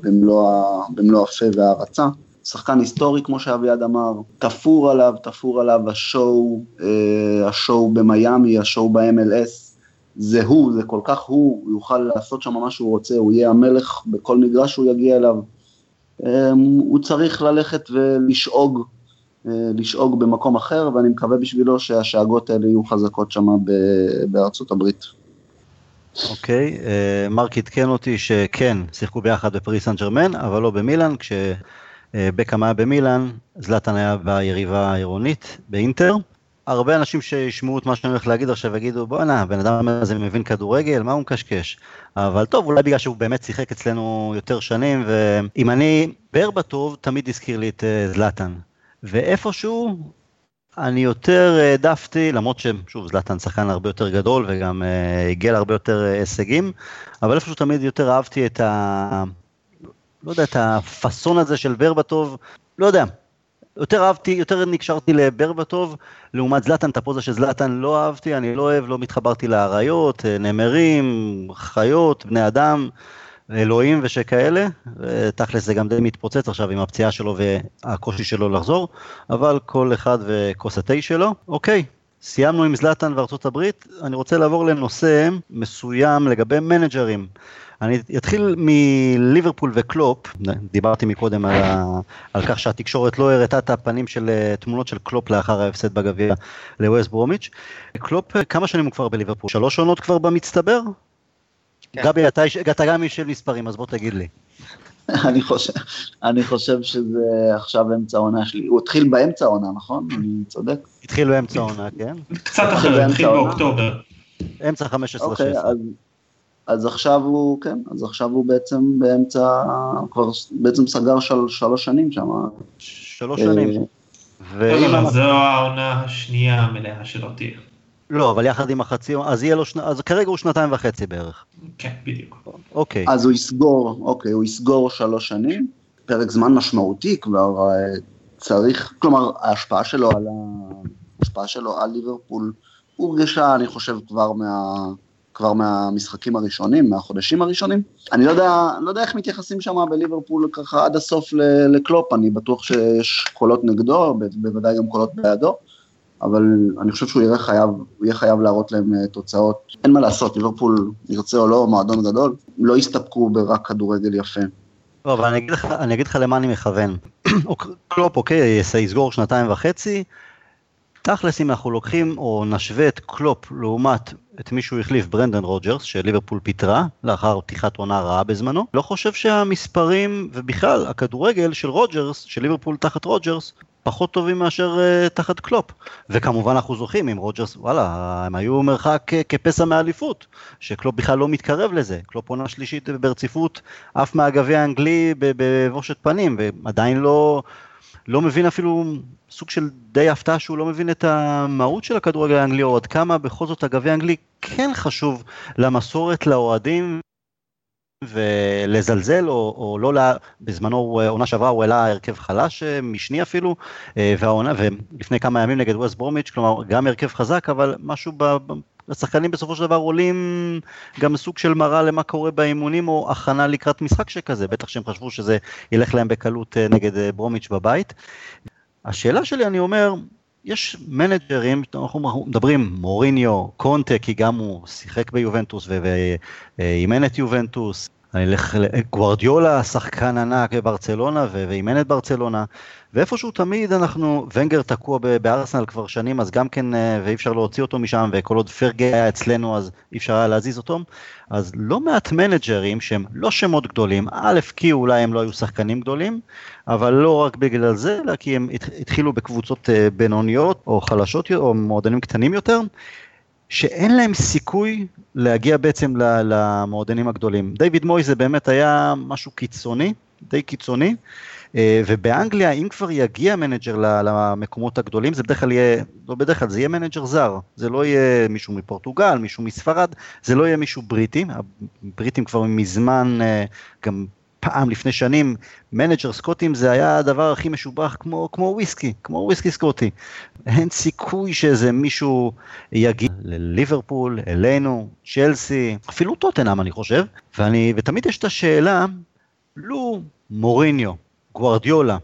במלוא 0.00 1.22
הפה 1.22 1.46
והערצה. 1.56 2.08
שחקן 2.44 2.78
היסטורי, 2.78 3.22
כמו 3.22 3.40
שאביעד 3.40 3.82
אמר, 3.82 4.12
תפור 4.38 4.90
עליו, 4.90 5.14
תפור 5.22 5.60
עליו 5.60 5.90
השואו, 5.90 6.62
אה, 6.80 7.48
השואו 7.48 7.90
במיאמי, 7.94 8.58
השואו 8.58 8.92
ב-MLS, 8.92 9.74
זה 10.16 10.44
הוא, 10.44 10.72
זה 10.72 10.82
כל 10.82 11.00
כך 11.04 11.20
הוא, 11.20 11.62
הוא 11.64 11.72
יוכל 11.72 11.98
לעשות 11.98 12.42
שם 12.42 12.52
מה 12.52 12.70
שהוא 12.70 12.90
רוצה, 12.90 13.16
הוא 13.16 13.32
יהיה 13.32 13.50
המלך 13.50 14.02
בכל 14.06 14.38
מגרש 14.38 14.72
שהוא 14.72 14.86
יגיע 14.86 15.16
אליו. 15.16 15.36
אה, 16.26 16.50
הוא 16.78 16.98
צריך 16.98 17.42
ללכת 17.42 17.90
ולשאוג, 17.90 18.82
אה, 19.46 19.70
לשאוג 19.74 20.20
במקום 20.20 20.56
אחר, 20.56 20.90
ואני 20.94 21.08
מקווה 21.08 21.36
בשבילו 21.36 21.80
שהשאגות 21.80 22.50
האלה 22.50 22.66
יהיו 22.66 22.84
חזקות 22.84 23.32
שם 23.32 23.46
בארצות 24.28 24.70
הברית. 24.70 25.04
אוקיי, 26.30 26.78
אה, 26.86 27.28
מרק 27.28 27.58
עדכן 27.58 27.88
אותי 27.88 28.18
שכן, 28.18 28.78
שיחקו 28.92 29.20
ביחד 29.20 29.56
בפריס 29.56 29.84
סן 29.84 29.94
ג'רמן, 29.94 30.34
אבל 30.34 30.62
לא 30.62 30.70
במילאן, 30.70 31.14
כשבקאם 31.16 32.62
היה 32.62 32.72
במילאן, 32.72 33.30
זלאטן 33.56 33.96
היה 33.96 34.16
ביריבה 34.16 34.92
העירונית, 34.92 35.58
באינטר. 35.68 36.16
הרבה 36.66 36.96
אנשים 36.96 37.20
שישמעו 37.20 37.78
את 37.78 37.86
מה 37.86 37.96
שאני 37.96 38.10
הולך 38.10 38.26
להגיד 38.26 38.50
עכשיו 38.50 38.76
יגידו 38.76 39.06
בואנה, 39.06 39.40
הבן 39.40 39.60
אדם 39.60 39.88
הזה 39.88 40.18
מבין 40.18 40.42
כדורגל, 40.42 41.02
מה 41.02 41.12
הוא 41.12 41.20
מקשקש? 41.20 41.78
אבל 42.16 42.46
טוב, 42.46 42.66
אולי 42.66 42.82
בגלל 42.82 42.98
שהוא 42.98 43.16
באמת 43.16 43.44
שיחק 43.44 43.72
אצלנו 43.72 44.32
יותר 44.36 44.60
שנים, 44.60 45.04
ואם 45.06 45.70
אני, 45.70 46.12
באר 46.32 46.50
בטוב 46.50 46.96
תמיד 47.00 47.28
הזכיר 47.28 47.58
לי 47.58 47.68
את 47.68 47.84
אה, 47.84 48.08
זלאטן. 48.08 48.54
ואיפשהו 49.02 49.98
אני 50.78 51.00
יותר 51.00 51.58
העדפתי, 51.62 52.32
למרות 52.32 52.58
ששוב, 52.58 53.08
זלאטן 53.08 53.38
שחקן 53.38 53.70
הרבה 53.70 53.88
יותר 53.88 54.08
גדול 54.08 54.46
וגם 54.48 54.82
uh, 54.82 55.30
הגיע 55.30 55.52
להרבה 55.52 55.74
יותר 55.74 56.02
uh, 56.12 56.18
הישגים, 56.18 56.72
אבל 57.22 57.34
איפשהו 57.34 57.54
תמיד 57.54 57.82
יותר 57.82 58.10
אהבתי 58.10 58.46
את 58.46 58.60
ה... 58.60 59.24
לא 60.24 60.30
יודע, 60.30 60.44
את 60.44 60.56
הפאסון 60.56 61.38
הזה 61.38 61.56
של 61.56 61.74
ברבטוב, 61.74 62.36
לא 62.78 62.86
יודע, 62.86 63.04
יותר 63.76 64.04
אהבתי, 64.04 64.30
יותר 64.30 64.64
נקשרתי 64.64 65.12
לברבטוב, 65.12 65.96
לעומת 66.34 66.64
זלאטן, 66.64 66.90
את 66.90 66.96
הפוזה 66.96 67.22
של 67.22 67.32
זלאטן 67.32 67.72
לא 67.72 68.04
אהבתי, 68.04 68.36
אני 68.36 68.54
לא 68.54 68.62
אוהב, 68.62 68.88
לא 68.88 68.98
מתחברתי 68.98 69.48
לאריות, 69.48 70.24
אה, 70.24 70.38
נמרים, 70.38 71.48
חיות, 71.54 72.26
בני 72.26 72.46
אדם, 72.46 72.88
אלוהים 73.50 74.00
ושכאלה, 74.02 74.66
תכלס 75.34 75.64
זה 75.64 75.74
גם 75.74 75.88
די 75.88 76.00
מתפוצץ 76.00 76.48
עכשיו 76.48 76.70
עם 76.70 76.78
הפציעה 76.78 77.10
שלו 77.10 77.36
והקושי 77.36 78.24
שלו 78.24 78.48
לחזור, 78.48 78.88
אבל 79.30 79.58
כל 79.66 79.94
אחד 79.94 80.18
וכוס 80.26 80.78
התה 80.78 80.94
שלו. 81.00 81.34
אוקיי, 81.48 81.84
סיימנו 82.22 82.64
עם 82.64 82.76
זלאטן 82.76 83.12
וארצות 83.16 83.46
הברית, 83.46 83.86
אני 84.02 84.16
רוצה 84.16 84.38
לעבור 84.38 84.66
לנושא 84.66 85.28
מסוים 85.50 86.28
לגבי 86.28 86.60
מנג'רים. 86.60 87.26
אני 87.82 87.98
אתחיל 88.16 88.54
מליברפול 88.58 89.72
וקלופ, 89.74 90.36
דיברתי 90.72 91.06
מקודם 91.06 91.44
על, 91.44 91.62
ה, 91.62 91.84
על 92.32 92.42
כך 92.46 92.58
שהתקשורת 92.58 93.18
לא 93.18 93.32
הראתה 93.32 93.58
את 93.58 93.70
הפנים 93.70 94.06
של 94.06 94.28
אה, 94.28 94.54
תמונות 94.60 94.88
של 94.88 94.98
קלופ 95.02 95.30
לאחר 95.30 95.60
ההפסד 95.60 95.94
בגביע 95.94 96.34
לווסט 96.80 97.10
ברומיץ'. 97.10 97.50
קלופ, 97.98 98.36
כמה 98.48 98.66
שנים 98.66 98.84
הוא 98.84 98.92
כבר 98.92 99.08
בליברפול? 99.08 99.50
שלוש 99.50 99.78
עונות 99.78 100.00
כבר 100.00 100.18
במצטבר? 100.18 100.80
כן. 101.94 102.02
גבי, 102.02 102.28
אתה, 102.28 102.42
אתה 102.70 102.86
גם 102.86 103.02
איש 103.02 103.16
של 103.16 103.24
מספרים, 103.24 103.68
אז 103.68 103.76
בוא 103.76 103.86
תגיד 103.86 104.14
לי. 104.14 104.28
אני 105.28 105.42
חושב, 105.42 105.72
אני 106.22 106.42
חושב 106.42 106.82
שזה 106.82 107.54
עכשיו 107.54 107.94
אמצע 107.94 108.16
העונה 108.16 108.46
שלי. 108.46 108.66
הוא 108.66 108.78
התחיל 108.78 109.08
באמצע 109.08 109.44
העונה, 109.44 109.66
נכון? 109.76 110.08
אני 110.18 110.44
צודק? 110.48 110.88
התחיל 111.04 111.28
באמצע 111.28 111.60
העונה, 111.60 111.88
כן. 111.98 112.14
קצת 112.44 112.68
אחרי, 112.72 113.04
התחיל 113.04 113.26
באוקטובר. 113.26 114.00
אמצע 114.68 114.86
15-16. 114.86 115.20
אוקיי, 115.20 115.58
אז, 115.58 115.76
אז 116.66 116.86
עכשיו 116.86 117.20
הוא, 117.20 117.60
כן, 117.60 117.78
אז 117.92 118.02
עכשיו 118.02 118.30
הוא 118.30 118.46
בעצם 118.46 118.98
באמצע, 118.98 119.62
כבר 120.10 120.30
בעצם 120.50 120.86
סגר 120.86 121.20
של, 121.20 121.34
שלוש 121.48 121.84
שנים 121.84 122.12
שם. 122.12 122.28
שלוש 122.78 123.40
שנים. 123.40 123.70
אה, 123.70 124.72
לא, 124.72 124.80
לא, 124.80 124.88
לא, 124.88 125.10
זו 125.10 125.20
העונה 125.20 126.02
השנייה 126.04 126.62
המלאה 126.62 127.04
שלו 127.04 127.28
תהיה. 127.36 127.58
לא, 128.10 128.30
אבל 128.30 128.46
יחד 128.46 128.70
עם 128.70 128.80
החצי, 128.80 129.16
אז 129.24 129.42
יהיה 129.42 129.56
לו, 129.56 129.62
אז 129.82 130.00
כרגע 130.00 130.28
הוא 130.28 130.36
שנתיים 130.36 130.72
וחצי 130.72 131.06
בערך. 131.06 131.44
כן, 131.78 131.92
בדיוק. 132.06 132.48
אוקיי. 132.74 133.04
אז 133.08 133.24
הוא 133.24 133.32
יסגור, 133.32 133.98
אוקיי, 134.02 134.32
הוא 134.32 134.44
יסגור 134.44 134.90
שלוש 134.90 135.28
שנים, 135.28 135.66
פרק 136.06 136.30
זמן 136.30 136.54
משמעותי 136.54 137.20
כבר 137.20 137.68
אה, 137.70 137.74
צריך, 138.38 138.92
כלומר, 138.98 139.30
ההשפעה 139.40 139.84
שלו 139.84 140.10
על, 140.10 140.26
ההשפעה 141.20 141.46
שלו 141.46 141.78
על 141.78 141.90
ליברפול 141.90 142.52
הורגשה, 142.96 143.54
אני 143.54 143.66
חושב, 143.66 143.96
כבר 144.08 144.32
מה... 144.32 144.74
כבר 145.34 145.52
מהמשחקים 145.52 146.36
הראשונים, 146.36 146.90
מהחודשים 146.90 147.42
הראשונים. 147.42 147.82
אני 148.12 148.24
לא 148.24 148.30
יודע, 148.30 148.70
לא 148.80 148.88
יודע 148.88 149.02
איך 149.02 149.14
מתייחסים 149.14 149.60
שם 149.60 149.76
בליברפול 149.90 150.48
ככה 150.52 150.84
עד 150.84 150.96
הסוף 150.96 151.32
לקלופ, 151.68 152.12
אני 152.12 152.30
בטוח 152.30 152.62
שיש 152.62 153.24
קולות 153.32 153.64
נגדו, 153.64 154.18
בוודאי 154.34 154.76
גם 154.76 154.86
קולות 154.86 155.14
בעדו, 155.14 155.56
אבל 156.24 156.42
אני 156.80 156.92
חושב 156.92 157.06
שהוא 157.06 157.22
יהיה 157.22 157.38
חייב, 157.38 157.70
יהיה 158.02 158.14
חייב 158.14 158.40
להראות 158.40 158.72
להם 158.72 158.94
אה, 158.94 159.06
תוצאות. 159.06 159.56
אין 159.84 159.92
מה 159.92 160.00
לעשות, 160.00 160.36
ליברפול, 160.36 160.90
ירצה 161.08 161.38
או 161.38 161.48
לא, 161.48 161.66
מועדון 161.66 162.04
גדול, 162.04 162.36
לא 162.58 162.76
יסתפקו 162.76 163.30
ברק 163.30 163.66
כדורגל 163.66 164.14
יפה. 164.14 164.40
לא, 165.04 165.12
אבל 165.12 165.24
אני 165.24 165.38
אגיד 165.38 165.50
לך, 165.50 165.64
אני 165.64 165.94
אגיד 165.94 166.06
לך 166.06 166.18
למה 166.20 166.36
אני 166.36 166.46
מכוון. 166.46 166.96
קלופ, 167.88 168.16
אוקיי, 168.16 168.62
יסגור 168.78 169.12
שנתיים 169.12 169.50
וחצי, 169.50 170.04
תכלס 171.02 171.40
אם 171.40 171.50
אנחנו 171.50 171.70
לוקחים 171.70 172.18
או 172.18 172.44
נשווה 172.44 172.88
את 172.88 173.00
קלופ 173.06 173.52
לעומת 173.52 174.12
את 174.40 174.52
מי 174.52 174.62
שהוא 174.62 174.80
החליף 174.80 175.06
ברנדן 175.06 175.44
רוג'רס 175.44 175.82
שליברפול 175.82 176.40
פיטרה 176.42 176.86
לאחר 177.04 177.40
פתיחת 177.40 177.76
עונה 177.76 178.00
רעה 178.00 178.24
בזמנו 178.24 178.66
לא 178.74 178.82
חושב 178.82 179.12
שהמספרים 179.12 180.30
ובכלל 180.32 180.86
הכדורגל 180.86 181.52
של 181.52 181.68
רוג'רס 181.68 182.20
של 182.20 182.42
ליברפול 182.42 182.76
תחת 182.76 183.04
רוג'רס 183.04 183.52
פחות 183.84 184.12
טובים 184.12 184.38
מאשר 184.38 184.78
uh, 184.78 185.08
תחת 185.08 185.40
קלופ. 185.40 185.64
וכמובן 186.10 186.52
אנחנו 186.52 186.76
זוכרים 186.76 187.08
עם 187.08 187.16
רוג'רס 187.16 187.56
וואלה 187.56 187.86
הם 188.26 188.34
היו 188.34 188.62
מרחק 188.62 189.10
אה, 189.10 189.16
כפסע 189.28 189.64
מאליפות 189.64 190.26
שקלופ 190.60 190.94
בכלל 190.94 191.18
לא 191.18 191.28
מתקרב 191.28 191.72
לזה. 191.72 192.00
קלופ 192.06 192.28
עונה 192.28 192.48
שלישית 192.48 192.88
ברציפות 192.88 193.60
אף 193.94 194.14
מהגביע 194.14 194.60
האנגלי 194.60 195.14
בבושת 195.18 195.96
פנים 196.02 196.36
ועדיין 196.64 197.00
לא 197.00 197.42
לא 198.08 198.20
מבין 198.20 198.46
אפילו 198.46 198.84
סוג 199.30 199.50
של 199.50 199.68
די 199.92 200.08
הפתעה 200.08 200.38
שהוא 200.38 200.58
לא 200.58 200.66
מבין 200.66 200.90
את 200.90 201.04
המהות 201.04 201.84
של 201.84 201.96
הכדורגל 201.96 202.34
האנגלי, 202.34 202.62
או 202.62 202.76
עד 202.76 202.86
כמה 202.86 203.18
בכל 203.18 203.46
זאת 203.46 203.64
הגביע 203.64 203.92
האנגלי 203.92 204.16
כן 204.40 204.70
חשוב 204.74 205.24
למסורת, 205.58 206.26
לאוהדים, 206.26 207.00
ולזלזל 208.04 209.28
או, 209.28 209.54
או 209.56 209.78
לא, 209.78 209.94
לה, 209.94 210.14
בזמנו 210.40 211.00
עונה 211.08 211.26
שעברה 211.26 211.48
הוא 211.48 211.62
העלה 211.62 211.90
הרכב 211.90 212.14
חלש, 212.14 212.62
אה, 212.62 212.80
משני 212.82 213.22
אפילו, 213.22 213.56
אה, 213.96 214.14
והעונה, 214.18 214.52
ולפני 214.56 215.20
כמה 215.20 215.42
ימים 215.42 215.58
נגד 215.58 215.74
ווסט 215.74 215.98
ברומיץ', 215.98 216.30
כלומר 216.30 216.64
גם 216.64 216.86
הרכב 216.86 217.06
חזק, 217.06 217.48
אבל 217.48 217.74
משהו 217.78 218.12
ב, 218.16 218.36
השחקנים 218.88 219.30
בסופו 219.30 219.56
של 219.56 219.62
דבר 219.62 219.76
עולים 219.76 220.60
גם 221.00 221.16
סוג 221.16 221.38
של 221.38 221.54
מראה 221.54 221.82
למה 221.82 222.02
קורה 222.02 222.30
באימונים 222.30 222.88
או 222.88 223.10
הכנה 223.10 223.46
לקראת 223.46 223.82
משחק 223.82 224.10
שכזה, 224.10 224.48
בטח 224.48 224.68
שהם 224.68 224.82
חשבו 224.84 225.10
שזה 225.10 225.38
ילך 225.72 225.94
להם 225.94 226.08
בקלות 226.08 226.56
אה, 226.56 226.68
נגד 226.68 226.96
אה, 226.96 227.12
ברומיץ' 227.12 227.48
בבית. 227.50 227.94
השאלה 228.84 229.24
שלי, 229.24 229.46
אני 229.46 229.58
אומר, 229.58 229.94
יש 230.44 230.76
מנג'רים, 230.88 231.62
אנחנו 231.74 232.24
מדברים 232.26 232.76
מוריניו, 232.80 233.48
קונטה, 233.56 233.98
כי 233.98 234.14
גם 234.14 234.38
הוא 234.38 234.66
שיחק 234.66 235.12
ביובנטוס 235.12 235.68
ואימן 236.58 237.04
את 237.04 237.18
יובנטוס, 237.18 237.88
אני 238.14 238.24
אלך 238.24 238.56
לגוורדיולה, 238.60 239.64
שחקן 239.64 240.18
ענק 240.18 240.52
בברצלונה 240.52 241.26
ואימן 241.32 241.80
את 241.80 241.86
ברצלונה, 241.86 242.44
ואיפשהו 242.94 243.30
תמיד 243.30 243.72
אנחנו, 243.72 244.26
ונגר 244.34 244.62
תקוע 244.62 244.98
בארסנל 245.22 245.66
כבר 245.66 245.86
שנים, 245.86 246.20
אז 246.20 246.30
גם 246.30 246.48
כן, 246.48 246.74
אה, 246.74 247.00
ואי 247.04 247.14
אפשר 247.14 247.32
להוציא 247.32 247.62
אותו 247.62 247.78
משם, 247.78 248.10
וכל 248.12 248.36
עוד 248.36 248.48
פרגי 248.48 248.84
היה 248.84 249.08
אצלנו, 249.08 249.56
אז 249.56 249.70
אי 249.92 249.98
אפשר 249.98 250.14
היה 250.14 250.28
להזיז 250.28 250.58
אותו. 250.58 250.80
אז 251.30 251.52
לא 251.56 251.80
מעט 251.80 252.12
מנג'רים 252.12 252.80
שהם 252.80 253.04
לא 253.12 253.30
שמות 253.30 253.66
גדולים, 253.66 254.08
א', 254.12 254.40
כי 254.56 254.72
אולי 254.72 255.00
הם 255.00 255.12
לא 255.12 255.20
היו 255.20 255.32
שחקנים 255.32 255.80
גדולים, 255.80 256.20
אבל 256.68 256.92
לא 256.92 257.16
רק 257.16 257.36
בגלל 257.36 257.74
זה, 257.74 258.00
אלא 258.04 258.16
כי 258.16 258.36
הם 258.36 258.48
התחילו 258.80 259.12
בקבוצות 259.12 259.70
אה, 259.70 259.88
בינוניות, 259.96 260.62
או 260.66 260.80
חלשות, 260.80 261.32
או 261.32 261.54
מועדונים 261.54 262.00
קטנים 262.00 262.34
יותר. 262.34 262.60
שאין 263.48 263.96
להם 263.96 264.14
סיכוי 264.14 264.86
להגיע 265.14 265.56
בעצם 265.56 265.94
למועדונים 265.96 267.08
הגדולים. 267.08 267.54
דיוויד 267.58 267.84
מויס 267.84 268.02
זה 268.02 268.14
באמת 268.14 268.48
היה 268.48 268.94
משהו 268.96 269.30
קיצוני, 269.30 269.94
די 270.22 270.42
קיצוני, 270.42 270.94
אה, 271.56 271.82
ובאנגליה 271.86 272.50
אם 272.50 272.68
כבר 272.68 272.90
יגיע 272.90 273.36
מנג'ר 273.36 273.76
למקומות 273.78 274.78
הגדולים 274.78 275.14
זה 275.14 275.22
בדרך 275.22 275.40
כלל 275.40 275.52
יהיה, 275.52 275.82
לא 276.08 276.14
בדרך 276.14 276.38
כלל, 276.38 276.50
זה 276.50 276.58
יהיה 276.58 276.68
מנג'ר 276.68 277.04
זר, 277.04 277.38
זה 277.56 277.68
לא 277.68 277.84
יהיה 277.84 278.28
מישהו 278.28 278.54
מפורטוגל, 278.54 279.18
מישהו 279.18 279.42
מספרד, 279.42 279.94
זה 280.22 280.34
לא 280.34 280.46
יהיה 280.46 280.56
מישהו 280.56 280.82
בריטי, 280.82 281.24
הבריטים 281.82 282.24
כבר 282.24 282.42
מזמן 282.42 283.18
אה, 283.20 283.44
גם 283.86 284.06
פעם 284.44 284.70
לפני 284.70 284.92
שנים 284.92 285.36
מנג'ר 285.72 286.12
סקוטים 286.12 286.54
זה 286.54 286.70
היה 286.70 286.98
הדבר 286.98 287.32
הכי 287.32 287.48
משובח 287.48 287.96
כמו, 288.00 288.28
כמו 288.32 288.44
וויסקי, 288.44 288.92
כמו 289.02 289.18
וויסקי 289.18 289.50
סקוטי. 289.50 289.90
אין 290.46 290.70
סיכוי 290.70 291.34
שאיזה 291.34 291.72
מישהו 291.72 292.32
יגיע 292.72 293.08
לליברפול, 293.22 294.18
אלינו, 294.26 294.88
צ'לסי, 295.06 295.78
אפילו 295.88 296.14
טוטנאם 296.14 296.60
אני 296.60 296.70
חושב, 296.70 297.04
ואני, 297.38 297.72
ותמיד 297.76 298.06
יש 298.06 298.18
את 298.18 298.24
השאלה, 298.24 298.86
לו 299.56 300.02
מוריניו, 300.30 300.92
גוארדיולה, 301.34 301.98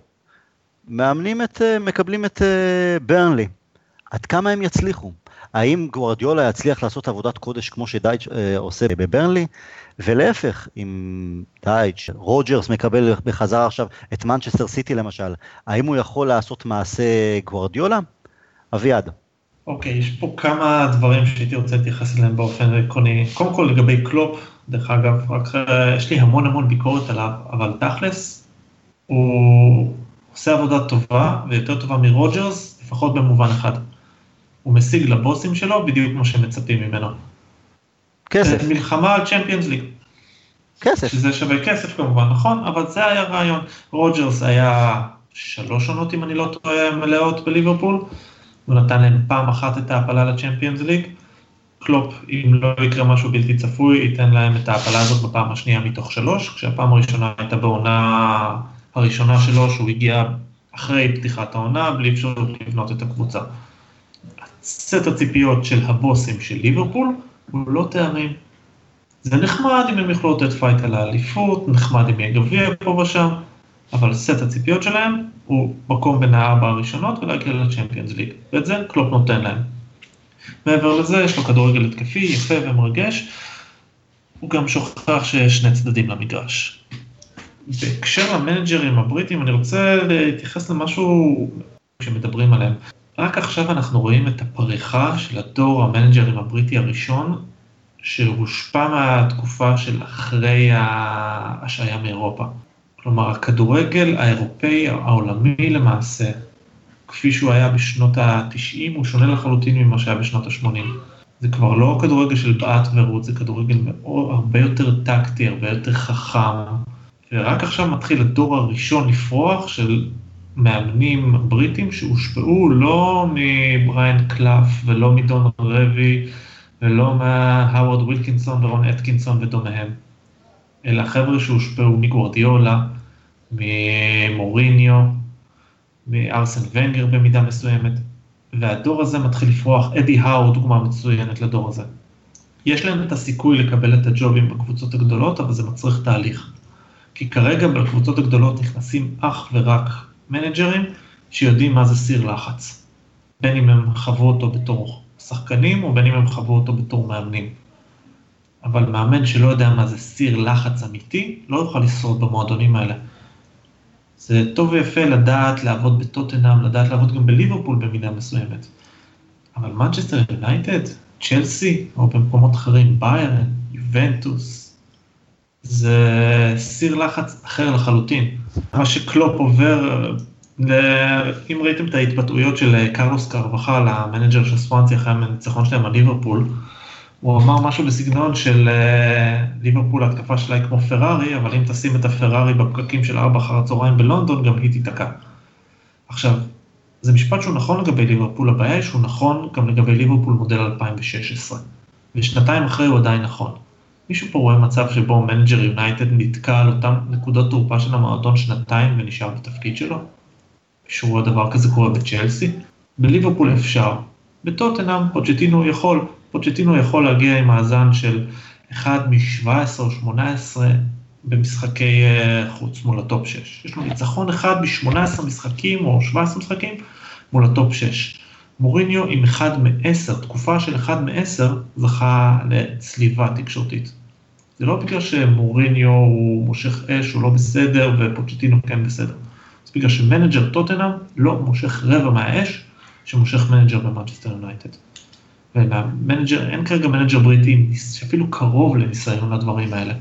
מאמנים 0.88 1.42
את, 1.42 1.62
מקבלים 1.80 2.24
את 2.24 2.42
אה, 2.42 2.98
ברנלי, 3.06 3.48
עד 4.10 4.26
כמה 4.26 4.50
הם 4.50 4.62
יצליחו? 4.62 5.12
האם 5.54 5.88
גוארדיולה 5.92 6.48
יצליח 6.48 6.82
לעשות 6.82 7.08
עבודת 7.08 7.38
קודש 7.38 7.68
כמו 7.68 7.86
שדייץ' 7.86 8.28
אה, 8.28 8.58
עושה 8.58 8.88
בברנלי? 8.88 9.46
ולהפך, 9.98 10.68
אם 10.76 11.42
דייץ', 11.64 12.10
רוג'רס 12.14 12.68
מקבל 12.68 13.14
בחזרה 13.24 13.66
עכשיו 13.66 13.86
את 14.12 14.24
מנצ'סטר 14.24 14.68
סיטי 14.68 14.94
למשל, 14.94 15.34
האם 15.66 15.86
הוא 15.86 15.96
יכול 15.96 16.28
לעשות 16.28 16.64
מעשה 16.64 17.04
גוארדיולה? 17.44 17.98
אביעד. 18.74 19.10
אוקיי, 19.66 19.92
okay, 19.92 19.94
יש 19.94 20.10
פה 20.10 20.34
כמה 20.36 20.90
דברים 20.92 21.26
שהייתי 21.26 21.56
רוצה 21.56 21.76
להתייחס 21.76 22.18
אליהם 22.18 22.36
באופן 22.36 22.74
עקרוני. 22.74 23.26
קודם 23.34 23.54
כל 23.54 23.68
לגבי 23.72 24.04
קלופ, 24.04 24.40
דרך 24.68 24.90
אגב, 24.90 25.32
רק 25.32 25.54
אה, 25.54 25.94
יש 25.96 26.10
לי 26.10 26.20
המון 26.20 26.46
המון 26.46 26.68
ביקורת 26.68 27.10
עליו, 27.10 27.30
אבל 27.52 27.72
תכלס, 27.80 28.48
הוא 29.06 29.94
עושה 30.32 30.52
עבודה 30.52 30.88
טובה, 30.88 31.40
ויותר 31.48 31.80
טובה 31.80 31.96
מרוג'רס, 31.96 32.80
לפחות 32.84 33.14
במובן 33.14 33.48
אחד. 33.48 33.72
הוא 34.70 34.76
משיג 34.76 35.10
לבוסים 35.10 35.54
שלו 35.54 35.86
בדיוק 35.86 36.12
כמו 36.12 36.24
שמצפים 36.24 36.82
ממנו. 36.82 37.08
כסף. 38.30 38.68
מלחמה 38.68 39.14
על 39.14 39.26
צ'מפיונס 39.26 39.66
ליג. 39.66 39.82
כסף. 40.80 41.12
שזה 41.12 41.32
שווה 41.32 41.64
כסף 41.64 41.96
כמובן, 41.96 42.28
נכון? 42.30 42.64
אבל 42.64 42.86
זה 42.86 43.06
היה 43.06 43.22
רעיון. 43.22 43.60
רוג'רס 43.90 44.42
היה 44.42 45.02
שלוש 45.34 45.88
עונות, 45.88 46.14
אם 46.14 46.24
אני 46.24 46.34
לא 46.34 46.54
טועה, 46.62 46.90
מלאות 46.90 47.44
בליברפול. 47.44 48.00
הוא 48.66 48.74
נתן 48.74 49.02
להם 49.02 49.22
פעם 49.28 49.48
אחת 49.48 49.78
את 49.78 49.90
ההעפלה 49.90 50.24
לצ'מפיונס 50.24 50.80
ליג. 50.80 51.06
קלופ, 51.78 52.14
אם 52.28 52.54
לא 52.54 52.74
יקרה 52.82 53.04
משהו 53.04 53.30
בלתי 53.32 53.56
צפוי, 53.56 53.98
ייתן 53.98 54.30
להם 54.30 54.56
את 54.56 54.68
ההעפלה 54.68 55.00
הזאת 55.00 55.30
בפעם 55.30 55.52
השנייה 55.52 55.80
מתוך 55.80 56.12
שלוש, 56.12 56.48
כשהפעם 56.48 56.92
הראשונה 56.92 57.32
הייתה 57.38 57.56
בעונה 57.56 58.56
הראשונה 58.94 59.40
שלו, 59.40 59.70
שהוא 59.70 59.88
הגיע 59.88 60.24
אחרי 60.74 61.16
פתיחת 61.16 61.54
העונה, 61.54 61.90
בלי 61.90 62.10
אפשרות 62.10 62.48
לבנות 62.66 62.92
את 62.92 63.02
הקבוצה. 63.02 63.40
סט 64.62 65.06
הציפיות 65.06 65.64
של 65.64 65.80
הבוסים 65.84 66.40
של 66.40 66.54
ליברפול 66.54 67.08
הוא 67.50 67.70
לא 67.70 67.88
תארים. 67.90 68.32
זה 69.22 69.36
נחמד 69.36 69.84
אם 69.92 69.98
הם 69.98 70.10
יוכלו 70.10 70.36
לתת 70.36 70.52
fight 70.52 70.80
על 70.80 70.94
האליפות, 70.94 71.68
נחמד 71.68 72.08
אם 72.08 72.20
יהיה 72.20 72.32
גביע 72.32 72.70
פה 72.78 72.90
ושם, 72.90 73.28
אבל 73.92 74.14
סט 74.14 74.42
הציפיות 74.42 74.82
שלהם 74.82 75.24
הוא 75.46 75.74
מקום 75.88 76.20
בין 76.20 76.34
הארבע 76.34 76.68
הראשונות 76.68 77.18
ולהגיע 77.18 77.52
לצ'מפיונס 77.52 78.12
ליג, 78.12 78.32
ואת 78.52 78.66
זה 78.66 78.74
קלופ 78.88 79.10
נותן 79.10 79.40
להם. 79.40 79.58
מעבר 80.66 81.00
לזה 81.00 81.22
יש 81.22 81.36
לו 81.36 81.44
כדורגל 81.44 81.84
התקפי, 81.84 82.18
יפה 82.18 82.54
ומרגש, 82.64 83.28
הוא 84.40 84.50
גם 84.50 84.68
שוכח 84.68 85.24
שיש 85.24 85.58
שני 85.58 85.72
צדדים 85.72 86.10
למגרש. 86.10 86.84
בהקשר 87.66 88.36
למנג'רים 88.36 88.98
הבריטים, 88.98 89.42
אני 89.42 89.50
רוצה 89.50 89.96
להתייחס 89.96 90.70
למשהו 90.70 91.50
שמדברים 92.02 92.52
עליהם. 92.52 92.74
רק 93.20 93.38
עכשיו 93.38 93.70
אנחנו 93.70 94.00
רואים 94.00 94.28
את 94.28 94.42
הפריחה 94.42 95.18
של 95.18 95.38
הדור 95.38 95.84
המנג'רים 95.84 96.38
הבריטי 96.38 96.78
הראשון, 96.78 97.44
שהושפע 98.02 98.88
מהתקופה 98.88 99.76
של 99.76 100.02
אחרי 100.02 100.70
ההשעיה 100.72 101.98
מאירופה. 101.98 102.44
כלומר, 103.02 103.30
הכדורגל 103.30 104.16
האירופאי 104.18 104.88
העולמי 104.88 105.70
למעשה, 105.70 106.30
כפי 107.08 107.32
שהוא 107.32 107.52
היה 107.52 107.68
בשנות 107.68 108.18
ה-90, 108.18 108.96
הוא 108.96 109.04
שונה 109.04 109.26
לחלוטין 109.26 109.78
ממה 109.78 109.98
שהיה 109.98 110.16
בשנות 110.16 110.46
ה-80. 110.46 110.78
זה 111.40 111.48
כבר 111.48 111.74
לא 111.74 111.98
כדורגל 112.02 112.36
של 112.36 112.52
בעט 112.52 112.88
ורות, 112.94 113.24
זה 113.24 113.34
כדורגל 113.34 113.78
מאוד, 113.84 114.30
הרבה 114.30 114.58
יותר 114.60 115.04
טקטי, 115.04 115.48
הרבה 115.48 115.70
יותר 115.70 115.92
חכם, 115.92 116.74
ורק 117.32 117.62
עכשיו 117.62 117.88
מתחיל 117.88 118.20
הדור 118.20 118.56
הראשון 118.56 119.08
לפרוח 119.08 119.68
של 119.68 120.08
מאמנים 120.56 121.34
בריטים 121.48 121.92
שהושפעו 121.92 122.70
לא 122.70 123.26
מבריין 123.34 124.28
קלף 124.28 124.66
ולא 124.84 125.12
מדון 125.12 125.50
רבי 125.58 126.26
ולא 126.82 127.14
מהאוורד 127.14 128.02
ווילקינסון 128.02 128.64
ורון 128.64 128.84
אטקינסון 128.84 129.38
ודומיהם, 129.40 129.88
אלא 130.86 131.04
חבר'ה 131.04 131.40
שהושפעו 131.40 131.96
מגוורדיולה, 131.96 132.86
ממוריניו, 133.52 135.02
מארסן 136.06 136.60
ונגר 136.72 137.06
במידה 137.06 137.42
מסוימת, 137.42 137.92
והדור 138.60 139.02
הזה 139.02 139.18
מתחיל 139.18 139.48
לפרוח, 139.48 139.92
אדי 139.92 140.18
האו 140.18 140.50
דוגמה 140.50 140.84
מצוינת 140.84 141.40
לדור 141.40 141.68
הזה. 141.68 141.82
יש 142.66 142.84
להם 142.84 143.02
את 143.02 143.12
הסיכוי 143.12 143.58
לקבל 143.58 143.94
את 143.94 144.06
הג'ובים 144.06 144.48
בקבוצות 144.48 144.94
הגדולות, 144.94 145.40
אבל 145.40 145.52
זה 145.52 145.62
מצריך 145.62 146.00
תהליך. 146.04 146.52
כי 147.14 147.30
כרגע 147.30 147.68
בקבוצות 147.68 148.18
הגדולות 148.18 148.60
נכנסים 148.60 149.14
אך 149.20 149.48
ורק 149.52 150.09
מנג'רים 150.30 150.84
שיודעים 151.30 151.74
מה 151.74 151.84
זה 151.84 151.96
סיר 151.96 152.32
לחץ. 152.32 152.86
בין 153.40 153.56
אם 153.56 153.70
הם 153.70 153.94
חוו 153.94 154.28
אותו 154.28 154.50
בתור 154.50 155.02
שחקנים 155.18 155.84
או 155.84 155.94
בין 155.94 156.06
אם 156.06 156.14
הם 156.14 156.26
חוו 156.26 156.54
אותו 156.54 156.72
בתור 156.72 157.06
מאמנים. 157.06 157.48
אבל 158.64 158.86
מאמן 158.86 159.26
שלא 159.26 159.48
יודע 159.48 159.70
מה 159.70 159.86
זה 159.86 159.98
סיר 159.98 160.36
לחץ 160.36 160.82
אמיתי, 160.82 161.38
לא 161.48 161.56
יוכל 161.56 161.80
לשרוד 161.80 162.20
במועדונים 162.20 162.76
האלה. 162.76 162.94
זה 164.18 164.52
טוב 164.54 164.72
ויפה 164.72 165.04
לדעת 165.04 165.64
לעבוד 165.64 165.98
בטוטנאם, 165.98 166.62
לדעת 166.62 166.88
לעבוד 166.88 167.14
גם 167.14 167.26
בליברפול 167.26 167.76
במידה 167.76 168.10
מסוימת. 168.10 168.66
אבל 169.56 169.72
מנצ'סטר 169.72 170.22
יונייטד, 170.30 170.80
צ'לסי, 171.20 171.86
או 171.96 172.06
במקומות 172.06 172.54
אחרים, 172.54 173.00
ביירן, 173.00 173.44
יובנטוס, 173.72 174.76
זה 175.62 175.98
סיר 176.56 176.94
לחץ 176.94 177.44
אחר 177.44 177.70
לחלוטין. 177.74 178.39
מה 178.74 178.86
שקלופ 178.86 179.40
עובר, 179.40 180.12
אם 181.50 181.58
ראיתם 181.62 181.86
את 181.86 181.94
ההתבטאויות 181.94 182.56
של 182.56 182.88
קרלוס 182.92 183.28
קרבחל, 183.28 183.88
המנג'ר 183.88 184.44
של 184.44 184.56
ספואנסי 184.56 184.94
אחרי 184.94 185.12
הניצחון 185.12 185.64
שלהם 185.64 185.86
על 185.86 185.92
ליברפול, 185.92 186.44
הוא 187.20 187.42
אמר 187.42 187.60
משהו 187.60 187.86
בסגנון 187.86 188.34
של 188.34 188.68
אה, 188.68 189.44
ליברפול 189.62 190.02
ההתקפה 190.02 190.38
שלה 190.38 190.56
היא 190.56 190.64
כמו 190.64 190.80
פרארי, 190.80 191.36
אבל 191.36 191.54
אם 191.54 191.64
תשים 191.64 191.96
את 191.96 192.04
הפרארי 192.04 192.54
בפקקים 192.54 193.04
של 193.04 193.18
ארבע 193.18 193.38
אחר 193.38 193.54
הצהריים 193.54 193.96
בלונדון, 193.96 194.42
גם 194.42 194.58
היא 194.58 194.72
תיתקע. 194.72 195.10
עכשיו, 196.08 196.34
זה 197.02 197.12
משפט 197.12 197.42
שהוא 197.42 197.54
נכון 197.54 197.80
לגבי 197.80 198.06
ליברפול, 198.06 198.48
הבעיה 198.48 198.74
היא 198.74 198.82
שהוא 198.82 199.00
נכון 199.00 199.48
גם 199.54 199.68
לגבי 199.68 199.94
ליברפול 199.94 200.34
מודל 200.34 200.60
2016. 200.60 201.58
ושנתיים 202.14 202.62
אחרי 202.62 202.86
הוא 202.86 202.98
עדיין 202.98 203.22
נכון. 203.22 203.54
מישהו 204.10 204.28
פה 204.30 204.38
רואה 204.38 204.58
מצב 204.58 204.90
שבו 204.90 205.22
מנצ'סטר 205.22 205.64
יונייטד 205.64 206.06
נתקע 206.10 206.58
על 206.58 206.68
אותן 206.68 206.94
נקודות 207.10 207.50
תורפה 207.50 207.80
של 207.80 207.94
המועדון 207.94 208.36
שנתיים 208.36 208.94
ונשאר 208.98 209.28
בתפקיד 209.28 209.76
שלו? 209.76 209.98
מישהו 210.88 211.08
רואה 211.08 211.22
דבר 211.22 211.50
כזה 211.50 211.68
קורה 211.74 211.88
בצ'לסי? 211.88 212.50
בליברפול 212.98 213.52
אפשר. 213.52 213.96
בטוטנאם 214.44 215.02
פוצ'טינו 215.12 215.66
יכול, 215.66 216.04
פוצ'טינו 216.30 216.76
יכול 216.76 217.04
להגיע 217.04 217.38
עם 217.38 217.46
מאזן 217.46 217.92
של 217.92 218.26
1 218.72 219.06
מ-17 219.10 219.48
או 219.78 219.90
18 219.90 220.68
במשחקי 221.24 222.02
אה, 222.02 222.50
חוץ 222.50 222.84
מול 222.84 222.98
הטופ 222.98 223.26
6. 223.26 223.62
יש 223.64 223.76
לו 223.76 223.82
ניצחון 223.82 224.28
אחד 224.28 224.56
ב-18 224.62 225.26
משחקים 225.26 225.84
או 225.84 226.02
17 226.02 226.38
משחקים 226.38 226.74
מול 227.32 227.44
הטופ 227.44 227.72
6. 227.72 228.18
מוריניו 228.60 229.06
עם 229.06 229.24
1 229.24 229.58
מ-10, 229.58 230.22
תקופה 230.22 230.60
של 230.60 230.76
1 230.76 231.00
מ-10, 231.00 231.42
זכה 231.76 232.38
לצליבה 232.50 233.28
תקשורתית. 233.36 233.99
זה 234.60 234.66
לא 234.66 234.76
בגלל 234.76 235.00
שמוריניו 235.00 235.88
הוא 235.88 236.46
מושך 236.46 236.90
אש, 236.90 237.12
הוא 237.12 237.22
לא 237.22 237.28
בסדר, 237.28 237.94
ופוצ'טינו 237.98 238.56
כן 238.66 238.84
בסדר. 238.84 239.14
זה 239.64 239.72
בגלל 239.74 239.88
שמנג'ר 239.90 240.50
טוטנאם 240.50 240.90
לא 241.16 241.38
מושך 241.38 241.84
רבע 241.84 242.10
מהאש 242.10 242.64
שמושך 243.04 243.50
מנג'ר 243.50 243.78
במנצ'סטר 243.78 244.30
יונייטד. 244.30 244.68
ומנג'ר, 245.54 246.50
אין 246.50 246.64
כרגע 246.64 246.88
מנג'ר 246.88 247.18
בריטי 247.18 247.68
שאפילו 247.74 248.30
קרוב 248.30 248.76
לניסיון 248.76 249.32
לדברים 249.32 249.74
האלה. 249.74 249.94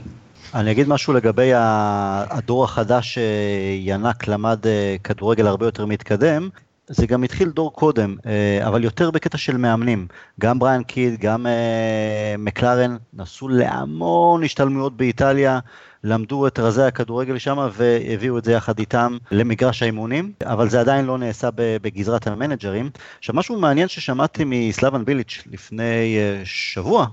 אני 0.53 0.71
אגיד 0.71 0.87
משהו 0.87 1.13
לגבי 1.13 1.51
הדור 1.53 2.63
החדש 2.63 3.17
שינק 3.17 4.27
למד 4.27 4.67
אה, 4.67 4.95
כדורגל 5.03 5.47
הרבה 5.47 5.65
יותר 5.65 5.85
מתקדם. 5.85 6.49
זה 6.89 7.07
גם 7.07 7.23
התחיל 7.23 7.49
דור 7.49 7.73
קודם, 7.73 8.15
אה, 8.25 8.67
אבל 8.67 8.83
יותר 8.83 9.11
בקטע 9.11 9.37
של 9.37 9.57
מאמנים. 9.57 10.07
גם 10.39 10.59
בריאן 10.59 10.83
קיד, 10.83 11.19
גם 11.19 11.47
אה, 11.47 12.35
מקלרן, 12.37 12.97
נסעו 13.13 13.47
להמון 13.47 14.43
השתלמויות 14.43 14.97
באיטליה, 14.97 15.59
למדו 16.03 16.47
את 16.47 16.59
רזי 16.59 16.83
הכדורגל 16.83 17.37
שם 17.37 17.67
והביאו 17.71 18.37
את 18.37 18.43
זה 18.43 18.51
יחד 18.51 18.79
איתם 18.79 19.17
למגרש 19.31 19.83
האימונים, 19.83 20.31
אבל 20.45 20.69
זה 20.69 20.79
עדיין 20.79 21.05
לא 21.05 21.17
נעשה 21.17 21.49
בגזרת 21.55 22.27
המנג'רים. 22.27 22.89
עכשיו 23.19 23.35
משהו 23.35 23.59
מעניין 23.59 23.87
ששמעתי 23.87 24.43
מסלאבן 24.45 25.05
ביליץ' 25.05 25.43
לפני 25.51 26.17
אה, 26.17 26.41
שבוע, 26.43 27.05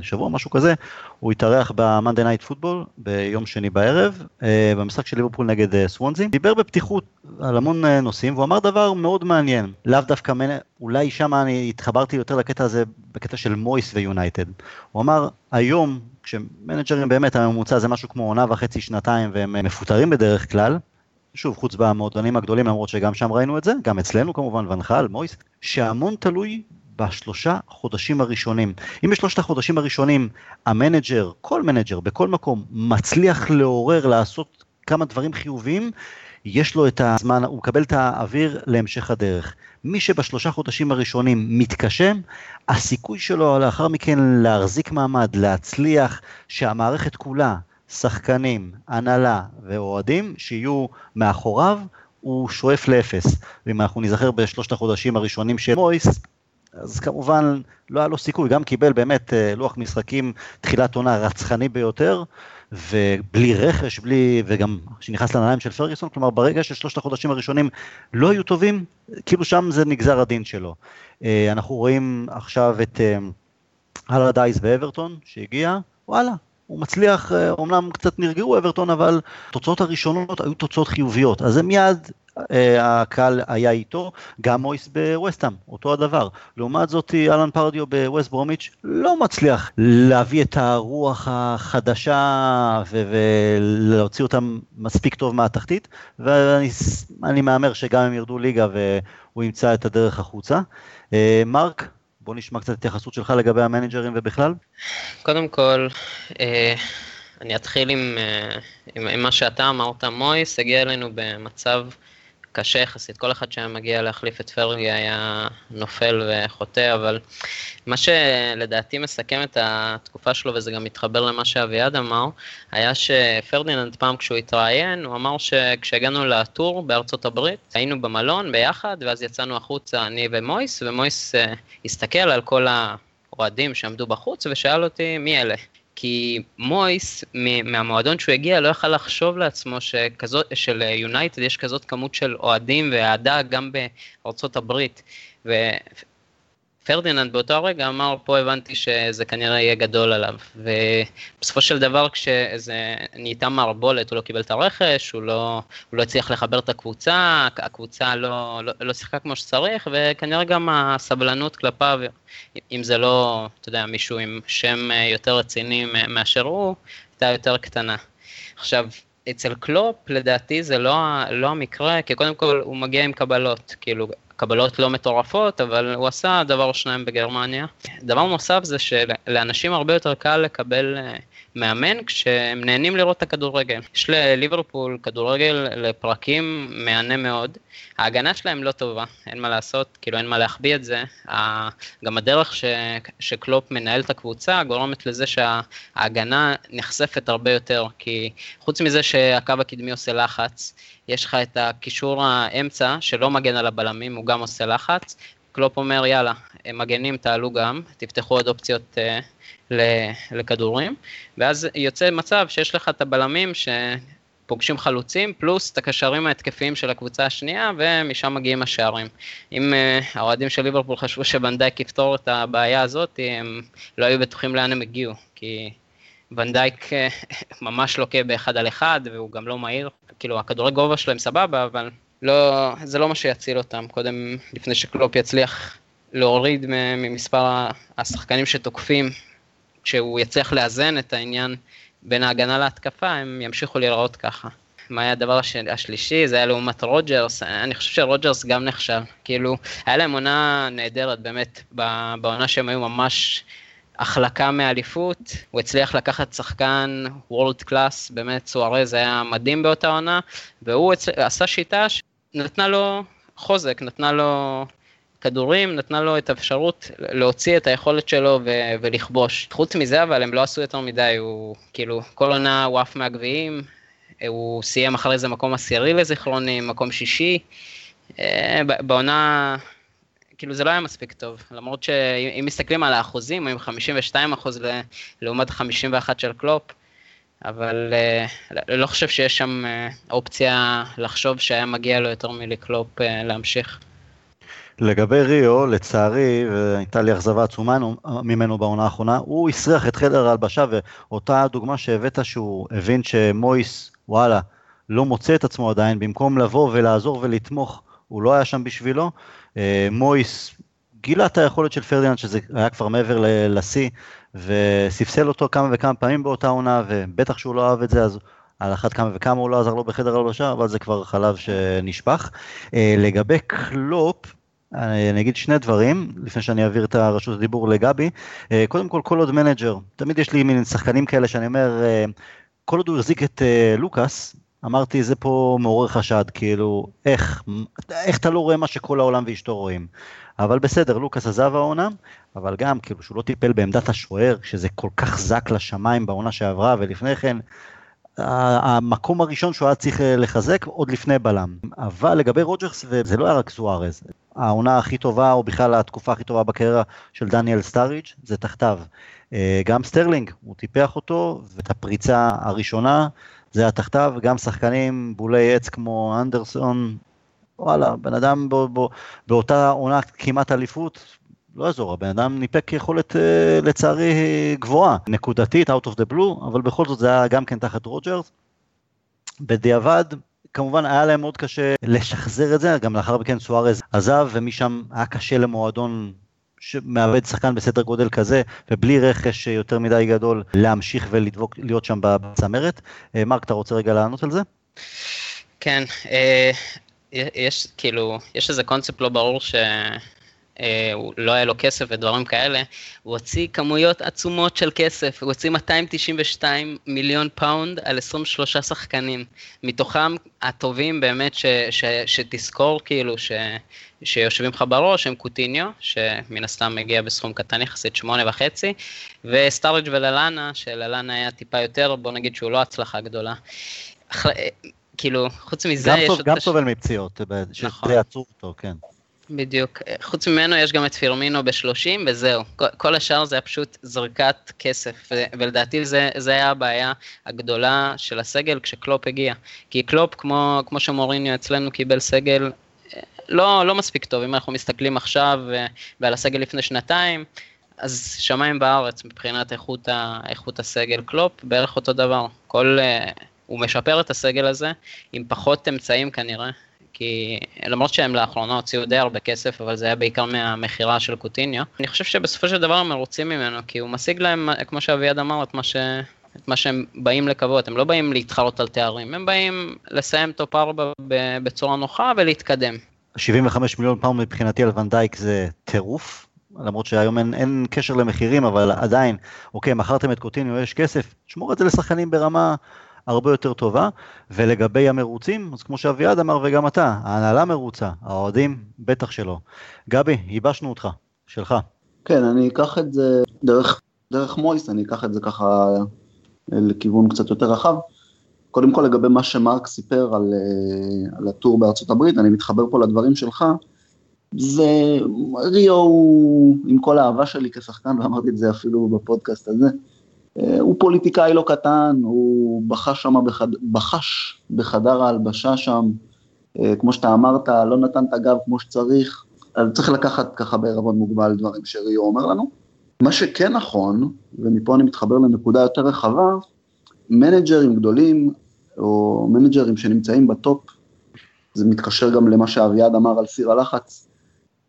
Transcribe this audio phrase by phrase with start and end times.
[0.00, 0.74] שבוע משהו כזה,
[1.20, 6.28] הוא התארח ב-Monday Night Football ביום שני בערב, אה, במשחק של ליברפול נגד אה, סוונזי,
[6.28, 7.04] דיבר בפתיחות
[7.40, 10.32] על המון נושאים והוא אמר דבר מאוד מעניין, לאו דווקא,
[10.80, 12.84] אולי שם אני התחברתי יותר לקטע הזה
[13.14, 14.44] בקטע של מויס ויונייטד.
[14.92, 20.52] הוא אמר, היום כשמנג'רים באמת הממוצע זה משהו כמו עונה וחצי, שנתיים, והם מפוטרים בדרך
[20.52, 20.78] כלל,
[21.34, 25.36] שוב, חוץ במועדונים הגדולים, למרות שגם שם ראינו את זה, גם אצלנו כמובן, ונחל, מויס,
[25.60, 26.62] שהמון תלוי
[26.96, 28.72] בשלושה חודשים הראשונים.
[29.04, 30.28] אם בשלושת החודשים הראשונים
[30.66, 35.90] המנג'ר, כל מנג'ר, בכל מקום, מצליח לעורר, לעשות כמה דברים חיוביים,
[36.44, 39.54] יש לו את הזמן, הוא מקבל את האוויר להמשך הדרך.
[39.84, 42.12] מי שבשלושה חודשים הראשונים מתקשה,
[42.68, 47.56] הסיכוי שלו לאחר מכן להחזיק מעמד, להצליח, שהמערכת כולה,
[47.88, 51.78] שחקנים, הנהלה ואוהדים, שיהיו מאחוריו,
[52.20, 53.26] הוא שואף לאפס.
[53.66, 56.06] ואם אנחנו נזכר בשלושת החודשים הראשונים של מויס,
[56.72, 57.60] אז כמובן
[57.90, 62.24] לא היה לו סיכוי, גם קיבל באמת אה, לוח משחקים, תחילת עונה רצחני ביותר,
[62.72, 67.68] ובלי רכש, בלי, וגם שנכנס לנעליים של פרגוסון, כלומר ברגע ששלושת החודשים הראשונים
[68.12, 68.84] לא היו טובים,
[69.26, 70.74] כאילו שם זה נגזר הדין שלו.
[71.24, 73.00] אה, אנחנו רואים עכשיו את
[74.08, 76.32] הלאה דייס ואברטון שהגיע, וואלה,
[76.66, 81.98] הוא מצליח, אומנם קצת נרגעו אברטון, אבל התוצאות הראשונות היו תוצאות חיוביות, אז הם מיד
[81.98, 82.23] אה,
[82.80, 86.28] הקהל היה איתו, גם מויס בווסטהאם, אותו הדבר.
[86.56, 95.14] לעומת זאת, אלן פרדיו בווסט ברומיץ' לא מצליח להביא את הרוח החדשה ולהוציא אותם מספיק
[95.14, 100.60] טוב מהתחתית, ואני מהמר שגם הם ירדו ליגה והוא ימצא את הדרך החוצה.
[101.12, 101.88] אה, מרק,
[102.20, 104.54] בוא נשמע קצת התייחסות שלך לגבי המנג'רים ובכלל.
[105.22, 105.88] קודם כל,
[106.40, 106.74] אה,
[107.40, 108.18] אני אתחיל עם,
[108.94, 111.86] עם, עם מה שאתה אמרת, מויס הגיע אלינו במצב
[112.54, 117.20] קשה יחסית, כל אחד שהיה מגיע להחליף את פרגי היה נופל וחוטא, אבל
[117.86, 122.26] מה שלדעתי מסכם את התקופה שלו, וזה גם מתחבר למה שאביעד אמר,
[122.72, 129.22] היה שפרדיננד פעם כשהוא התראיין, הוא אמר שכשהגענו לטור בארצות הברית, היינו במלון ביחד, ואז
[129.22, 131.38] יצאנו החוצה אני ומויס, ומויס uh,
[131.84, 132.66] הסתכל על כל
[133.32, 135.54] האוהדים שעמדו בחוץ, ושאל אותי מי אלה.
[135.96, 137.24] כי מויס,
[137.64, 142.90] מהמועדון שהוא הגיע, לא יכל לחשוב לעצמו שכזאת, של יונייטד יש כזאת כמות של אוהדים
[142.92, 143.70] ואהדה גם
[144.24, 145.02] בארצות הברית.
[146.84, 150.34] פרדיננד באותו הרגע אמר, פה הבנתי שזה כנראה יהיה גדול עליו.
[150.56, 156.02] ובסופו של דבר, כשאיזה נהייתה מערבולת, הוא לא קיבל את הרכש, הוא לא, הוא לא
[156.02, 162.00] הצליח לחבר את הקבוצה, הקבוצה לא, לא, לא שיחקה כמו שצריך, וכנראה גם הסבלנות כלפיו,
[162.72, 166.74] אם זה לא, אתה יודע, מישהו עם שם יותר רציני מאשר הוא,
[167.12, 167.96] הייתה יותר קטנה.
[168.56, 168.86] עכשיו,
[169.30, 170.94] אצל קלופ לדעתי זה לא,
[171.30, 176.06] לא המקרה, כי קודם כל הוא מגיע עם קבלות, כאילו קבלות לא מטורפות, אבל הוא
[176.06, 177.66] עשה דבר או שניים בגרמניה.
[178.02, 181.16] דבר נוסף זה שלאנשים הרבה יותר קל לקבל אה,
[181.56, 183.80] מאמן כשהם נהנים לראות את הכדורגל.
[183.94, 187.58] יש לליברפול כדורגל לפרקים מהנה מאוד.
[187.98, 191.04] ההגנה שלהם לא טובה, אין מה לעשות, כאילו אין מה להחביא את זה.
[192.04, 192.64] גם הדרך ש,
[193.20, 198.30] שקלופ מנהל את הקבוצה גורמת לזה שההגנה נחשפת הרבה יותר, כי
[198.60, 200.74] חוץ מזה שהקו הקדמי עושה לחץ,
[201.08, 205.16] יש לך את הקישור האמצע שלא מגן על הבלמים, הוא גם עושה לחץ.
[205.54, 206.32] קלופ אומר יאללה,
[206.74, 208.98] מגנים תעלו גם, תפתחו עוד אופציות
[209.70, 209.74] uh,
[210.30, 210.94] לכדורים,
[211.38, 217.26] ואז יוצא מצב שיש לך את הבלמים שפוגשים חלוצים, פלוס את הקשרים ההתקפיים של הקבוצה
[217.26, 219.06] השנייה, ומשם מגיעים השערים.
[219.52, 223.62] אם uh, האוהדים של ליברפול חשבו שוונדייק יפתור את הבעיה הזאת, הם
[223.98, 225.70] לא היו בטוחים לאן הם הגיעו, כי
[226.36, 227.08] ונדייק אה,
[227.62, 229.90] ממש לוקה באחד על אחד, והוא גם לא מהיר.
[230.18, 231.90] כאילו, הכדורי גובה שלו הם סבבה, אבל
[232.24, 233.86] לא, זה לא מה שיציל אותם.
[233.90, 235.76] קודם, לפני שקלופ יצליח
[236.12, 237.66] להוריד ממספר
[237.98, 239.10] השחקנים שתוקפים,
[239.82, 241.56] כשהוא יצליח לאזן את העניין
[242.02, 244.48] בין ההגנה להתקפה, הם ימשיכו להיראות ככה.
[244.90, 245.68] מה היה הדבר השל...
[245.70, 246.28] השלישי?
[246.28, 249.00] זה היה לעומת רוג'רס, אני חושב שרוג'רס גם נכשל.
[249.24, 249.56] כאילו,
[249.86, 251.62] היה להם עונה נהדרת, באמת,
[252.20, 253.44] בעונה שהם היו ממש
[253.98, 260.20] החלקה מאליפות, הוא הצליח לקחת שחקן world class, באמת סוארז היה מדהים באותה עונה,
[260.62, 261.08] והוא הצ...
[261.08, 261.88] עשה שיטה
[262.34, 263.04] שנתנה לו
[263.36, 264.66] חוזק, נתנה לו
[265.20, 269.48] כדורים, נתנה לו את האפשרות להוציא את היכולת שלו ו- ולכבוש.
[269.52, 273.62] חוץ מזה אבל הם לא עשו יותר מדי, הוא כאילו כל עונה הוא עף מהגביעים,
[274.28, 277.38] הוא סיים אחרי זה מקום עשירי לזיכרוני, מקום שישי.
[278.18, 279.56] אה, בעונה
[280.38, 284.60] כאילו זה לא היה מספיק טוב, למרות שאם מסתכלים על האחוזים, הם 52 אחוז
[285.22, 286.62] לעומת 51 של קלופ,
[287.44, 293.04] אבל uh, לא חושב שיש שם uh, אופציה לחשוב שהיה מגיע לו יותר מלקלופ uh,
[293.24, 293.78] להמשיך.
[294.80, 297.78] לגבי ריו, לצערי, והייתה לי אכזבה עצומה
[298.22, 304.40] ממנו בעונה האחרונה, הוא הסריח את חדר ההלבשה, ואותה דוגמה שהבאת שהוא הבין שמויס, וואלה,
[304.88, 309.10] לא מוצא את עצמו עדיין, במקום לבוא ולעזור ולתמוך, הוא לא היה שם בשבילו,
[309.56, 310.54] אה, מויס
[311.04, 313.90] גילה את היכולת של פרדיננד, שזה היה כבר מעבר לשיא,
[314.34, 318.18] וספסל אותו כמה וכמה פעמים באותה עונה, ובטח שהוא לא אהב את זה, אז
[318.60, 322.30] על אחת כמה וכמה הוא לא עזר לו בחדר הלבשה, אבל זה כבר חלב שנשפך.
[322.74, 324.34] אה, לגבי קלופ,
[324.74, 328.10] אני אגיד שני דברים, לפני שאני אעביר את הרשות הדיבור לגבי.
[328.52, 331.82] אה, קודם כל, כל עוד מנג'ר, תמיד יש לי מין שחקנים כאלה שאני אומר,
[332.64, 333.42] כל עוד הוא החזיק את
[333.78, 337.42] לוקאס, אמרתי, זה פה מעורר חשד, כאילו, איך,
[337.90, 339.86] איך אתה לא רואה מה שכל העולם ואשתו רואים?
[340.38, 341.88] אבל בסדר, לוקאס עזב העונה,
[342.36, 346.76] אבל גם, כאילו, שהוא לא טיפל בעמדת השוער, שזה כל כך זעק לשמיים בעונה שעברה,
[346.78, 347.36] ולפני כן,
[348.18, 351.56] המקום הראשון שהוא היה צריך אה, לחזק עוד לפני בלם.
[351.78, 354.02] אבל לגבי רוג'רס, וזה לא היה רק סוארז,
[354.36, 356.82] העונה הכי טובה, או בכלל התקופה הכי טובה בקריירה
[357.12, 358.80] של דניאל סטארידג' זה תחתיו.
[359.32, 363.08] אה, גם סטרלינג, הוא טיפח אותו, ואת הפריצה הראשונה
[363.52, 366.96] זה היה תחתיו, גם שחקנים בולי עץ כמו הנדרסון,
[367.58, 368.90] וואלה, בן אדם בו, בו,
[369.26, 371.16] באותה עונה כמעט אליפות,
[371.56, 374.12] לא יעזור, הבן אדם ניפק יכולת אה, לצערי
[374.58, 378.30] גבוהה, נקודתית, out of the blue, אבל בכל זאת זה היה גם כן תחת רוג'רס.
[379.40, 380.04] בדיעבד,
[380.54, 385.06] כמובן היה להם מאוד קשה לשחזר את זה, גם לאחר מכן סוארז עזב, ומשם היה
[385.06, 386.12] קשה למועדון
[386.60, 392.80] שמאבד שחקן בסדר גודל כזה, ובלי רכש יותר מדי גדול, להמשיך ולדבוק, להיות שם בצמרת.
[393.16, 394.40] אה, מרק, אתה רוצה רגע לענות על זה?
[395.60, 396.50] כן, אה,
[397.34, 399.54] יש כאילו, יש איזה קונספט לא ברור ש...
[400.60, 402.62] אה, לא היה לו כסף ודברים כאלה,
[403.02, 409.24] הוא הוציא כמויות עצומות של כסף, הוא הוציא 292 מיליון פאונד על 23 שחקנים,
[409.62, 413.32] מתוכם הטובים באמת ש, ש, שתזכור כאילו ש,
[414.04, 418.74] שיושבים לך בראש הם קוטיניו, שמן הסתם מגיע בסכום קטן יחסית שמונה וחצי,
[419.24, 423.34] וסטארג' וללאנה, שללאנה היה טיפה יותר, בוא נגיד שהוא לא הצלחה גדולה.
[424.96, 426.06] כאילו, חוץ מזה גם יש...
[426.06, 427.20] טוב, גם סובל מפציעות,
[427.62, 427.88] נכון.
[427.88, 428.72] שזה עצוב אותו, כן.
[429.30, 429.82] בדיוק.
[430.02, 432.42] חוץ ממנו יש גם את פירמינו ב-30 וזהו.
[432.76, 436.92] כל השאר זה היה פשוט זרקת כסף, ולדעתי זה, זה היה הבעיה
[437.26, 439.34] הגדולה של הסגל כשקלופ הגיע.
[439.70, 442.50] כי קלופ, כמו, כמו שמוריניו אצלנו קיבל סגל
[443.28, 445.66] לא, לא מספיק טוב, אם אנחנו מסתכלים עכשיו אה,
[446.00, 447.24] ועל הסגל לפני שנתיים,
[447.78, 452.26] אז שמיים בארץ מבחינת איכות, ה, איכות הסגל קלופ, בערך אותו דבר.
[452.46, 454.72] כל, אה, הוא משפר את הסגל הזה
[455.12, 456.50] עם פחות אמצעים כנראה,
[456.92, 461.62] כי למרות שהם לאחרונה הוציאו די הרבה כסף, אבל זה היה בעיקר מהמכירה של קוטיניו.
[461.80, 465.42] אני חושב שבסופו של דבר הם מרוצים ממנו, כי הוא משיג להם, כמו שאביעד אמר,
[465.42, 465.76] את מה, ש...
[466.36, 470.54] את מה שהם באים לקוות, הם לא באים להתחרות על תארים, הם באים לסיים טופ
[470.54, 470.92] 4
[471.42, 472.74] בצורה נוחה ולהתקדם.
[473.16, 476.26] 75 מיליון פאונד מבחינתי על ואן דייק זה טירוף,
[476.64, 479.16] למרות שהיום אין, אין קשר למחירים, אבל עדיין,
[479.54, 482.54] אוקיי, מכרתם את קוטיניו, יש כסף, תשמור את זה לשחקנים ברמה
[483.06, 483.88] הרבה יותר טובה,
[484.30, 489.38] ולגבי המרוצים, אז כמו שאביעד אמר וגם אתה, ההנהלה מרוצה, האוהדים בטח שלא.
[489.88, 490.88] גבי, ייבשנו אותך,
[491.26, 491.54] שלך.
[492.04, 493.80] כן, אני אקח את זה דרך,
[494.12, 495.68] דרך מויס, אני אקח את זה ככה
[496.48, 497.74] לכיוון קצת יותר רחב.
[498.50, 502.80] קודם כל לגבי מה שמרק סיפר על, אה, על הטור בארצות הברית, אני מתחבר פה
[502.80, 503.44] לדברים שלך,
[504.38, 504.98] זה
[505.52, 505.84] ריו
[506.66, 509.66] עם כל האהבה שלי כשחקן, ואמרתי את זה אפילו בפודקאסט הזה,
[510.60, 515.90] הוא פוליטיקאי לא קטן, הוא בחש שם, בחד, בחש בחדר ההלבשה שם,
[516.60, 519.24] אה, כמו שאתה אמרת, לא נתן את הגב כמו שצריך,
[519.54, 522.50] אז צריך לקחת ככה בערבון מוגבל דברים שריו אומר לנו.
[523.02, 526.30] מה שכן נכון, ומפה אני מתחבר לנקודה יותר רחבה,
[527.10, 528.32] מנג'רים גדולים
[528.78, 530.64] או מנג'רים שנמצאים בטופ,
[531.54, 534.03] זה מתקשר גם למה שאביעד אמר על סיר הלחץ,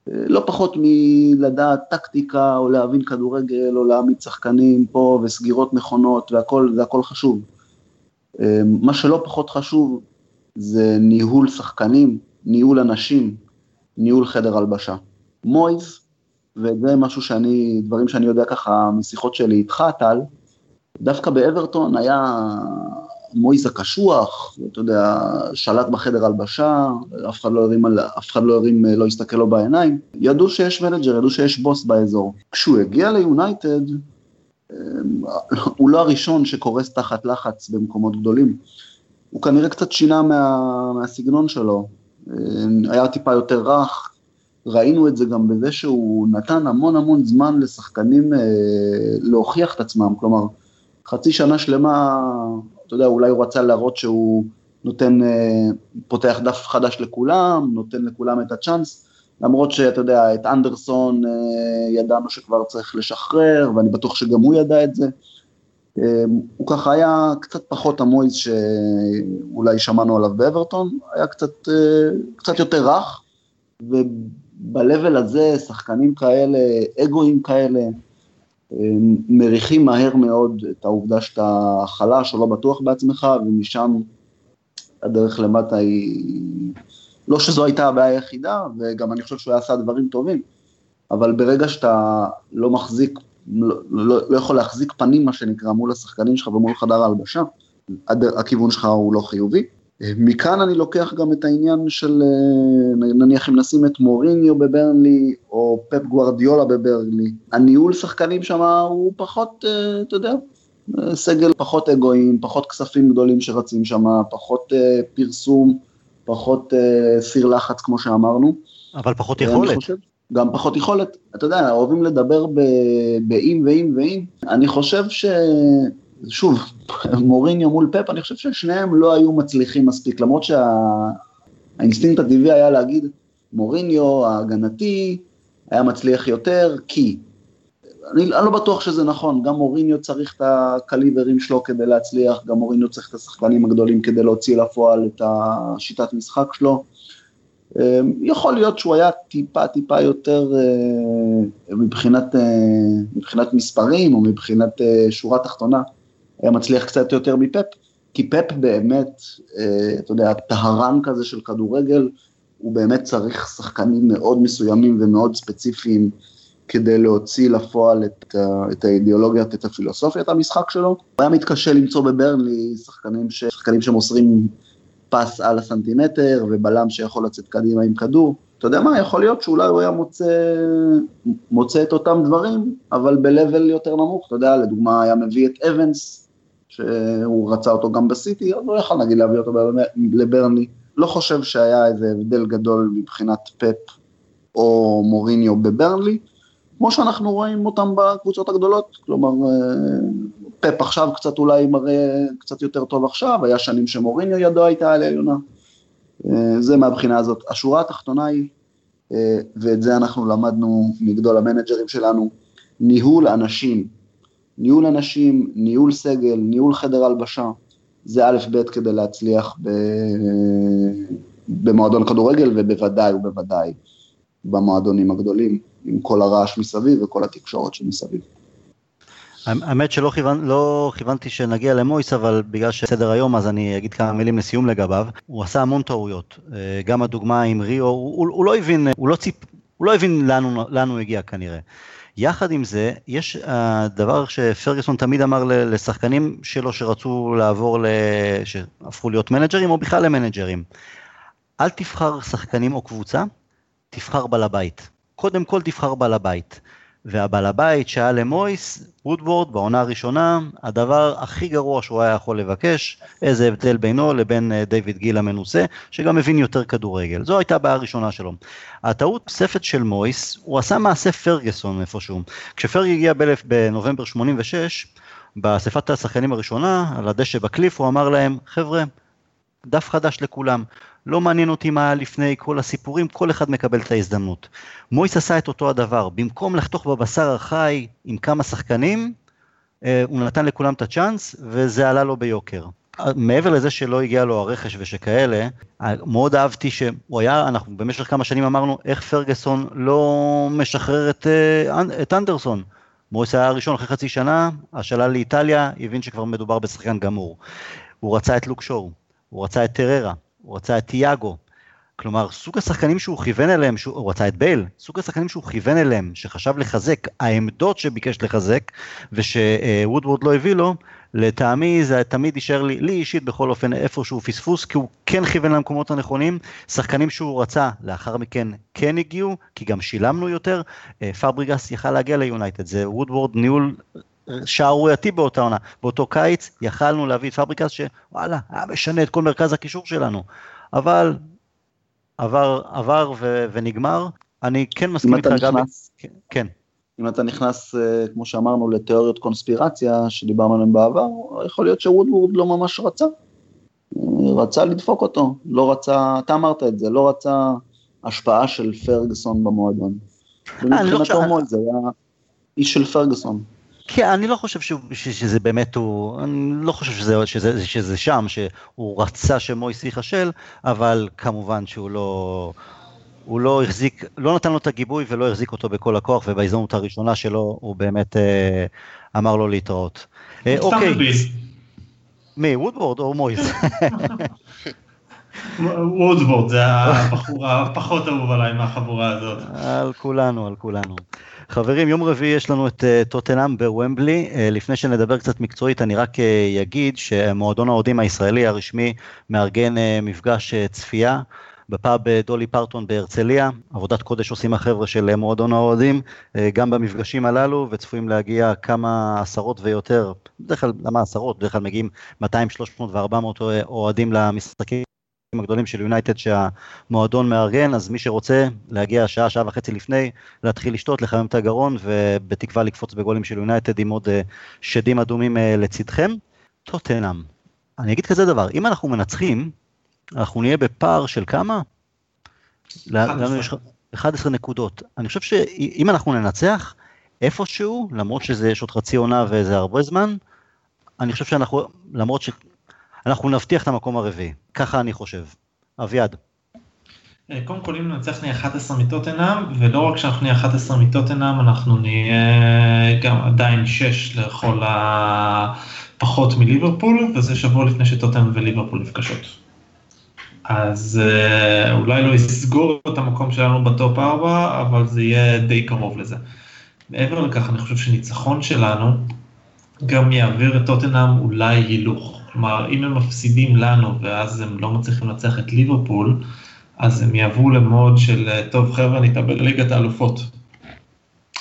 [0.07, 6.83] לא פחות מלדעת טקטיקה או להבין כדורגל או להעמיד שחקנים פה וסגירות נכונות והכל, זה
[6.83, 7.41] הכל חשוב.
[8.65, 10.01] מה שלא פחות חשוב
[10.55, 13.35] זה ניהול שחקנים, ניהול אנשים,
[13.97, 14.95] ניהול חדר הלבשה.
[15.43, 15.99] מויז,
[16.57, 20.17] וזה משהו שאני, דברים שאני יודע ככה משיחות שלי איתך טל,
[21.01, 22.47] דווקא באברטון היה
[23.35, 25.19] מויז הקשוח, אתה יודע,
[25.53, 26.87] שלט בחדר הלבשה,
[27.29, 27.85] אף אחד לא הרים,
[28.17, 29.99] אף אחד לא הרים, לא הסתכל לו בעיניים.
[30.15, 32.33] ידעו שיש מנג'ר, ידעו שיש בוס באזור.
[32.51, 33.81] כשהוא הגיע ליונייטד,
[34.71, 34.77] אמ,
[35.77, 38.57] הוא לא הראשון שקורס תחת לחץ במקומות גדולים.
[39.31, 41.87] הוא כנראה קצת שינה מה, מהסגנון שלו.
[42.27, 44.15] אמ, היה טיפה יותר רך,
[44.65, 48.39] ראינו את זה גם בזה שהוא נתן המון המון זמן לשחקנים אה,
[49.21, 50.45] להוכיח את עצמם, כלומר,
[51.07, 52.19] חצי שנה שלמה
[52.87, 54.45] אתה יודע, אולי הוא רצה להראות שהוא
[54.83, 55.67] נותן, אה,
[56.07, 59.05] פותח דף חדש לכולם, נותן לכולם את הצ'אנס,
[59.41, 61.31] למרות שאתה יודע, את אנדרסון אה,
[61.89, 65.09] ידענו שכבר צריך לשחרר, ואני בטוח שגם הוא ידע את זה.
[65.99, 66.23] אה,
[66.57, 71.67] הוא ככה היה קצת פחות המויז שאולי שמענו עליו באברטון, היה קצת,
[72.35, 73.21] קצת יותר רך,
[73.89, 76.59] וב-level הזה שחקנים כאלה,
[77.03, 77.81] אגואים כאלה,
[79.29, 83.95] מריחים מהר מאוד את העובדה שאתה חלש או לא בטוח בעצמך, ומשם
[85.03, 86.73] הדרך למטה היא...
[87.27, 90.41] לא שזו הייתה הבעיה היחידה, וגם אני חושב שהוא עשה דברים טובים,
[91.11, 93.19] אבל ברגע שאתה לא מחזיק,
[93.53, 97.43] לא, לא, לא יכול להחזיק פנים, מה שנקרא, מול השחקנים שלך ומול חדר ההלבשה,
[98.37, 99.63] הכיוון שלך הוא לא חיובי.
[100.01, 105.83] מכאן אני לוקח גם את העניין של, אה, נניח אם נשים את מוריניו בברנלי, או
[105.89, 110.33] פפ גוארדיולה בברנלי, הניהול שחקנים שם הוא פחות, אה, אתה יודע,
[111.13, 114.73] סגל פחות אגואים, פחות כספים גדולים שרצים שם, פחות
[115.13, 115.77] פרסום,
[116.25, 116.73] פחות
[117.19, 118.55] סיר לחץ כמו שאמרנו.
[118.95, 119.75] אבל פחות יכולת.
[119.75, 119.95] חושב,
[120.33, 121.17] גם פחות יכולת.
[121.35, 122.45] אתה יודע, אוהבים לדבר
[123.21, 124.23] באם ואם ואם.
[124.49, 125.25] אני חושב ש...
[126.29, 126.59] שוב,
[127.13, 132.21] מוריניו מול פפ, אני חושב ששניהם לא היו מצליחים מספיק, למרות שהאינסטינקט שה...
[132.21, 133.05] הטבעי היה להגיד,
[133.53, 135.17] מוריניו ההגנתי
[135.71, 137.17] היה מצליח יותר, כי
[138.11, 142.57] אני, אני לא בטוח שזה נכון, גם מוריניו צריך את הקליברים שלו כדי להצליח, גם
[142.57, 146.83] מוריניו צריך את השחקנים הגדולים כדי להוציא לפועל את השיטת משחק שלו.
[147.79, 152.41] אמ, יכול להיות שהוא היה טיפה טיפה יותר אה, מבחינת, אה,
[153.15, 155.81] מבחינת מספרים או מבחינת אה, שורה תחתונה,
[156.41, 157.65] היה מצליח קצת יותר מפפ,
[158.13, 159.21] כי פפ באמת,
[159.99, 162.09] אתה יודע, טהרן כזה של כדורגל,
[162.57, 166.09] הוא באמת צריך שחקנים מאוד מסוימים ומאוד ספציפיים.
[166.67, 168.35] כדי להוציא לפועל את,
[168.71, 170.87] את האידיאולוגיית, את המשחק שלו.
[170.89, 174.47] הוא היה מתקשה למצוא בברנלי שחקנים, ש, שחקנים שמוסרים
[175.09, 178.35] פס על הסנטימטר ובלם שיכול לצאת קדימה עם כדור.
[178.57, 180.55] אתה יודע מה, יכול להיות שאולי הוא היה מוצא,
[181.51, 186.24] מוצא את אותם דברים, אבל ב-level יותר נמוך, אתה יודע, לדוגמה היה מביא את אבנס,
[186.75, 189.51] שהוא רצה אותו גם בסיטי, אז לא יכול נגיד להביא אותו
[189.95, 190.67] לברנלי.
[190.97, 193.97] לא חושב שהיה איזה הבדל גדול מבחינת פפ
[194.55, 196.17] או מוריניו בברנלי,
[196.77, 199.59] כמו שאנחנו רואים אותם בקבוצות הגדולות, כלומר, אה,
[200.59, 205.03] פפ עכשיו קצת אולי מראה קצת יותר טוב עכשיו, היה שנים שמוריניו ידו הייתה על
[205.03, 205.35] העליונה,
[206.25, 207.43] אה, זה מהבחינה הזאת.
[207.49, 208.47] השורה התחתונה היא,
[209.11, 212.29] אה, ואת זה אנחנו למדנו מגדול המנג'רים שלנו,
[212.79, 213.87] ניהול אנשים,
[214.57, 217.51] ניהול אנשים, ניהול סגל, ניהול חדר הלבשה,
[218.05, 219.69] זה א' ב' כדי להצליח ב...
[221.47, 223.73] במועדון כדורגל ובוודאי ובוודאי
[224.45, 225.59] במועדונים הגדולים.
[225.85, 228.21] עם כל הרעש מסביב וכל התקשורת שמסביב.
[229.45, 234.11] האמת שלא כיוון, לא כיוונתי שנגיע למויס, אבל בגלל שסדר היום אז אני אגיד כמה
[234.11, 235.07] מילים לסיום לגביו.
[235.25, 239.15] הוא עשה המון טעויות, אה, גם הדוגמה עם ריו, הוא, הוא לא הבין, הוא לא,
[239.15, 239.35] ציפ,
[239.77, 240.27] הוא לא הבין
[240.69, 241.59] לאן הוא הגיע כנראה.
[242.17, 247.79] יחד עם זה, יש הדבר אה, שפרגוסון תמיד אמר לשחקנים שלו שרצו לעבור,
[248.43, 250.63] שהפכו להיות מנג'רים או בכלל למנג'רים.
[251.61, 253.23] אל תבחר שחקנים או קבוצה,
[253.89, 254.89] תבחר בעל הבית.
[255.15, 256.61] קודם כל תבחר בעל הבית.
[257.05, 263.47] והבעל הבית שהיה למויס, וודוורד, בעונה הראשונה, הדבר הכי גרוע שהוא היה יכול לבקש, איזה
[263.47, 267.25] הבדל בינו לבין אה, דיוויד גיל המנוסה, שגם מבין יותר כדורגל.
[267.25, 268.33] זו הייתה הבעיה הראשונה שלו.
[268.83, 272.21] הטעות נוספת של מויס, הוא עשה מעשה פרגוסון איפשהו.
[272.55, 274.87] כשפרג הגיע באלף בנובמבר 86,
[275.35, 278.83] באספת השחקנים הראשונה, על הדשא בקליף, הוא אמר להם, חבר'ה,
[279.65, 280.63] דף חדש לכולם.
[281.05, 284.49] לא מעניין אותי מה היה לפני כל הסיפורים, כל אחד מקבל את ההזדמנות.
[284.91, 289.13] מויס עשה את אותו הדבר, במקום לחתוך בבשר החי עם כמה שחקנים,
[289.85, 292.65] אה, הוא נתן לכולם את הצ'אנס, וזה עלה לו ביוקר.
[293.15, 295.47] מעבר לזה שלא הגיע לו הרכש ושכאלה,
[296.05, 301.81] מאוד אהבתי שהוא היה, אנחנו במשך כמה שנים אמרנו איך פרגוסון לא משחרר את, אה,
[302.01, 302.63] את אנדרסון.
[303.11, 307.37] מויס היה הראשון אחרי חצי שנה, השאלה לאיטליה, הבין שכבר מדובר בשחקן גמור.
[307.99, 308.91] הוא רצה את לוק שואו,
[309.29, 310.13] הוא רצה את אררה,
[310.45, 311.37] הוא רצה את תיאגו.
[311.95, 315.77] כלומר, סוג השחקנים שהוא כיוון אליהם, שהוא, הוא רצה את בייל, סוג השחקנים שהוא כיוון
[315.77, 318.71] אליהם, שחשב לחזק, העמדות שביקש לחזק,
[319.21, 320.75] שוודוורד לא הביא לו,
[321.13, 325.51] לטעמי זה תמיד יישאר לי, לי אישית בכל אופן איפשהו פספוס, כי הוא כן כיוון
[325.51, 330.61] למקומות הנכונים, שחקנים שהוא רצה, לאחר מכן כן הגיעו, כי גם שילמנו יותר,
[331.01, 333.75] אה, פאבריגס יכל להגיע ליונייטד, זה וודוורד ניהול
[334.45, 335.57] שערורייתי באותה עונה.
[335.83, 340.23] באותו קיץ יכלנו להביא את פבריקס שוואלה, היה משנה את כל מרכז הקישור שלנו.
[340.73, 341.13] אבל
[342.17, 344.07] עבר, עבר ו, ונגמר.
[344.43, 345.53] אני כן מסכים איתך גם...
[345.97, 346.47] כן, כן.
[346.99, 351.07] אם אתה נכנס, אה, כמו שאמרנו, לתיאוריות קונספירציה שדיברנו עליהן בעבר,
[351.45, 353.05] יכול להיות שוודוורד לא ממש רצה.
[354.35, 357.51] רצה לדפוק אותו, לא רצה, אתה אמרת את זה, לא רצה
[358.03, 359.93] השפעה של פרגוסון במועדון.
[360.73, 361.89] אה, לא ומבחינתו זה היה
[362.57, 363.43] איש של פרגוסון.
[363.87, 368.25] כן, אני לא חושב שהוא, שזה באמת הוא, אני לא חושב שזה, שזה, שזה שם,
[368.27, 370.31] שהוא רצה שמויס ייכשל,
[370.65, 372.51] אבל כמובן שהוא לא,
[373.25, 377.15] הוא לא החזיק, לא נתן לו את הגיבוי ולא החזיק אותו בכל הכוח, ובהזדמנות הראשונה
[377.15, 378.65] שלו הוא באמת אה,
[379.17, 380.07] אמר לו להתראות.
[380.47, 380.93] אה, אוקיי.
[382.37, 383.51] מי, וודוורד או מויס?
[385.99, 389.37] וודוורד זה הבחור הפחות אהוב עליי מהחבורה הזאת.
[389.55, 390.95] על כולנו, על כולנו.
[391.49, 394.29] חברים, יום רביעי יש לנו את טוטנאם בוומבלי.
[394.31, 396.17] Uh, לפני שנדבר קצת מקצועית, אני רק
[396.61, 398.93] אגיד שמועדון האוהדים הישראלי הרשמי
[399.29, 401.21] מארגן מפגש צפייה
[401.69, 403.49] בפאב דולי פרטון בהרצליה.
[403.73, 406.01] עבודת קודש עושים החבר'ה של מועדון האוהדים,
[406.53, 411.39] גם במפגשים הללו, וצפויים להגיע כמה עשרות ויותר, בדרך כלל, למה עשרות?
[411.39, 411.89] בדרך כלל מגיעים
[412.21, 414.94] 200, 300 ו-400 אוהדים למשחקים.
[415.33, 420.11] הגדולים של יונייטד שהמועדון מארגן, אז מי שרוצה להגיע שעה, שעה וחצי לפני,
[420.43, 424.07] להתחיל לשתות, לחמם את הגרון, ובתקווה לקפוץ בגולים של יונייטד עם עוד
[424.61, 426.11] שדים אדומים לצדכם.
[426.63, 427.23] טוטנאם,
[427.79, 429.51] אני אגיד כזה דבר, אם אנחנו מנצחים,
[430.15, 431.61] אנחנו נהיה בפער של כמה?
[432.67, 433.15] 11.
[433.15, 433.49] לנו יש
[433.93, 434.83] 11 נקודות.
[434.97, 436.75] אני חושב שאם אנחנו ננצח,
[437.21, 440.15] איפשהו, למרות שזה יש עוד חצי עונה וזה הרבה זמן,
[440.99, 442.21] אני חושב שאנחנו, למרות
[443.05, 444.33] שאנחנו נבטיח את המקום הרביעי.
[444.53, 445.23] ככה אני חושב.
[445.79, 446.15] אביעד.
[447.31, 451.77] אה, קודם כל אם ננצח נהיה 11 מטוטנאם, ולא רק שאנחנו נהיה 11 מטוטנאם, אנחנו
[451.77, 459.37] נהיה גם עדיין 6 לכל הפחות מליברפול, וזה שבוע לפני שטוטנאם וליברפול נפגשות.
[460.43, 465.97] אז אה, אולי לא יסגור את המקום שלנו בטופ 4, אבל זה יהיה די קרוב
[465.97, 466.15] לזה.
[466.89, 468.91] מעבר לכך, אני חושב שניצחון שלנו
[469.85, 472.24] גם יעביר את טוטנאם אולי הילוך.
[472.35, 476.23] כלומר, אם הם מפסידים לנו ואז הם לא מצליחים לנצח את ליברפול,
[476.77, 480.31] אז הם יעברו למוד של, טוב חבר'ה, נתאבד לליגת האלופות.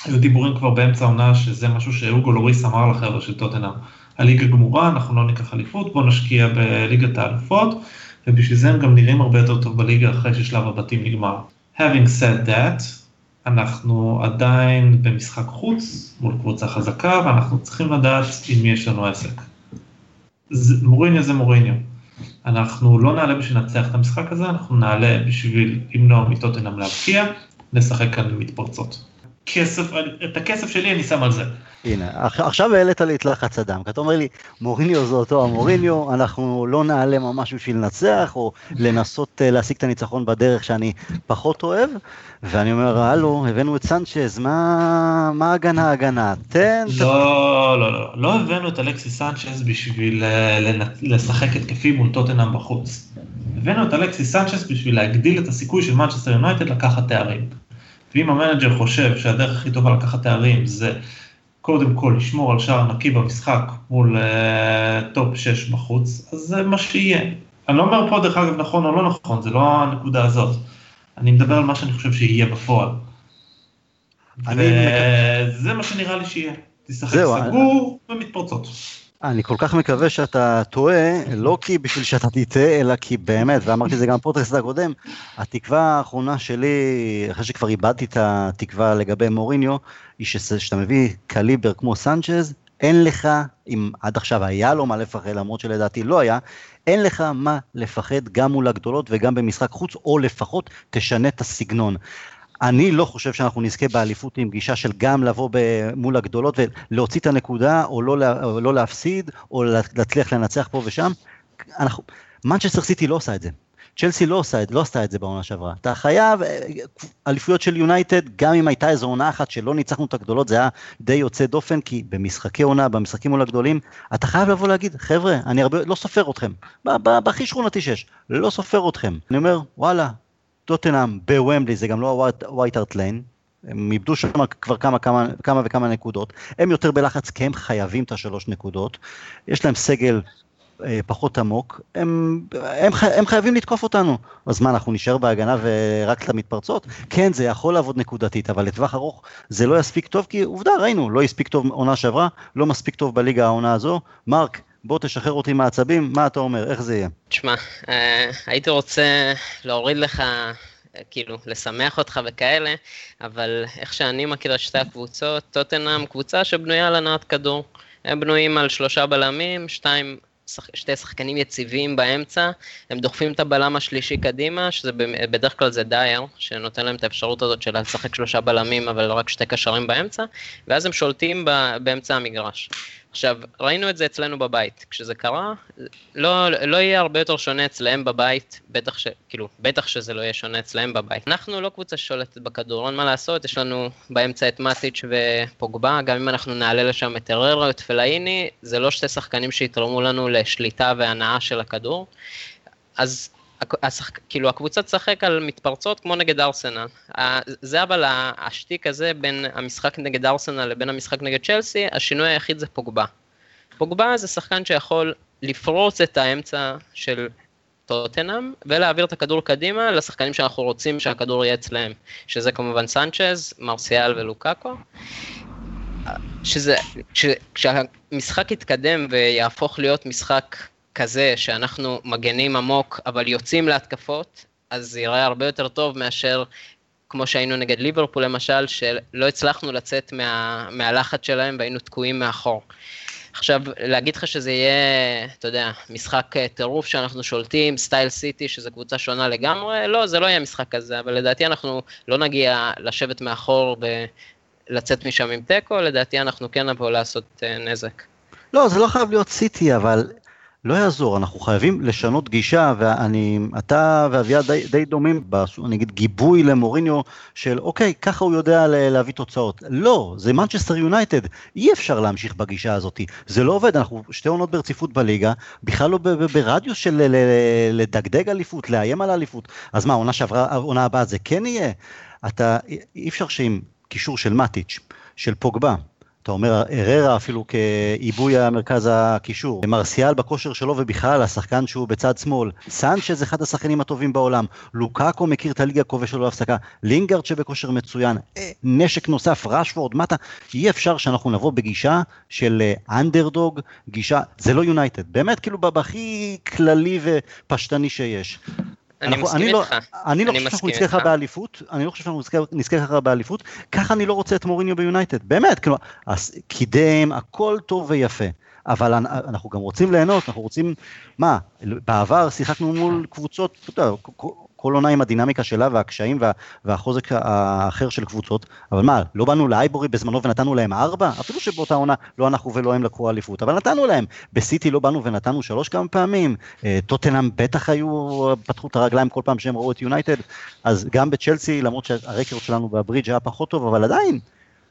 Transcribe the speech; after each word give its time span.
היו 0.05 0.19
דיבורים 0.19 0.57
כבר 0.57 0.69
באמצע 0.69 1.05
העונה 1.05 1.35
שזה 1.35 1.67
משהו 1.67 1.93
שאוגו 1.93 2.31
לוריס 2.31 2.65
אמר 2.65 2.91
לחבר'ה 2.91 3.21
של 3.21 3.33
טוטנאם. 3.33 3.71
הליגה 4.17 4.47
גמורה, 4.47 4.89
אנחנו 4.89 5.15
לא 5.15 5.27
ניקח 5.27 5.53
אליפות, 5.53 5.93
בואו 5.93 6.05
נשקיע 6.05 6.47
בליגת 6.47 7.17
האלופות, 7.17 7.81
ובשביל 8.27 8.57
זה 8.57 8.69
הם 8.69 8.79
גם 8.79 8.95
נראים 8.95 9.21
הרבה 9.21 9.39
יותר 9.39 9.61
טוב 9.61 9.77
בליגה 9.77 10.09
אחרי 10.09 10.33
ששלב 10.33 10.67
הבתים 10.67 11.03
נגמר. 11.03 11.37
Having 11.77 12.07
said 12.19 12.47
that, 12.47 12.83
אנחנו 13.45 14.19
עדיין 14.23 14.97
במשחק 15.01 15.45
חוץ 15.47 16.15
מול 16.21 16.33
קבוצה 16.39 16.67
חזקה, 16.67 17.21
ואנחנו 17.25 17.59
צריכים 17.59 17.91
לדעת 17.91 18.25
עם 18.49 18.61
מי 18.63 18.69
יש 18.69 18.87
לנו 18.87 19.05
עסק. 19.05 19.54
מוריניו 20.81 21.23
זה 21.23 21.33
מוריניו. 21.33 21.73
אנחנו 22.45 22.99
לא 22.99 23.15
נעלה 23.15 23.35
בשביל 23.35 23.57
לנצח 23.57 23.89
את 23.89 23.95
המשחק 23.95 24.31
הזה, 24.31 24.49
אנחנו 24.49 24.75
נעלה 24.75 25.23
בשביל 25.27 25.79
למנוע 25.95 26.29
מטוטנאם 26.29 26.79
להבקיע, 26.79 27.25
נשחק 27.73 28.15
כאן 28.15 28.31
מתפרצות. 28.37 29.03
כסף, 29.45 29.91
את 30.25 30.37
הכסף 30.37 30.69
שלי 30.69 30.91
אני 30.91 31.03
שם 31.03 31.23
על 31.23 31.31
זה. 31.31 31.43
הנה, 31.85 32.07
עכשיו 32.21 32.75
העלית 32.75 33.01
לי 33.01 33.15
את 33.15 33.25
לחץ 33.25 33.59
הדם, 33.59 33.81
כי 33.83 33.89
אתה 33.89 34.01
אומר 34.01 34.17
לי, 34.17 34.27
מוריניו 34.61 35.05
זה 35.05 35.15
אותו 35.15 35.43
המוריניו, 35.43 36.13
אנחנו 36.13 36.67
לא 36.67 36.83
נעלה 36.83 37.19
ממש 37.19 37.53
בשביל 37.53 37.75
לנצח, 37.75 38.31
או 38.35 38.51
לנסות 38.71 39.41
אה, 39.41 39.51
להשיג 39.51 39.77
את 39.77 39.83
הניצחון 39.83 40.25
בדרך 40.25 40.63
שאני 40.63 40.93
פחות 41.27 41.63
אוהב, 41.63 41.89
ואני 42.43 42.71
אומר, 42.71 42.97
הלו, 42.97 43.45
הבאנו 43.49 43.75
את 43.75 43.83
סנצ'ז, 43.83 44.39
מה, 44.39 45.31
מה 45.33 45.53
הגנה 45.53 45.91
הגנה? 45.91 46.33
תן... 46.49 46.85
לא, 46.99 47.79
לא, 47.79 47.91
לא, 47.91 48.11
לא 48.15 48.35
הבאנו 48.35 48.67
את 48.67 48.79
אלכסי 48.79 49.09
סנצ'ז 49.09 49.63
בשביל 49.65 50.23
אה, 50.23 50.71
לשחק 51.01 51.55
התקפי 51.55 51.91
מול 51.91 52.09
טוטנאם 52.13 52.53
בחוץ. 52.53 53.13
הבאנו 53.57 53.87
את 53.87 53.93
אלכסי 53.93 54.25
סנצ'ז 54.25 54.67
בשביל 54.71 54.95
להגדיל 54.95 55.43
את 55.43 55.47
הסיכוי 55.47 55.81
של 55.81 55.95
מנצ'סטר 55.95 56.31
יונייטד 56.31 56.69
לקחת 56.69 57.07
תארים. 57.07 57.49
ואם 58.15 58.29
המנג'ר 58.29 58.77
חושב 58.77 59.17
שהדרך 59.17 59.57
הכי 59.57 59.71
טובה 59.71 59.95
לקחת 59.95 60.23
תארים 60.23 60.65
זה 60.65 60.93
קודם 61.65 61.95
כל 61.95 62.15
לשמור 62.17 62.51
על 62.51 62.59
שער 62.59 62.93
נקי 62.93 63.09
במשחק 63.09 63.71
מול 63.89 64.17
אה, 64.17 65.13
טופ 65.13 65.35
6 65.35 65.69
בחוץ, 65.69 66.29
אז 66.33 66.39
זה 66.39 66.63
מה 66.63 66.77
שיהיה. 66.77 67.21
אני 67.69 67.77
לא 67.77 67.83
אומר 67.83 68.09
פה 68.09 68.19
דרך 68.19 68.37
אגב 68.37 68.57
נכון 68.57 68.85
או 68.85 68.95
לא 68.95 69.09
נכון, 69.09 69.41
זה 69.41 69.49
לא 69.49 69.83
הנקודה 69.83 70.25
הזאת. 70.25 70.55
אני 71.17 71.31
מדבר 71.31 71.55
על 71.55 71.63
מה 71.63 71.75
שאני 71.75 71.93
חושב 71.93 72.13
שיהיה 72.13 72.45
בפועל. 72.45 72.89
וזה 74.39 75.73
מה 75.73 75.83
שנראה 75.83 76.17
לי 76.17 76.25
שיהיה. 76.25 76.53
תשחק 76.87 77.19
סגור 77.47 77.99
ומתפרצות. 78.09 78.67
אני 79.23 79.43
כל 79.43 79.55
כך 79.57 79.73
מקווה 79.73 80.09
שאתה 80.09 80.61
טועה, 80.69 81.35
לא 81.35 81.57
כי 81.61 81.77
בשביל 81.77 82.03
שאתה 82.03 82.29
תטעה, 82.29 82.79
אלא 82.79 82.95
כי 82.95 83.17
באמת, 83.17 83.61
ואמרתי 83.65 83.93
את 83.93 83.99
זה 83.99 84.05
גם 84.05 84.17
בפודקאסט 84.17 84.53
הקודם, 84.53 84.91
התקווה 85.37 85.81
האחרונה 85.81 86.37
שלי, 86.37 87.27
אחרי 87.31 87.43
שכבר 87.43 87.67
איבדתי 87.67 88.05
את 88.05 88.17
התקווה 88.19 88.95
לגבי 88.95 89.29
מוריניו, 89.29 89.77
היא 90.19 90.27
שאתה 90.27 90.75
מביא 90.75 91.09
קליבר 91.27 91.73
כמו 91.73 91.95
סנצ'ז, 91.95 92.53
אין 92.79 93.03
לך, 93.03 93.27
אם 93.67 93.91
עד 94.01 94.17
עכשיו 94.17 94.43
היה 94.43 94.73
לו 94.73 94.85
מה 94.85 94.97
לפחד, 94.97 95.29
למרות 95.29 95.59
שלדעתי 95.59 96.03
לא 96.03 96.19
היה, 96.19 96.39
אין 96.87 97.03
לך 97.03 97.21
מה 97.21 97.59
לפחד 97.75 98.29
גם 98.31 98.51
מול 98.51 98.67
הגדולות 98.67 99.07
וגם 99.09 99.35
במשחק 99.35 99.71
חוץ, 99.71 99.95
או 99.95 100.19
לפחות 100.19 100.69
תשנה 100.89 101.27
את 101.27 101.41
הסגנון. 101.41 101.95
אני 102.61 102.91
לא 102.91 103.05
חושב 103.05 103.33
שאנחנו 103.33 103.61
נזכה 103.61 103.87
באליפות 103.87 104.37
עם 104.37 104.49
גישה 104.49 104.75
של 104.75 104.91
גם 104.97 105.23
לבוא 105.23 105.49
מול 105.95 106.17
הגדולות 106.17 106.59
ולהוציא 106.91 107.19
את 107.19 107.27
הנקודה, 107.27 107.85
או 107.85 108.01
לא, 108.01 108.43
או 108.43 108.61
לא 108.61 108.73
להפסיד, 108.73 109.31
או 109.51 109.63
להצליח 109.95 110.33
לנצח 110.33 110.67
פה 110.71 110.81
ושם. 110.85 111.11
אנחנו, 111.79 112.03
מנצ'סטר 112.45 112.81
סיטי 112.81 113.07
לא 113.07 113.15
עושה 113.15 113.35
את 113.35 113.41
זה. 113.41 113.49
צ'לסי 113.97 114.25
לא 114.25 114.35
עושה, 114.35 114.63
לא 114.71 114.81
עשתה 114.81 115.03
את 115.03 115.11
זה 115.11 115.19
בעונה 115.19 115.43
שעברה. 115.43 115.73
אתה 115.81 115.95
חייב, 115.95 116.39
אליפויות 117.27 117.61
של 117.61 117.77
יונייטד, 117.77 118.21
גם 118.35 118.53
אם 118.53 118.67
הייתה 118.67 118.89
איזו 118.89 119.07
עונה 119.07 119.29
אחת 119.29 119.51
שלא 119.51 119.75
ניצחנו 119.75 120.05
את 120.05 120.13
הגדולות, 120.13 120.47
זה 120.47 120.55
היה 120.55 120.69
די 121.01 121.13
יוצא 121.13 121.45
דופן, 121.45 121.81
כי 121.81 122.03
במשחקי 122.09 122.63
עונה, 122.63 122.89
במשחקים 122.89 123.31
מול 123.31 123.41
הגדולים, 123.41 123.79
אתה 124.13 124.27
חייב 124.27 124.49
לבוא 124.49 124.67
להגיד, 124.67 124.95
חבר'ה, 124.97 125.39
אני 125.45 125.61
הרבה, 125.61 125.77
לא 125.85 125.95
סופר 125.95 126.31
אתכם, 126.31 126.51
בהכי 127.23 127.45
שכונתי 127.45 127.81
שיש, 127.81 128.05
לא 128.29 128.49
סופר 128.49 128.89
אתכם. 128.89 129.17
אני 129.29 129.37
אומר, 129.37 129.59
וואלה, 129.77 130.09
טוטנאם 130.65 131.19
בוומבלי 131.25 131.75
זה 131.75 131.87
גם 131.87 132.01
לא 132.01 132.31
הווייט 132.47 132.77
הארט 132.77 132.95
ליין, 132.95 133.21
הם 133.67 133.91
איבדו 133.91 134.15
שם 134.15 134.29
כבר 134.61 134.77
כמה, 134.77 134.99
כמה, 134.99 135.27
כמה 135.43 135.61
וכמה 135.65 135.87
נקודות, 135.87 136.33
הם 136.59 136.71
יותר 136.71 136.91
בלחץ 136.91 137.29
כי 137.29 137.43
הם 137.43 137.53
חייבים 137.53 138.03
את 138.03 138.11
השלוש 138.11 138.47
נקודות, 138.47 138.97
יש 139.47 139.65
להם 139.65 139.75
סגל 139.75 140.15
אה, 140.15 140.44
פחות 141.05 141.37
עמוק, 141.37 141.81
הם, 141.95 142.41
הם, 142.53 142.91
הם 143.17 143.25
חייבים 143.25 143.55
לתקוף 143.55 143.83
אותנו. 143.83 144.17
אז 144.45 144.61
מה, 144.61 144.69
אנחנו 144.69 144.91
נשאר 144.91 145.17
בהגנה 145.17 145.57
ורק 145.61 146.23
את 146.23 146.29
המתפרצות? 146.29 146.87
כן, 147.09 147.33
זה 147.33 147.43
יכול 147.43 147.73
לעבוד 147.73 147.97
נקודתית, 147.97 148.49
אבל 148.49 148.65
לטווח 148.65 148.95
ארוך 148.95 149.21
זה 149.49 149.67
לא 149.67 149.79
יספיק 149.79 150.07
טוב, 150.07 150.27
כי 150.29 150.41
עובדה, 150.41 150.71
ראינו, 150.79 151.09
לא 151.09 151.21
הספיק 151.21 151.47
טוב 151.47 151.71
עונה 151.71 151.95
שעברה, 151.95 152.27
לא 152.55 152.65
מספיק 152.65 152.95
טוב 152.95 153.15
בליגה 153.15 153.45
העונה 153.45 153.73
הזו. 153.73 154.01
מרק, 154.27 154.61
בוא 154.83 154.99
תשחרר 154.99 155.31
אותי 155.31 155.53
מהעצבים, 155.53 156.13
מה 156.15 156.27
אתה 156.27 156.39
אומר, 156.39 156.71
איך 156.71 156.81
זה 156.81 156.95
יהיה? 156.95 157.07
תשמע, 157.29 157.55
אה, 157.89 158.31
הייתי 158.45 158.69
רוצה 158.69 159.33
להוריד 159.65 159.97
לך, 159.97 160.19
אה, 160.19 160.51
כאילו, 161.11 161.37
לשמח 161.45 161.97
אותך 161.97 162.19
וכאלה, 162.25 162.75
אבל 163.21 163.65
איך 163.79 163.93
שאני 163.93 164.25
מכיר 164.25 164.55
את 164.55 164.59
שתי 164.59 164.77
הקבוצות, 164.77 165.43
טוטנאם 165.51 166.05
קבוצה 166.05 166.43
שבנויה 166.43 166.87
על 166.87 166.95
הנעת 166.95 167.23
כדור. 167.23 167.63
הם 168.05 168.19
בנויים 168.19 168.57
על 168.57 168.69
שלושה 168.69 169.05
בלמים, 169.05 169.69
שתיים 169.69 170.17
שתי 170.73 170.95
שחקנים 170.95 171.37
יציבים 171.37 171.95
באמצע, 171.95 172.51
הם 172.89 172.99
דוחפים 172.99 173.31
את 173.31 173.39
הבלם 173.39 173.75
השלישי 173.75 174.17
קדימה, 174.17 174.71
שזה 174.71 174.91
בדרך 175.31 175.59
כלל 175.59 175.71
זה 175.71 175.83
דייר, 175.83 176.21
שנותן 176.37 176.85
להם 176.85 176.95
את 176.95 177.03
האפשרות 177.03 177.41
הזאת 177.41 177.61
של 177.61 177.77
לשחק 177.77 178.15
שלושה 178.15 178.41
בלמים 178.41 178.89
אבל 178.89 179.11
רק 179.11 179.29
שתי 179.29 179.45
קשרים 179.45 179.87
באמצע, 179.87 180.23
ואז 180.67 180.85
הם 180.85 180.93
שולטים 180.93 181.45
באמצע 181.83 182.15
המגרש. 182.15 182.69
עכשיו, 183.15 183.37
ראינו 183.59 183.89
את 183.89 183.97
זה 183.97 184.05
אצלנו 184.05 184.39
בבית. 184.39 184.85
כשזה 184.89 185.15
קרה, 185.15 185.53
לא, 186.15 186.49
לא 186.49 186.77
יהיה 186.77 186.99
הרבה 186.99 187.19
יותר 187.19 187.37
שונה 187.37 187.65
אצלם 187.65 188.03
בבית, 188.03 188.61
בטח, 188.69 188.97
ש, 188.97 189.07
כאילו, 189.29 189.47
בטח 189.59 189.87
שזה 189.87 190.13
לא 190.13 190.21
יהיה 190.21 190.33
שונה 190.33 190.59
אצלם 190.59 190.93
בבית. 190.93 191.27
אנחנו 191.27 191.61
לא 191.61 191.69
קבוצה 191.69 191.97
ששולטת 191.97 192.37
בכדור, 192.37 192.87
אין 192.87 192.95
מה 192.95 193.05
לעשות, 193.05 193.45
יש 193.45 193.57
לנו 193.57 193.89
באמצע 194.09 194.47
את 194.47 194.59
מאטיץ' 194.59 195.01
ופוגבה, 195.09 195.99
גם 196.05 196.15
אם 196.15 196.29
אנחנו 196.29 196.53
נעלה 196.53 196.83
לשם 196.83 197.17
את 197.17 197.29
הררה 197.29 197.65
או 197.65 197.69
את 197.69 197.79
פלאיני, 197.79 198.49
זה 198.61 198.79
לא 198.79 198.91
שתי 198.91 199.07
שחקנים 199.07 199.51
שיתרמו 199.51 200.01
לנו 200.01 200.29
לשליטה 200.29 200.93
והנאה 200.97 201.39
של 201.39 201.59
הכדור. 201.59 202.07
אז 202.97 203.29
השחק, 203.83 204.19
כאילו 204.29 204.49
הקבוצה 204.49 204.83
תשחק 204.83 205.23
על 205.23 205.39
מתפרצות 205.39 205.99
כמו 205.99 206.15
נגד 206.15 206.39
ארסנל. 206.39 206.87
זה 207.45 207.83
אבל 207.83 208.03
השטיק 208.37 208.87
הזה 208.87 209.13
בין 209.13 209.45
המשחק 209.53 209.99
נגד 209.99 210.25
ארסנל 210.25 210.65
לבין 210.65 210.89
המשחק 210.89 211.21
נגד 211.21 211.45
צ'לסי, 211.45 211.87
השינוי 211.91 212.27
היחיד 212.27 212.59
זה 212.59 212.67
פוגבה. 212.67 213.05
פוגבה 213.77 214.17
זה 214.17 214.27
שחקן 214.27 214.65
שיכול 214.65 215.13
לפרוץ 215.41 216.01
את 216.01 216.17
האמצע 216.17 216.75
של 216.93 217.27
טוטנאם, 217.85 218.53
ולהעביר 218.65 219.05
את 219.05 219.13
הכדור 219.13 219.43
קדימה 219.43 219.91
לשחקנים 219.91 220.33
שאנחנו 220.33 220.63
רוצים 220.63 220.99
שהכדור 220.99 221.45
יהיה 221.45 221.53
אצלם, 221.53 221.91
שזה 222.27 222.51
כמובן 222.51 222.87
סנצ'ז, 222.87 223.53
מרסיאל 223.59 224.19
ולוקאקו. 224.19 224.75
שזה, 226.43 226.75
כש, 227.13 227.25
כשהמשחק 227.53 228.51
יתקדם 228.51 229.07
ויהפוך 229.09 229.79
להיות 229.79 230.05
משחק 230.05 230.55
כזה 230.95 231.33
שאנחנו 231.35 231.99
מגנים 232.03 232.55
עמוק 232.55 232.99
אבל 233.05 233.27
יוצאים 233.27 233.67
להתקפות, 233.67 234.45
אז 234.69 234.85
זה 234.89 234.99
ייראה 234.99 235.25
הרבה 235.25 235.45
יותר 235.45 235.67
טוב 235.67 235.97
מאשר 235.97 236.43
כמו 237.09 237.27
שהיינו 237.27 237.55
נגד 237.55 237.79
ליברפול 237.79 238.23
למשל, 238.23 238.67
שלא 238.67 239.27
הצלחנו 239.27 239.71
לצאת 239.71 240.13
מה, 240.13 240.67
מהלחץ 240.71 241.19
שלהם 241.25 241.55
והיינו 241.59 241.79
תקועים 241.79 242.19
מאחור. 242.19 242.61
עכשיו, 243.33 243.61
להגיד 243.79 244.15
לך 244.15 244.27
שזה 244.27 244.51
יהיה, 244.51 245.25
אתה 245.39 245.47
יודע, 245.47 245.71
משחק 245.89 246.37
אה, 246.37 246.47
טירוף 246.53 246.85
שאנחנו 246.85 247.23
שולטים, 247.23 247.77
סטייל 247.77 248.09
סיטי, 248.09 248.47
שזו 248.47 248.71
קבוצה 248.71 248.97
שונה 248.97 249.27
לגמרי, 249.27 249.87
לא, 249.87 250.07
זה 250.07 250.19
לא 250.19 250.25
יהיה 250.25 250.39
משחק 250.39 250.69
כזה, 250.69 250.99
אבל 250.99 251.13
לדעתי 251.13 251.45
אנחנו 251.45 251.81
לא 252.07 252.17
נגיע 252.17 252.71
לשבת 252.79 253.21
מאחור 253.21 253.77
ולצאת 254.69 255.05
משם 255.05 255.31
עם 255.31 255.41
תיקו, 255.41 255.77
לדעתי 255.77 256.19
אנחנו 256.19 256.51
כן 256.51 256.69
נבוא 256.69 256.91
לעשות 256.91 257.23
אה, 257.43 257.57
נזק. 257.57 258.03
לא, 258.53 258.67
זה 258.67 258.79
לא 258.79 258.87
חייב 258.87 259.09
להיות 259.09 259.29
סיטי, 259.29 259.75
אבל 259.75 260.07
לא 260.65 260.73
יעזור, 260.73 261.17
אנחנו 261.17 261.39
חייבים 261.39 261.81
לשנות 261.81 262.29
גישה, 262.29 262.73
ואני, 262.77 263.39
אתה 263.57 264.07
ואביעד 264.11 264.45
די, 264.47 264.67
די 264.71 264.85
דומים, 264.85 265.23
אני 265.65 265.75
אגיד 265.75 265.91
גיבוי 265.91 266.43
למוריניו 266.43 267.01
של 267.35 267.59
אוקיי, 267.59 267.93
ככה 268.01 268.25
הוא 268.25 268.33
יודע 268.33 268.67
להביא 268.67 269.13
תוצאות. 269.13 269.63
לא, 269.69 270.15
זה 270.17 270.33
מנצ'סטר 270.33 270.77
יונייטד, 270.77 271.21
אי 271.55 271.73
אפשר 271.73 271.99
להמשיך 271.99 272.35
בגישה 272.35 272.73
הזאת, 272.73 273.01
זה 273.27 273.43
לא 273.43 273.53
עובד, 273.53 273.77
אנחנו 273.77 274.03
שתי 274.11 274.29
עונות 274.29 274.51
ברציפות 274.51 274.93
בליגה, 274.93 275.33
בכלל 275.63 275.89
לא 275.89 275.97
ברדיוס 276.33 276.77
של 276.77 277.15
לדגדג 277.71 278.29
אליפות, 278.29 278.69
לאיים 278.69 279.01
על 279.01 279.09
אליפות, 279.09 279.47
אז 279.73 279.85
מה, 279.85 279.93
עונה 279.93 280.13
שעברה, 280.13 280.55
עונה 280.55 280.85
הבאה 280.85 281.05
זה 281.05 281.17
כן 281.19 281.45
יהיה? 281.45 281.71
אתה, 282.27 282.57
אי 282.95 283.09
אפשר 283.09 283.27
שעם 283.27 283.61
קישור 283.89 284.17
של 284.17 284.33
מטיץ', 284.33 284.79
של 285.15 285.35
פוגבה, 285.35 285.75
אתה 286.25 286.31
אומר, 286.31 286.63
אררה 286.71 287.15
אפילו 287.15 287.45
כעיבוי 287.47 288.37
המרכז 288.37 288.89
הקישור, 288.91 289.61
מרסיאל 289.67 290.13
בכושר 290.13 290.53
שלו 290.53 290.77
ובכלל, 290.77 291.21
השחקן 291.21 291.67
שהוא 291.67 291.87
בצד 291.87 292.17
שמאל, 292.17 292.51
סנצ'ז 292.69 293.23
אחד 293.23 293.41
השחקנים 293.41 293.81
הטובים 293.81 294.13
בעולם, 294.13 294.45
לוקאקו 294.73 295.27
מכיר 295.27 295.51
את 295.51 295.59
הליגה 295.59 295.81
הכובש 295.81 296.11
ללא 296.11 296.23
הפסקה, 296.23 296.55
לינגארד 296.83 297.25
שבכושר 297.25 297.71
מצוין, 297.71 298.17
אה, 298.37 298.51
נשק 298.63 299.09
נוסף, 299.09 299.47
רשפורד, 299.47 299.95
מה 299.95 300.03
אתה, 300.03 300.15
אי 300.53 300.69
אפשר 300.69 300.97
שאנחנו 300.97 301.31
נבוא 301.31 301.51
בגישה 301.51 302.01
של 302.29 302.61
אנדרדוג, 302.91 303.59
גישה, 303.89 304.21
זה 304.37 304.53
לא 304.53 304.63
יונייטד, 304.63 305.03
באמת 305.07 305.39
כאילו 305.39 305.57
בהכי 305.57 306.37
כללי 306.55 306.99
ופשטני 307.03 307.89
שיש. 307.89 308.39
אני 309.01 309.17
מסכים 309.17 309.51
לא- 309.51 309.61
איתך. 309.63 309.75
אני 310.05 310.25
לא 310.25 310.31
חושב 310.31 310.49
שאנחנו 310.49 310.67
נזכה 310.67 310.87
ככה 310.87 310.99
באליפות, 310.99 311.61
אני 311.71 311.85
לא 311.85 311.91
חושב 311.91 312.03
שאנחנו 312.03 312.21
נזכה 312.51 312.79
ככה 312.79 312.99
באליפות, 312.99 313.43
ככה 313.71 313.93
אני 313.93 314.05
לא 314.05 314.13
רוצה 314.13 314.35
את 314.35 314.45
מוריניו 314.45 314.75
ביונייטד, 314.75 315.23
באמת, 315.23 315.59
כאילו, 315.59 315.77
קידם, 316.47 317.11
הכל 317.11 317.57
טוב 317.65 317.85
ויפה. 317.89 318.25
אבל 318.67 318.93
אנחנו 318.93 319.49
גם 319.49 319.59
רוצים 319.59 319.91
ליהנות, 319.91 320.23
אנחנו 320.27 320.41
רוצים, 320.41 320.75
מה, 321.17 321.37
בעבר 321.63 322.29
שיחקנו 322.29 322.73
מול 322.73 323.05
קבוצות, 323.09 323.69
כל 324.65 324.75
עונה 324.75 324.89
עם 324.89 325.01
הדינמיקה 325.01 325.43
שלה 325.43 325.69
והקשיים 325.71 326.17
וה, 326.21 326.31
והחוזק 326.65 327.07
האחר 327.11 327.89
של 327.89 328.05
קבוצות, 328.05 328.45
אבל 328.71 328.81
מה, 328.81 329.03
לא 329.15 329.25
באנו 329.25 329.47
לאייבורי 329.47 329.87
בזמנו 329.87 330.21
ונתנו 330.23 330.55
להם 330.55 330.73
ארבע? 330.73 331.09
אפילו 331.09 331.39
שבאותה 331.39 331.75
עונה 331.75 331.93
לא 332.17 332.27
אנחנו 332.27 332.53
ולא 332.53 332.73
הם 332.73 332.83
לקחו 332.83 333.09
אליפות, 333.09 333.43
אבל 333.43 333.55
נתנו 333.55 333.85
להם. 333.85 334.05
בסיטי 334.33 334.71
לא 334.71 334.79
באנו 334.79 335.03
ונתנו 335.03 335.43
שלוש 335.43 335.69
כמה 335.69 335.87
פעמים, 335.87 336.35
אה, 336.63 336.79
טוטנאם 336.85 337.29
בטח 337.35 337.69
היו, 337.69 337.87
פתחו 338.45 338.67
את 338.67 338.75
הרגליים 338.75 339.09
כל 339.09 339.21
פעם 339.25 339.39
שהם 339.39 339.57
ראו 339.57 339.71
את 339.71 339.81
יונייטד, 339.81 340.17
אז 340.63 340.87
גם 340.91 341.09
בצ'לסי, 341.09 341.61
למרות 341.61 341.85
שהרקורד 341.85 342.41
שלנו 342.41 342.69
בברידג' 342.69 343.09
היה 343.09 343.19
פחות 343.19 343.49
טוב, 343.49 343.67
אבל 343.67 343.83
עדיין, 343.83 344.19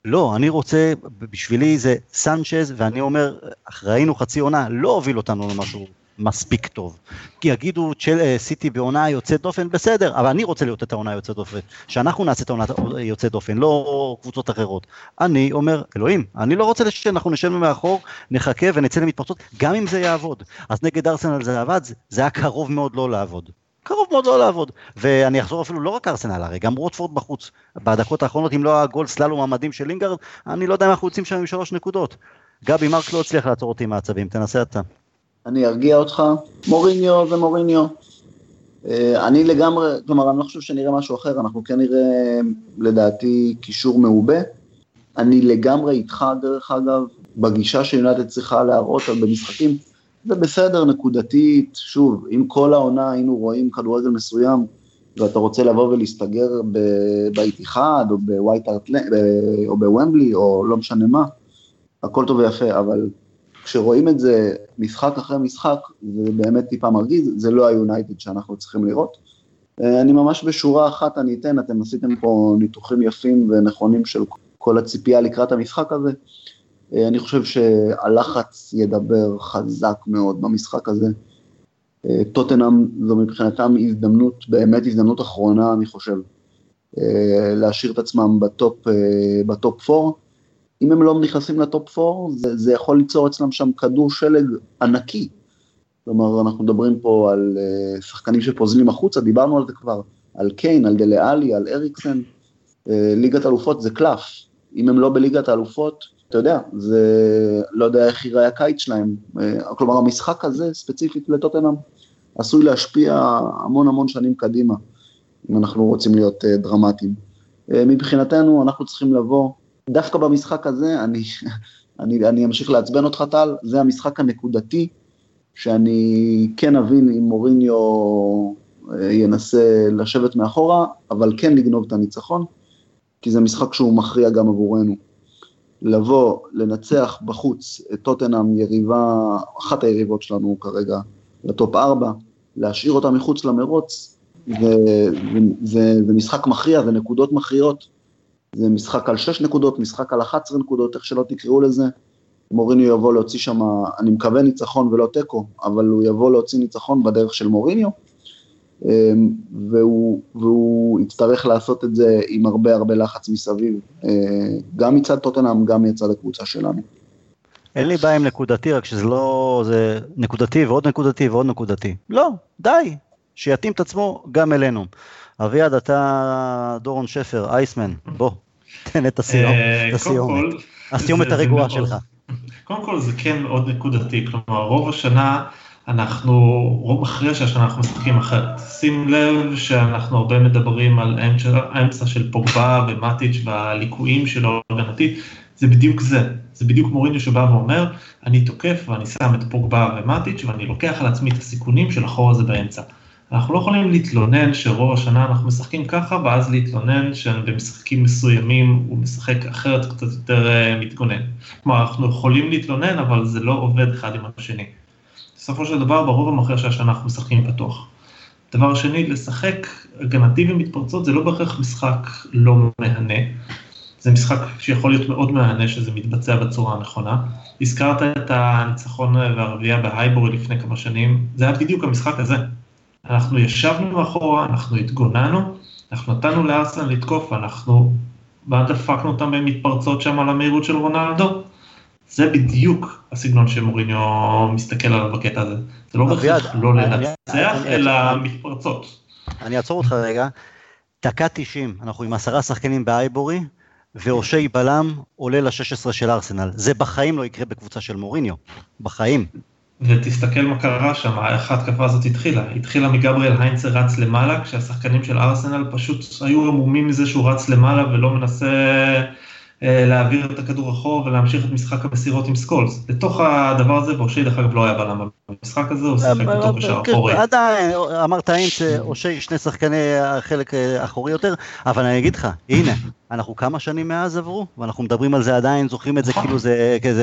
לא, 0.04 0.36
אני 0.36 0.48
רוצה, 0.48 0.92
בשבילי 1.18 1.78
זה 1.78 1.94
סנצ'ז, 2.12 2.74
ואני 2.76 3.00
אומר, 3.00 3.34
ראינו 3.82 4.14
חצי 4.14 4.40
עונה, 4.40 4.68
לא 4.70 4.94
הוביל 4.94 5.16
אותנו 5.16 5.48
למשהו 5.48 5.86
מספיק 6.18 6.66
טוב. 6.66 6.98
כי 7.40 7.48
יגידו 7.48 7.92
צ'ל, 7.94 8.20
אה, 8.20 8.34
סיטי 8.38 8.70
בעונה 8.70 9.10
יוצאת 9.10 9.40
דופן, 9.40 9.68
בסדר, 9.68 10.14
אבל 10.14 10.26
אני 10.26 10.44
רוצה 10.44 10.64
להיות 10.64 10.82
את 10.82 10.92
העונה 10.92 11.12
יוצאת 11.12 11.36
דופן. 11.36 11.58
שאנחנו 11.88 12.24
נעשה 12.24 12.44
את 12.44 12.50
העונה 12.50 12.64
יוצאת 13.00 13.32
דופן, 13.32 13.58
לא 13.58 14.16
קבוצות 14.22 14.50
אחרות. 14.50 14.86
אני 15.20 15.52
אומר, 15.52 15.82
אלוהים, 15.96 16.24
אני 16.36 16.56
לא 16.56 16.64
רוצה 16.64 16.90
שאנחנו 16.90 17.30
נשב 17.30 17.48
מאחור, 17.48 18.00
נחכה 18.30 18.66
ונצא 18.74 19.00
למתפרצות, 19.00 19.38
גם 19.58 19.74
אם 19.74 19.86
זה 19.86 20.00
יעבוד. 20.00 20.42
אז 20.68 20.78
נגד 20.82 21.08
ארסנל 21.08 21.44
זה 21.44 21.60
עבד, 21.60 21.80
זה 22.08 22.20
היה 22.20 22.30
קרוב 22.30 22.72
מאוד 22.72 22.96
לא 22.96 23.10
לעבוד. 23.10 23.50
קרוב 23.82 24.06
מאוד 24.10 24.26
לא 24.26 24.38
לעבוד. 24.38 24.72
ואני 24.96 25.40
אחזור 25.40 25.62
אפילו 25.62 25.80
לא 25.80 25.90
רק 25.90 26.08
ארסנל, 26.08 26.42
הרי 26.42 26.58
גם 26.58 26.74
רוטפורד 26.74 27.14
בחוץ. 27.14 27.50
בדקות 27.76 28.22
האחרונות, 28.22 28.52
אם 28.52 28.64
לא 28.64 28.82
הגול 28.82 29.06
סללום 29.06 29.40
המדהים 29.40 29.72
של 29.72 29.86
לינגרד, 29.86 30.18
אני 30.46 30.66
לא 30.66 30.72
יודע 30.72 30.86
אם 30.86 30.90
אנחנו 30.90 31.08
יוצאים 31.08 31.24
שם 31.24 31.36
עם 31.36 31.46
שלוש 31.46 31.72
נקודות. 31.72 32.16
גבי 32.64 32.88
מרק 32.88 33.12
לא 33.12 33.20
הצליח 33.20 33.46
לעצור 33.46 33.68
אותי 33.68 33.86
מהעצבים, 33.86 34.28
תנסה 34.28 34.62
אתה. 34.62 34.80
אני 35.46 35.66
ארגיע 35.66 35.96
אותך, 35.96 36.22
מוריניו 36.68 37.26
ומוריניו. 37.30 37.86
אה, 38.88 39.26
אני 39.26 39.44
לגמרי, 39.44 39.92
כלומר, 40.06 40.30
אני 40.30 40.38
לא 40.38 40.42
חושב 40.42 40.60
שנראה 40.60 40.90
משהו 40.92 41.16
אחר, 41.16 41.40
אנחנו 41.40 41.64
כן 41.64 41.78
נראה, 41.78 42.40
לדעתי, 42.78 43.54
קישור 43.60 43.98
מעובה. 43.98 44.38
אני 45.18 45.40
לגמרי 45.40 45.94
איתך, 45.94 46.24
דרך 46.42 46.70
אגב, 46.70 47.02
בגישה 47.36 47.84
שיונייטד 47.84 48.26
צריכה 48.28 48.64
להראות 48.64 49.02
במשחקים. 49.20 49.76
זה 50.26 50.34
בסדר, 50.34 50.84
נקודתית, 50.84 51.70
שוב, 51.74 52.26
אם 52.30 52.44
כל 52.48 52.74
העונה 52.74 53.10
היינו 53.10 53.36
רואים 53.36 53.70
כדורגל 53.70 54.08
מסוים, 54.08 54.66
ואתה 55.16 55.38
רוצה 55.38 55.64
לבוא 55.64 55.88
ולהסתגר 55.88 56.48
באיתיחאד, 57.34 58.06
או 58.10 58.18
בווייט 58.18 58.68
הארט 58.68 58.88
ליין, 58.88 59.12
או 59.66 59.76
בוומבלי, 59.76 60.34
או 60.34 60.64
לא 60.66 60.76
משנה 60.76 61.06
מה, 61.06 61.24
הכל 62.02 62.24
טוב 62.26 62.38
ויפה, 62.38 62.78
אבל 62.78 63.08
כשרואים 63.64 64.08
את 64.08 64.18
זה 64.18 64.54
משחק 64.78 65.18
אחרי 65.18 65.38
משחק, 65.38 65.78
זה 66.02 66.30
באמת 66.32 66.68
טיפה 66.68 66.90
מרגיז, 66.90 67.30
זה 67.36 67.50
לא 67.50 67.66
היונייטד 67.66 68.20
שאנחנו 68.20 68.56
צריכים 68.56 68.84
לראות. 68.84 69.16
אה, 69.82 70.00
אני 70.00 70.12
ממש 70.12 70.44
בשורה 70.44 70.88
אחת 70.88 71.18
אני 71.18 71.34
אתן, 71.34 71.58
אתם 71.58 71.82
עשיתם 71.82 72.16
פה 72.16 72.56
ניתוחים 72.58 73.02
יפים 73.02 73.50
ונכונים 73.50 74.04
של 74.04 74.24
כל 74.58 74.78
הציפייה 74.78 75.20
לקראת 75.20 75.52
המשחק 75.52 75.92
הזה. 75.92 76.12
אה, 76.94 77.08
אני 77.08 77.18
חושב 77.18 77.44
שהלחץ 77.44 78.72
ידבר 78.76 79.38
חזק 79.38 79.96
מאוד 80.06 80.40
במשחק 80.40 80.88
הזה. 80.88 81.06
אה, 82.06 82.22
טוטנאם 82.32 82.86
זו 83.06 83.16
מבחינתם 83.16 83.74
הזדמנות, 83.80 84.44
באמת 84.48 84.86
הזדמנות 84.86 85.20
אחרונה, 85.20 85.72
אני 85.72 85.86
חושב, 85.86 86.16
להשאיר 87.56 87.92
את 87.92 87.98
עצמם 87.98 88.40
בטופ, 88.40 88.76
בטופ 89.46 89.90
4. 89.90 90.23
אם 90.82 90.92
הם 90.92 91.02
לא 91.02 91.20
נכנסים 91.20 91.60
לטופ 91.60 91.98
4, 91.98 92.34
זה, 92.36 92.56
זה 92.56 92.72
יכול 92.72 92.98
ליצור 92.98 93.26
אצלם 93.26 93.52
שם 93.52 93.72
כדור 93.72 94.10
שלג 94.10 94.46
ענקי. 94.82 95.28
כלומר, 96.04 96.40
אנחנו 96.40 96.64
מדברים 96.64 97.00
פה 97.00 97.32
על 97.32 97.56
uh, 97.56 98.02
שחקנים 98.02 98.40
שפוזלים 98.40 98.88
החוצה, 98.88 99.20
דיברנו 99.20 99.56
על 99.56 99.64
זה 99.66 99.72
כבר, 99.72 100.00
על 100.34 100.50
קיין, 100.50 100.86
על 100.86 100.96
דלה-עלי, 100.96 101.54
על 101.54 101.68
אריקסן. 101.68 102.20
Uh, 102.88 102.90
ליגת 103.16 103.46
אלופות 103.46 103.82
זה 103.82 103.90
קלף. 103.90 104.20
אם 104.76 104.88
הם 104.88 104.98
לא 104.98 105.08
בליגת 105.08 105.48
האלופות, 105.48 106.04
אתה 106.28 106.38
יודע, 106.38 106.58
זה 106.78 107.62
לא 107.72 107.84
יודע 107.84 108.06
איך 108.06 108.24
ייראה 108.24 108.46
הקיץ 108.46 108.80
שלהם. 108.80 109.16
Uh, 109.36 109.40
כלומר, 109.78 109.96
המשחק 109.96 110.44
הזה, 110.44 110.74
ספציפית 110.74 111.28
לטוטנאם, 111.28 111.74
עשוי 112.38 112.64
להשפיע 112.64 113.38
המון 113.64 113.88
המון 113.88 114.08
שנים 114.08 114.34
קדימה, 114.34 114.74
אם 115.50 115.56
אנחנו 115.56 115.84
רוצים 115.84 116.14
להיות 116.14 116.44
uh, 116.44 116.56
דרמטיים. 116.56 117.14
Uh, 117.70 117.74
מבחינתנו, 117.86 118.62
אנחנו 118.62 118.84
צריכים 118.84 119.14
לבוא 119.14 119.50
דווקא 119.90 120.18
במשחק 120.18 120.66
הזה, 120.66 121.04
אני, 121.04 121.22
אני, 122.00 122.28
אני 122.28 122.44
אמשיך 122.44 122.70
לעצבן 122.70 123.04
אותך 123.04 123.24
טל, 123.30 123.56
זה 123.62 123.80
המשחק 123.80 124.20
הנקודתי, 124.20 124.88
שאני 125.54 126.48
כן 126.56 126.76
אבין 126.76 127.08
אם 127.08 127.22
מוריניו 127.22 127.74
אה, 128.92 129.12
ינסה 129.12 129.88
לשבת 129.92 130.36
מאחורה, 130.36 130.86
אבל 131.10 131.32
כן 131.36 131.54
לגנוב 131.54 131.84
את 131.86 131.92
הניצחון, 131.92 132.44
כי 133.22 133.30
זה 133.30 133.40
משחק 133.40 133.74
שהוא 133.74 133.96
מכריע 133.96 134.30
גם 134.30 134.48
עבורנו. 134.48 134.96
לבוא, 135.82 136.38
לנצח 136.52 137.18
בחוץ 137.24 137.80
את 137.94 138.02
טוטנאם, 138.02 138.58
יריבה, 138.58 139.36
אחת 139.58 139.84
היריבות 139.84 140.22
שלנו 140.22 140.56
כרגע, 140.60 141.00
לטופ 141.44 141.76
4, 141.76 142.12
להשאיר 142.56 142.92
אותה 142.92 143.10
מחוץ 143.10 143.44
למרוץ, 143.44 144.18
זה 145.62 146.00
משחק 146.14 146.46
מכריע 146.46 146.80
ונקודות 146.86 147.32
מכריעות, 147.32 147.93
זה 148.56 148.68
משחק 148.68 149.08
על 149.08 149.16
6 149.16 149.40
נקודות, 149.40 149.78
משחק 149.78 150.12
על 150.12 150.22
11 150.22 150.58
נקודות, 150.58 150.94
איך 150.94 151.04
שלא 151.04 151.24
תקראו 151.28 151.60
לזה. 151.60 151.84
מוריניו 152.50 152.94
יבוא 152.94 153.14
להוציא 153.14 153.38
שם, 153.38 153.60
אני 153.98 154.10
מקווה 154.10 154.42
ניצחון 154.42 154.88
ולא 154.88 155.08
תיקו, 155.12 155.46
אבל 155.64 155.86
הוא 155.86 156.04
יבוא 156.04 156.30
להוציא 156.30 156.58
ניצחון 156.58 157.02
בדרך 157.02 157.34
של 157.34 157.48
מוריניו, 157.48 157.88
אמ, 158.84 159.30
והוא, 159.70 160.20
והוא 160.34 161.00
יצטרך 161.00 161.46
לעשות 161.46 161.84
את 161.84 161.94
זה 161.96 162.20
עם 162.28 162.46
הרבה 162.46 162.74
הרבה 162.74 162.94
לחץ 162.94 163.28
מסביב, 163.28 163.80
אה, 164.04 164.10
גם 164.76 164.94
מצד 164.94 165.18
טוטנאם, 165.18 165.64
גם 165.64 165.82
מצד 165.82 166.10
הקבוצה 166.10 166.46
שלנו. 166.46 166.82
אין 167.76 167.88
לי 167.88 167.96
בעיה 167.96 168.16
עם 168.16 168.24
נקודתי, 168.24 168.72
רק 168.72 168.84
שזה 168.84 169.04
לא, 169.04 169.62
זה 169.66 170.00
נקודתי 170.16 170.64
ועוד 170.64 170.88
נקודתי 170.88 171.28
ועוד 171.28 171.46
נקודתי. 171.46 171.96
לא, 172.10 172.30
די, 172.60 172.96
שיתאים 173.34 173.72
את 173.72 173.80
עצמו 173.80 174.24
גם 174.32 174.52
אלינו. 174.52 174.84
אביעד, 175.40 175.74
אתה 175.74 176.78
דורון 176.80 177.06
שפר, 177.06 177.54
אייסמן, 177.54 177.92
בוא, 178.16 178.30
תן 178.92 179.06
את 179.06 179.18
הסיומת, 179.18 180.54
הסיומת 180.92 181.32
הרגועה 181.32 181.70
שלך. 181.70 181.94
קודם 182.64 182.84
כל 182.84 183.00
זה 183.00 183.12
כן 183.18 183.42
מאוד 183.42 183.68
נקודתי, 183.68 184.24
כלומר 184.26 184.62
רוב 184.62 184.88
השנה 184.88 185.44
אנחנו, 185.88 186.34
רוב 186.82 187.00
מכריע 187.02 187.34
של 187.34 187.44
השנה 187.44 187.64
אנחנו 187.64 187.80
משחקים 187.80 188.16
אחרת. 188.16 188.58
שים 188.58 189.08
לב 189.08 189.56
שאנחנו 189.56 190.18
הרבה 190.18 190.38
מדברים 190.38 190.98
על 190.98 191.18
האמצע 191.44 192.06
של 192.06 192.32
פוגבה 192.32 192.86
ומטיץ' 192.88 193.40
והליקויים 193.44 194.26
שלו 194.26 194.60
הגנתית, 194.70 195.18
זה 195.56 195.66
בדיוק 195.66 196.00
זה, 196.00 196.28
זה 196.54 196.64
בדיוק 196.64 196.92
מוריניו 196.92 197.20
שבא 197.20 197.46
ואומר, 197.50 197.92
אני 198.26 198.44
תוקף 198.44 198.84
ואני 198.88 199.06
שם 199.06 199.34
את 199.34 199.44
פוגבה 199.50 199.98
ומטיץ' 199.98 200.44
ואני 200.44 200.66
לוקח 200.66 200.96
על 201.00 201.06
עצמי 201.06 201.30
את 201.30 201.38
הסיכונים 201.38 201.90
של 201.90 202.04
החור 202.04 202.30
הזה 202.30 202.42
באמצע. 202.42 202.82
אנחנו 203.34 203.54
לא 203.54 203.58
יכולים 203.58 203.90
להתלונן 203.90 204.54
שרוב 204.54 204.92
השנה 204.92 205.26
אנחנו 205.26 205.48
משחקים 205.48 205.84
ככה, 205.84 206.18
ואז 206.24 206.50
להתלונן 206.50 207.14
שבמשחקים 207.14 208.02
מסוימים 208.02 208.84
הוא 208.88 208.98
משחק 208.98 209.46
אחרת 209.46 209.92
קצת 209.92 210.06
יותר 210.12 210.48
uh, 210.48 210.84
מתגונן. 210.84 211.20
כלומר, 211.62 211.82
אנחנו 211.82 212.08
יכולים 212.08 212.50
להתלונן, 212.50 212.98
אבל 212.98 213.24
זה 213.24 213.40
לא 213.40 213.52
עובד 213.52 213.88
אחד 213.88 214.14
עם 214.14 214.20
השני. 214.38 214.66
בסופו 215.36 215.66
של 215.66 215.78
דבר, 215.78 216.04
ברוב 216.04 216.28
המכריע 216.28 216.58
של 216.58 216.68
השנה 216.68 216.92
אנחנו 216.92 217.06
משחקים 217.06 217.52
פתוח. 217.52 217.86
דבר 218.52 218.74
שני, 218.74 219.06
לשחק 219.06 219.66
הגנתי 220.00 220.52
ומתפרצות 220.52 221.04
זה 221.04 221.12
לא 221.12 221.24
בהכרח 221.24 221.60
משחק 221.60 222.08
לא 222.32 222.56
מהנה. 222.78 223.20
זה 224.00 224.10
משחק 224.10 224.38
שיכול 224.58 224.90
להיות 224.90 225.08
מאוד 225.08 225.32
מהנה 225.32 225.68
שזה 225.68 225.90
מתבצע 225.94 226.36
בצורה 226.36 226.76
הנכונה. 226.76 227.16
הזכרת 227.60 228.02
את 228.02 228.30
הניצחון 228.30 229.16
והרביעייה 229.16 229.80
בהייבורי 229.80 230.32
לפני 230.32 230.60
כמה 230.60 230.76
שנים, 230.76 231.26
זה 231.36 231.44
היה 231.44 231.54
בדיוק 231.54 231.84
המשחק 231.84 232.18
הזה. 232.18 232.36
אנחנו 233.10 233.38
ישבנו 233.38 233.96
מאחורה, 233.96 234.44
אנחנו 234.44 234.76
התגוננו, 234.76 235.54
אנחנו 235.92 236.14
נתנו 236.14 236.44
לארסנל 236.44 236.84
לתקוף, 236.84 237.32
אנחנו 237.32 237.92
דפקנו 238.48 239.10
אותם 239.10 239.30
במתפרצות 239.30 240.00
שם 240.00 240.18
על 240.18 240.28
המהירות 240.28 240.64
של 240.64 240.76
רונלדו. 240.76 241.42
זה 242.08 242.30
בדיוק 242.30 243.04
הסגנון 243.12 243.48
שמוריניו 243.48 244.48
מסתכל 244.52 244.88
עליו 244.88 245.12
בקטע 245.12 245.40
הזה. 245.40 245.54
זה 245.92 245.98
לא 245.98 246.04
בהכרח 246.04 246.54
לא 246.54 246.74
לנצח, 246.74 247.66
אלא 247.66 247.92
מתפרצות. 248.22 248.98
אני 249.42 249.56
אעצור 249.56 249.78
אותך 249.78 249.92
רגע. 249.92 250.28
דקה 251.04 251.26
90, 251.28 251.76
אנחנו 251.82 252.04
עם 252.04 252.12
עשרה 252.12 252.42
שחקנים 252.42 252.84
באייבורי, 252.84 253.40
ואושי 253.94 254.48
בלם 254.48 254.94
עולה 255.16 255.40
ל-16 255.40 255.92
של 255.92 256.10
ארסנל. 256.10 256.50
זה 256.54 256.74
בחיים 256.74 257.18
לא 257.18 257.24
יקרה 257.24 257.44
בקבוצה 257.44 257.80
של 257.80 257.96
מוריניו. 257.96 258.34
בחיים. 258.80 259.26
ותסתכל 259.80 260.42
מה 260.42 260.58
קרה 260.58 260.94
שם, 260.94 261.18
איך 261.28 261.50
ההתקפה 261.50 261.84
הזאת 261.84 262.04
התחילה. 262.04 262.42
התחילה 262.56 262.88
מגבריאל 262.88 263.36
היינצר 263.38 263.68
רץ 263.68 263.98
למעלה, 263.98 264.44
כשהשחקנים 264.44 265.04
של 265.04 265.18
ארסנל 265.18 265.64
פשוט 265.70 266.04
היו 266.20 266.48
עמומים 266.48 266.86
מזה 266.86 267.06
שהוא 267.06 267.30
רץ 267.30 267.48
למעלה 267.48 267.88
ולא 267.88 268.10
מנסה 268.10 268.46
אה, 269.62 269.86
להעביר 269.86 270.32
את 270.32 270.38
הכדור 270.38 270.70
אחורה 270.70 271.06
ולהמשיך 271.06 271.44
את 271.44 271.50
משחק 271.50 271.84
המסירות 271.84 272.28
עם 272.28 272.36
סקולס. 272.36 272.84
לתוך 272.88 273.20
הדבר 273.20 273.76
הזה, 273.76 273.98
ואושי 273.98 274.24
דרך 274.24 274.38
אגב 274.38 274.54
לא 274.54 274.64
היה 274.64 274.74
בלם 274.74 275.08
במשחק 275.28 275.64
הזה, 275.70 275.86
הוא 275.86 275.98
שיחק 275.98 276.26
בתור 276.26 276.52
בשער 276.52 276.82
אחורי. 276.90 277.12
עדיין, 277.12 277.70
אמרת 278.04 278.28
היינצר, 278.28 278.82
אושי 278.82 279.20
שני 279.20 279.38
שחקני 279.38 279.98
החלק 279.98 280.54
האחורי 280.54 281.12
יותר, 281.12 281.34
אבל 281.66 281.84
אני 281.84 281.98
אגיד 281.98 282.16
לך, 282.16 282.28
הנה, 282.48 282.72
אנחנו 283.10 283.36
כמה 283.36 283.58
שנים 283.58 283.88
מאז 283.88 284.16
עברו, 284.16 284.46
ואנחנו 284.58 284.84
מדברים 284.84 285.14
על 285.14 285.22
זה 285.22 285.36
עדיין, 285.36 285.68
זוכרים 285.68 285.98
את 285.98 286.04
זה 286.04 286.10
נכון. 286.10 286.22
כאילו 286.22 286.38
זה 286.38 286.78
כזה, 286.82 287.02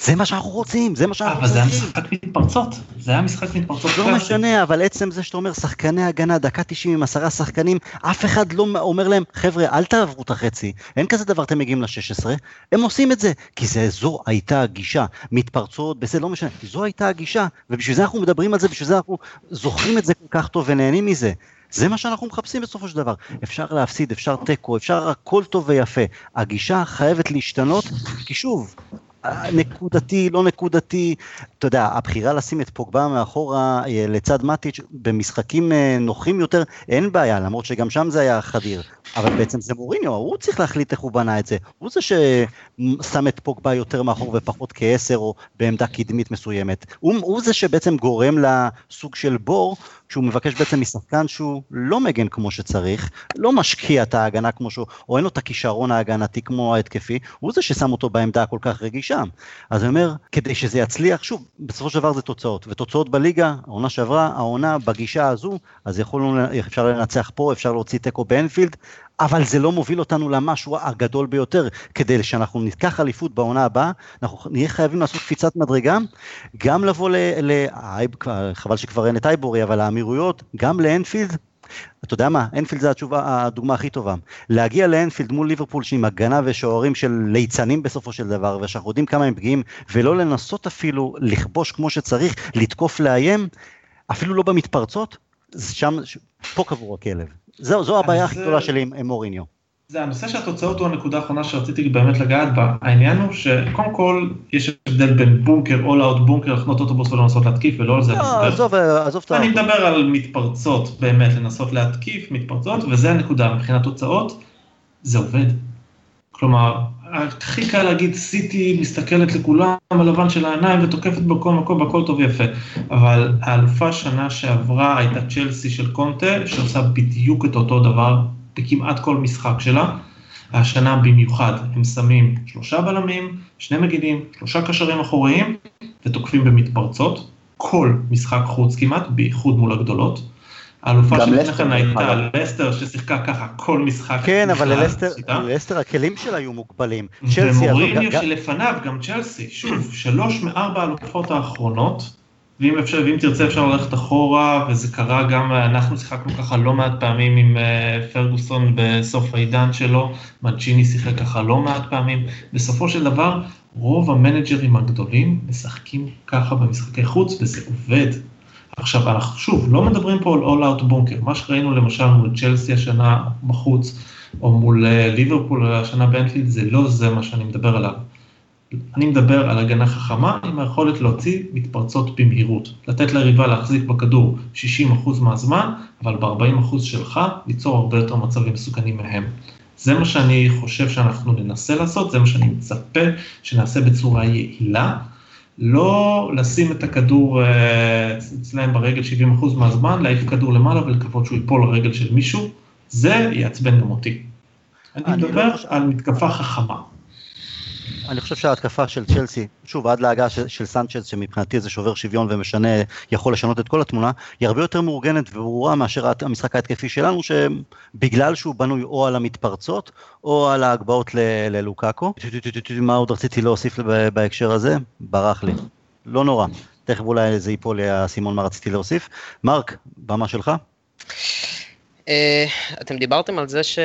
זה 0.00 0.14
מה 0.14 0.26
שאנחנו 0.26 0.50
רוצים, 0.50 0.94
זה 0.94 1.06
מה 1.06 1.14
שאנחנו 1.14 1.40
רוצים. 1.40 1.60
אבל 1.60 1.68
זה 1.68 1.76
היה 1.76 1.84
משחק 1.86 2.12
מתפרצות, 2.12 2.74
זה 2.98 3.10
היה 3.10 3.22
משחק 3.22 3.54
מתפרצות. 3.54 3.90
לא 3.98 4.16
משנה, 4.16 4.62
אבל 4.62 4.82
עצם 4.82 5.10
זה 5.10 5.22
שאתה 5.22 5.36
אומר 5.36 5.52
שחקני 5.52 6.04
הגנה, 6.04 6.38
דקה 6.38 6.62
90 6.64 6.94
עם 6.94 7.02
עשרה 7.02 7.30
שחקנים, 7.30 7.78
אף 8.02 8.24
אחד 8.24 8.52
לא 8.52 8.66
אומר 8.76 9.08
להם, 9.08 9.22
חבר'ה, 9.32 9.66
אל 9.72 9.84
תעברו 9.84 10.22
את 10.22 10.30
החצי, 10.30 10.72
אין 10.96 11.06
כזה 11.06 11.24
דבר, 11.24 11.42
אתם 11.42 11.58
מגיעים 11.58 11.82
ל-16, 11.82 12.26
הם 12.72 12.82
עושים 12.82 13.12
את 13.12 13.20
זה, 13.20 13.32
כי 13.56 13.66
זה, 13.66 13.88
זו 13.88 14.18
הייתה 14.26 14.62
הגישה, 14.62 15.06
מתפרצות, 15.32 16.00
בזה 16.00 16.20
לא 16.20 16.28
משנה, 16.28 16.50
זו 16.62 16.84
הייתה 16.84 17.08
הגישה, 17.08 17.46
ובשביל 17.70 17.96
זה 17.96 18.02
אנחנו 18.02 18.20
מדברים 18.20 18.54
על 18.54 18.60
זה, 18.60 18.68
בשביל 18.68 18.88
זה 18.88 18.96
אנחנו 18.96 19.18
זוכרים 19.50 19.98
את 19.98 20.04
זה 20.04 20.14
כל 20.14 20.26
כך 20.30 20.48
טוב 20.48 20.64
ונהנים 20.68 21.06
מזה. 21.06 21.32
זה 21.70 21.88
מה 21.88 21.98
שאנחנו 21.98 22.26
מחפשים 22.26 22.62
בסופו 22.62 22.88
של 22.88 22.96
דבר. 22.96 23.14
אפשר 23.42 23.66
להפסיד, 23.70 24.12
אפשר 24.12 24.36
תיקו, 24.36 24.76
אפשר 24.76 25.08
הכל 25.08 25.44
טוב 25.44 25.64
ויפה. 25.68 26.00
הגישה 26.36 26.84
חייבת 26.84 27.30
להשתנות, 27.30 27.84
כי 28.26 28.34
שוב, 28.34 28.74
נקודתי, 29.52 30.30
לא 30.30 30.44
נקודתי, 30.44 31.14
אתה 31.58 31.66
יודע, 31.66 31.84
הבחירה 31.92 32.32
לשים 32.32 32.60
את 32.60 32.70
פוגבה 32.70 33.08
מאחורה 33.08 33.82
אה, 33.86 34.04
לצד 34.08 34.44
מטיץ' 34.44 34.80
במשחקים 34.90 35.72
אה, 35.72 35.96
נוחים 36.00 36.40
יותר, 36.40 36.62
אין 36.88 37.12
בעיה, 37.12 37.40
למרות 37.40 37.64
שגם 37.64 37.90
שם 37.90 38.10
זה 38.10 38.20
היה 38.20 38.42
חדיר. 38.42 38.82
אבל 39.16 39.36
בעצם 39.36 39.60
זה 39.60 39.74
מוריניו, 39.74 40.12
הוא 40.12 40.36
צריך 40.36 40.60
להחליט 40.60 40.92
איך 40.92 41.00
הוא 41.00 41.12
בנה 41.12 41.38
את 41.38 41.46
זה. 41.46 41.56
הוא 41.78 41.90
זה 41.90 42.00
ששם 42.00 43.28
את 43.28 43.40
פוגבה 43.40 43.74
יותר 43.74 44.02
מאחור 44.02 44.30
ופחות 44.34 44.72
כעשר 44.72 45.16
או 45.16 45.34
בעמדה 45.58 45.86
קדמית 45.86 46.30
מסוימת. 46.30 46.86
הוא, 47.00 47.14
הוא 47.22 47.40
זה 47.42 47.52
שבעצם 47.52 47.96
גורם 47.96 48.38
לסוג 48.38 49.14
של 49.14 49.36
בור, 49.36 49.76
שהוא 50.08 50.24
מבקש 50.24 50.54
בעצם 50.54 50.80
משחקן 50.80 51.28
שהוא 51.28 51.62
לא 51.70 52.00
מגן 52.00 52.28
כמו 52.28 52.50
שצריך, 52.50 53.10
לא 53.36 53.52
משקיע 53.52 54.02
את 54.02 54.14
ההגנה 54.14 54.52
כמו 54.52 54.70
שהוא, 54.70 54.86
או 55.08 55.16
אין 55.16 55.24
לו 55.24 55.28
את 55.28 55.38
הכישרון 55.38 55.92
ההגנתי 55.92 56.42
כמו 56.42 56.74
ההתקפי, 56.74 57.18
הוא 57.40 57.52
זה 57.52 57.62
ששם 57.62 57.92
אותו 57.92 58.10
בעמדה 58.10 58.42
הכל 58.42 58.58
כך 58.60 58.82
רגישה. 58.82 59.22
אז 59.70 59.82
אני 59.82 59.88
אומר, 59.88 60.14
כדי 60.32 60.54
שזה 60.54 60.78
יצליח, 60.78 61.22
שוב, 61.22 61.44
בסופו 61.60 61.90
של 61.90 61.98
דבר 61.98 62.12
זה 62.12 62.22
תוצאות, 62.22 62.66
ותוצאות 62.68 63.08
בליגה, 63.08 63.54
העונה 63.66 63.88
שעברה, 63.88 64.32
העונה 64.36 64.78
בגישה 64.78 65.28
הזו, 65.28 65.58
אז 65.84 65.98
יכולנו, 65.98 66.44
אפשר 66.66 66.86
לנצח 66.86 67.30
פה, 67.34 67.52
אפשר 67.52 67.72
להוציא 67.72 67.98
תיקו 67.98 68.24
באנפילד, 68.24 68.76
אבל 69.20 69.44
זה 69.44 69.58
לא 69.58 69.72
מוביל 69.72 70.00
אותנו 70.00 70.28
למשהו 70.28 70.76
הגדול 70.78 71.26
ביותר, 71.26 71.68
כדי 71.94 72.22
שאנחנו 72.22 72.60
ניקח 72.60 73.00
אליפות 73.00 73.34
בעונה 73.34 73.64
הבאה, 73.64 73.90
אנחנו 74.22 74.50
נהיה 74.50 74.68
חייבים 74.68 75.00
לעשות 75.00 75.20
קפיצת 75.20 75.56
מדרגה, 75.56 75.98
גם 76.56 76.84
לבוא 76.84 77.10
ל... 77.10 77.16
ל 77.42 77.66
חבל 78.54 78.76
שכבר 78.76 79.06
אין 79.06 79.16
את 79.16 79.26
אייבורי, 79.26 79.62
אבל 79.62 79.80
האמירויות, 79.80 80.42
גם 80.56 80.80
לאנפילד, 80.80 81.36
אתה 82.04 82.14
יודע 82.14 82.28
מה, 82.28 82.46
אנפילד 82.58 82.80
זה 82.82 82.90
התשובה, 82.90 83.44
הדוגמה 83.44 83.74
הכי 83.74 83.90
טובה. 83.90 84.14
להגיע 84.50 84.86
לאנפילד 84.86 85.32
מול 85.32 85.48
ליברפול 85.48 85.82
שעם 85.82 86.04
הגנה 86.04 86.40
ושוערים 86.44 86.94
של 86.94 87.22
ליצנים 87.26 87.82
בסופו 87.82 88.12
של 88.12 88.28
דבר, 88.28 88.58
ושאנחנו 88.62 88.90
יודעים 88.90 89.06
כמה 89.06 89.24
הם 89.24 89.34
פגיעים, 89.34 89.62
ולא 89.92 90.16
לנסות 90.16 90.66
אפילו 90.66 91.14
לכבוש 91.20 91.72
כמו 91.72 91.90
שצריך, 91.90 92.50
לתקוף 92.54 93.00
לאיים, 93.00 93.48
אפילו 94.10 94.34
לא 94.34 94.42
במתפרצות, 94.42 95.16
שם, 95.58 95.98
פה 96.54 96.64
קבור 96.64 96.94
הכלב. 96.94 97.45
זו, 97.58 97.84
זו 97.84 97.98
הבעיה 97.98 98.24
הכי 98.24 98.40
גדולה 98.40 98.60
שלי 98.60 98.82
עם, 98.82 98.92
עם 98.92 99.06
מוריניו. 99.06 99.56
זה 99.88 100.02
הנושא 100.02 100.28
של 100.28 100.38
התוצאות 100.38 100.80
הוא 100.80 100.88
הנקודה 100.88 101.18
האחרונה 101.18 101.44
שרציתי 101.44 101.88
באמת 101.88 102.20
לגעת 102.20 102.54
בה. 102.54 102.76
העניין 102.82 103.18
הוא 103.18 103.32
שקודם 103.32 103.94
כל 103.94 104.28
יש 104.52 104.70
הבדל 104.88 105.14
בין 105.14 105.44
בונקר, 105.44 105.78
all 105.84 106.16
out 106.16 106.18
בונקר, 106.18 106.54
לחנות 106.54 106.80
אוטובוס 106.80 107.12
ולנסות 107.12 107.46
להתקיף 107.46 107.74
ולא 107.78 107.96
על 107.96 108.02
זה. 108.02 108.12
לא, 108.12 108.46
עזוב, 108.46 108.74
עזוב 108.74 109.22
את 109.26 109.30
ה... 109.30 109.36
אני 109.36 109.48
מדבר 109.48 109.86
על 109.86 110.06
מתפרצות 110.06 111.00
באמת, 111.00 111.34
לנסות 111.34 111.72
להתקיף 111.72 112.30
מתפרצות, 112.30 112.84
וזה 112.90 113.10
הנקודה 113.10 113.54
מבחינת 113.54 113.82
תוצאות, 113.82 114.42
זה 115.02 115.18
עובד. 115.18 115.46
כלומר, 116.32 116.80
הכי 117.12 117.68
קל 117.68 117.82
להגיד 117.82 118.14
סיטי 118.14 118.78
מסתכלת 118.80 119.34
לכולם 119.34 119.74
הלבן 119.90 120.30
של 120.30 120.44
העיניים 120.44 120.80
ותוקפת 120.82 121.22
בכל 121.22 121.52
מקום 121.52 121.80
והכל 121.80 122.02
טוב 122.06 122.18
ויפה. 122.18 122.44
אבל 122.90 123.32
האלופה 123.42 123.92
שנה 123.92 124.30
שעברה 124.30 124.98
הייתה 124.98 125.20
צ'לסי 125.26 125.70
של 125.70 125.92
קונטה, 125.92 126.46
שעושה 126.46 126.82
בדיוק 126.82 127.44
את 127.44 127.56
אותו 127.56 127.80
דבר 127.80 128.22
בכמעט 128.56 129.00
כל 129.00 129.16
משחק 129.16 129.54
שלה. 129.58 129.96
השנה 130.52 130.96
במיוחד 130.96 131.52
הם 131.74 131.84
שמים 131.84 132.34
שלושה 132.46 132.80
בלמים, 132.80 133.36
שני 133.58 133.78
מגינים, 133.78 134.20
שלושה 134.38 134.62
קשרים 134.62 135.00
אחוריים 135.00 135.56
ותוקפים 136.06 136.44
במתפרצות. 136.44 137.30
כל 137.56 137.92
משחק 138.10 138.42
חוץ 138.46 138.76
כמעט, 138.76 139.06
בייחוד 139.08 139.58
מול 139.58 139.72
הגדולות. 139.72 140.22
האלופה 140.86 141.16
שלפני 141.26 141.52
כן 141.52 141.72
הייתה 141.72 142.28
לסטר 142.34 142.72
ששיחקה 142.72 143.18
ככה 143.18 143.46
כל 143.56 143.78
משחק. 143.78 144.18
כן, 144.24 144.50
אבל 144.50 144.68
ללסטר 145.28 145.78
הכלים 145.78 146.16
שלה 146.16 146.36
היו 146.36 146.52
מוגבלים. 146.52 147.06
ומוריניו 147.22 148.12
שלפניו, 148.12 148.74
גם 148.84 148.98
צ'לסי, 149.00 149.50
שוב, 149.50 149.88
שלוש 149.92 150.42
מארבע 150.42 150.80
האלופות 150.80 151.30
האחרונות, 151.30 152.16
ואם 152.60 152.78
אפשר, 152.78 153.02
ואם 153.06 153.16
תרצה 153.18 153.46
אפשר 153.46 153.66
ללכת 153.66 153.94
אחורה, 153.94 154.66
וזה 154.70 154.96
קרה 154.96 155.22
גם, 155.22 155.52
אנחנו 155.52 155.98
שיחקנו 155.98 156.32
ככה 156.32 156.56
לא 156.56 156.72
מעט 156.72 156.92
פעמים 157.00 157.36
עם 157.36 157.56
uh, 157.56 158.12
פרגוסון 158.12 158.72
בסוף 158.74 159.34
העידן 159.34 159.72
שלו, 159.72 160.12
מנצ'יני 160.42 160.84
שיחק 160.84 161.18
ככה 161.18 161.42
לא 161.42 161.56
מעט 161.56 161.82
פעמים, 161.90 162.26
בסופו 162.52 162.88
של 162.88 163.04
דבר 163.04 163.40
רוב 163.74 164.10
המנג'רים 164.10 164.76
הגדולים 164.76 165.40
משחקים 165.48 166.08
ככה 166.26 166.54
במשחקי 166.54 167.04
חוץ, 167.04 167.38
וזה 167.42 167.60
עובד. 167.66 168.35
עכשיו, 168.76 169.10
אנחנו 169.10 169.38
שוב, 169.38 169.66
לא 169.72 169.82
מדברים 169.82 170.18
פה 170.18 170.34
על 170.34 170.62
out 170.62 170.82
בונקר, 170.84 171.16
מה 171.22 171.34
שראינו 171.34 171.74
למשל 171.74 172.06
מול 172.06 172.30
צ'לסי 172.36 172.72
השנה 172.72 173.24
בחוץ, 173.46 173.98
או 174.42 174.52
מול 174.52 174.86
ליברפול 174.86 175.72
השנה 175.72 176.06
באנפילד, 176.06 176.48
זה 176.48 176.70
לא 176.70 176.88
זה 176.88 177.10
מה 177.10 177.22
שאני 177.22 177.44
מדבר 177.44 177.76
עליו. 177.76 177.92
אני 178.96 179.06
מדבר 179.06 179.50
על 179.50 179.58
הגנה 179.58 179.86
חכמה 179.86 180.38
עם 180.44 180.58
היכולת 180.58 181.00
להוציא 181.00 181.42
מתפרצות 181.52 182.20
במהירות. 182.20 182.68
לתת 182.88 183.12
ליריבה 183.12 183.46
להחזיק 183.46 183.82
בכדור 183.84 184.38
60% 184.54 184.58
מהזמן, 185.20 185.72
אבל 186.02 186.16
ב-40% 186.16 186.78
שלך 186.78 187.20
ליצור 187.46 187.76
הרבה 187.76 187.98
יותר 187.98 188.16
מצבים 188.16 188.52
מסוכנים 188.52 188.96
מהם. 188.96 189.24
זה 189.78 189.98
מה 189.98 190.04
שאני 190.04 190.48
חושב 190.60 190.88
שאנחנו 190.88 191.32
ננסה 191.32 191.74
לעשות, 191.74 192.10
זה 192.10 192.18
מה 192.18 192.26
שאני 192.26 192.46
מצפה 192.46 193.00
שנעשה 193.42 193.80
בצורה 193.80 194.24
יעילה. 194.24 194.98
לא 195.58 196.30
לשים 196.36 196.72
את 196.72 196.82
הכדור 196.82 197.42
אה, 197.42 198.18
אצלם 198.40 198.72
ברגל 198.72 199.02
70% 199.40 199.56
מהזמן, 199.56 200.02
להעיף 200.02 200.28
כדור 200.28 200.52
למעלה 200.52 200.86
ולקוות 200.86 201.26
שהוא 201.26 201.38
ייפול 201.38 201.62
לרגל 201.62 201.92
של 201.92 202.14
מישהו, 202.14 202.48
זה 202.88 203.30
יעצבן 203.32 203.80
גם 203.80 203.90
אותי. 203.90 204.22
אני 204.96 205.16
מדבר 205.16 205.48
לא 205.48 205.54
על 205.68 205.86
מתקפה 205.86 206.28
חכמה. 206.28 206.82
אני 208.08 208.20
חושב 208.20 208.36
שההתקפה 208.36 208.88
של 208.88 209.04
צ'לסי, 209.04 209.46
שוב, 209.64 209.86
עד 209.86 210.00
להגעה 210.00 210.28
של, 210.28 210.48
של 210.48 210.66
סנצ'ז, 210.66 211.06
שמבחינתי 211.06 211.60
זה 211.60 211.70
שובר 211.70 211.94
שוויון 211.94 212.26
ומשנה, 212.30 212.68
יכול 213.12 213.32
לשנות 213.32 213.60
את 213.60 213.68
כל 213.68 213.80
התמונה, 213.80 214.10
היא 214.40 214.48
הרבה 214.48 214.60
יותר 214.60 214.80
מאורגנת 214.80 215.30
וברורה 215.30 215.74
מאשר 215.74 216.12
המשחק 216.22 216.56
ההתקפי 216.56 216.88
שלנו, 216.88 217.20
שבגלל 217.22 218.34
שהוא 218.34 218.54
בנוי 218.54 218.82
או 218.82 219.06
על 219.06 219.16
המתפרצות, 219.16 219.90
או 220.24 220.50
על 220.50 220.64
ההגבהות 220.64 221.14
ללוקאקו. 221.50 222.14
מה 222.80 222.94
עוד 222.94 223.10
רציתי 223.10 223.42
להוסיף 223.42 223.78
בהקשר 224.12 224.52
הזה? 224.52 224.76
ברח 225.00 225.44
לי. 225.44 225.52
לא 226.06 226.24
נורא. 226.24 226.46
תכף 226.84 227.00
אולי 227.00 227.40
זה 227.40 227.50
ייפול 227.50 227.76
לי 227.76 227.88
האסימון 227.88 228.34
מה 228.34 228.42
רציתי 228.42 228.70
להוסיף. 228.70 229.08
מרק, 229.44 229.76
במה 229.96 230.28
שלך. 230.28 230.50
אה, 232.08 232.46
אתם 232.80 232.96
דיברתם 232.96 233.38
על 233.38 233.48
זה 233.48 233.62
ש... 233.62 233.78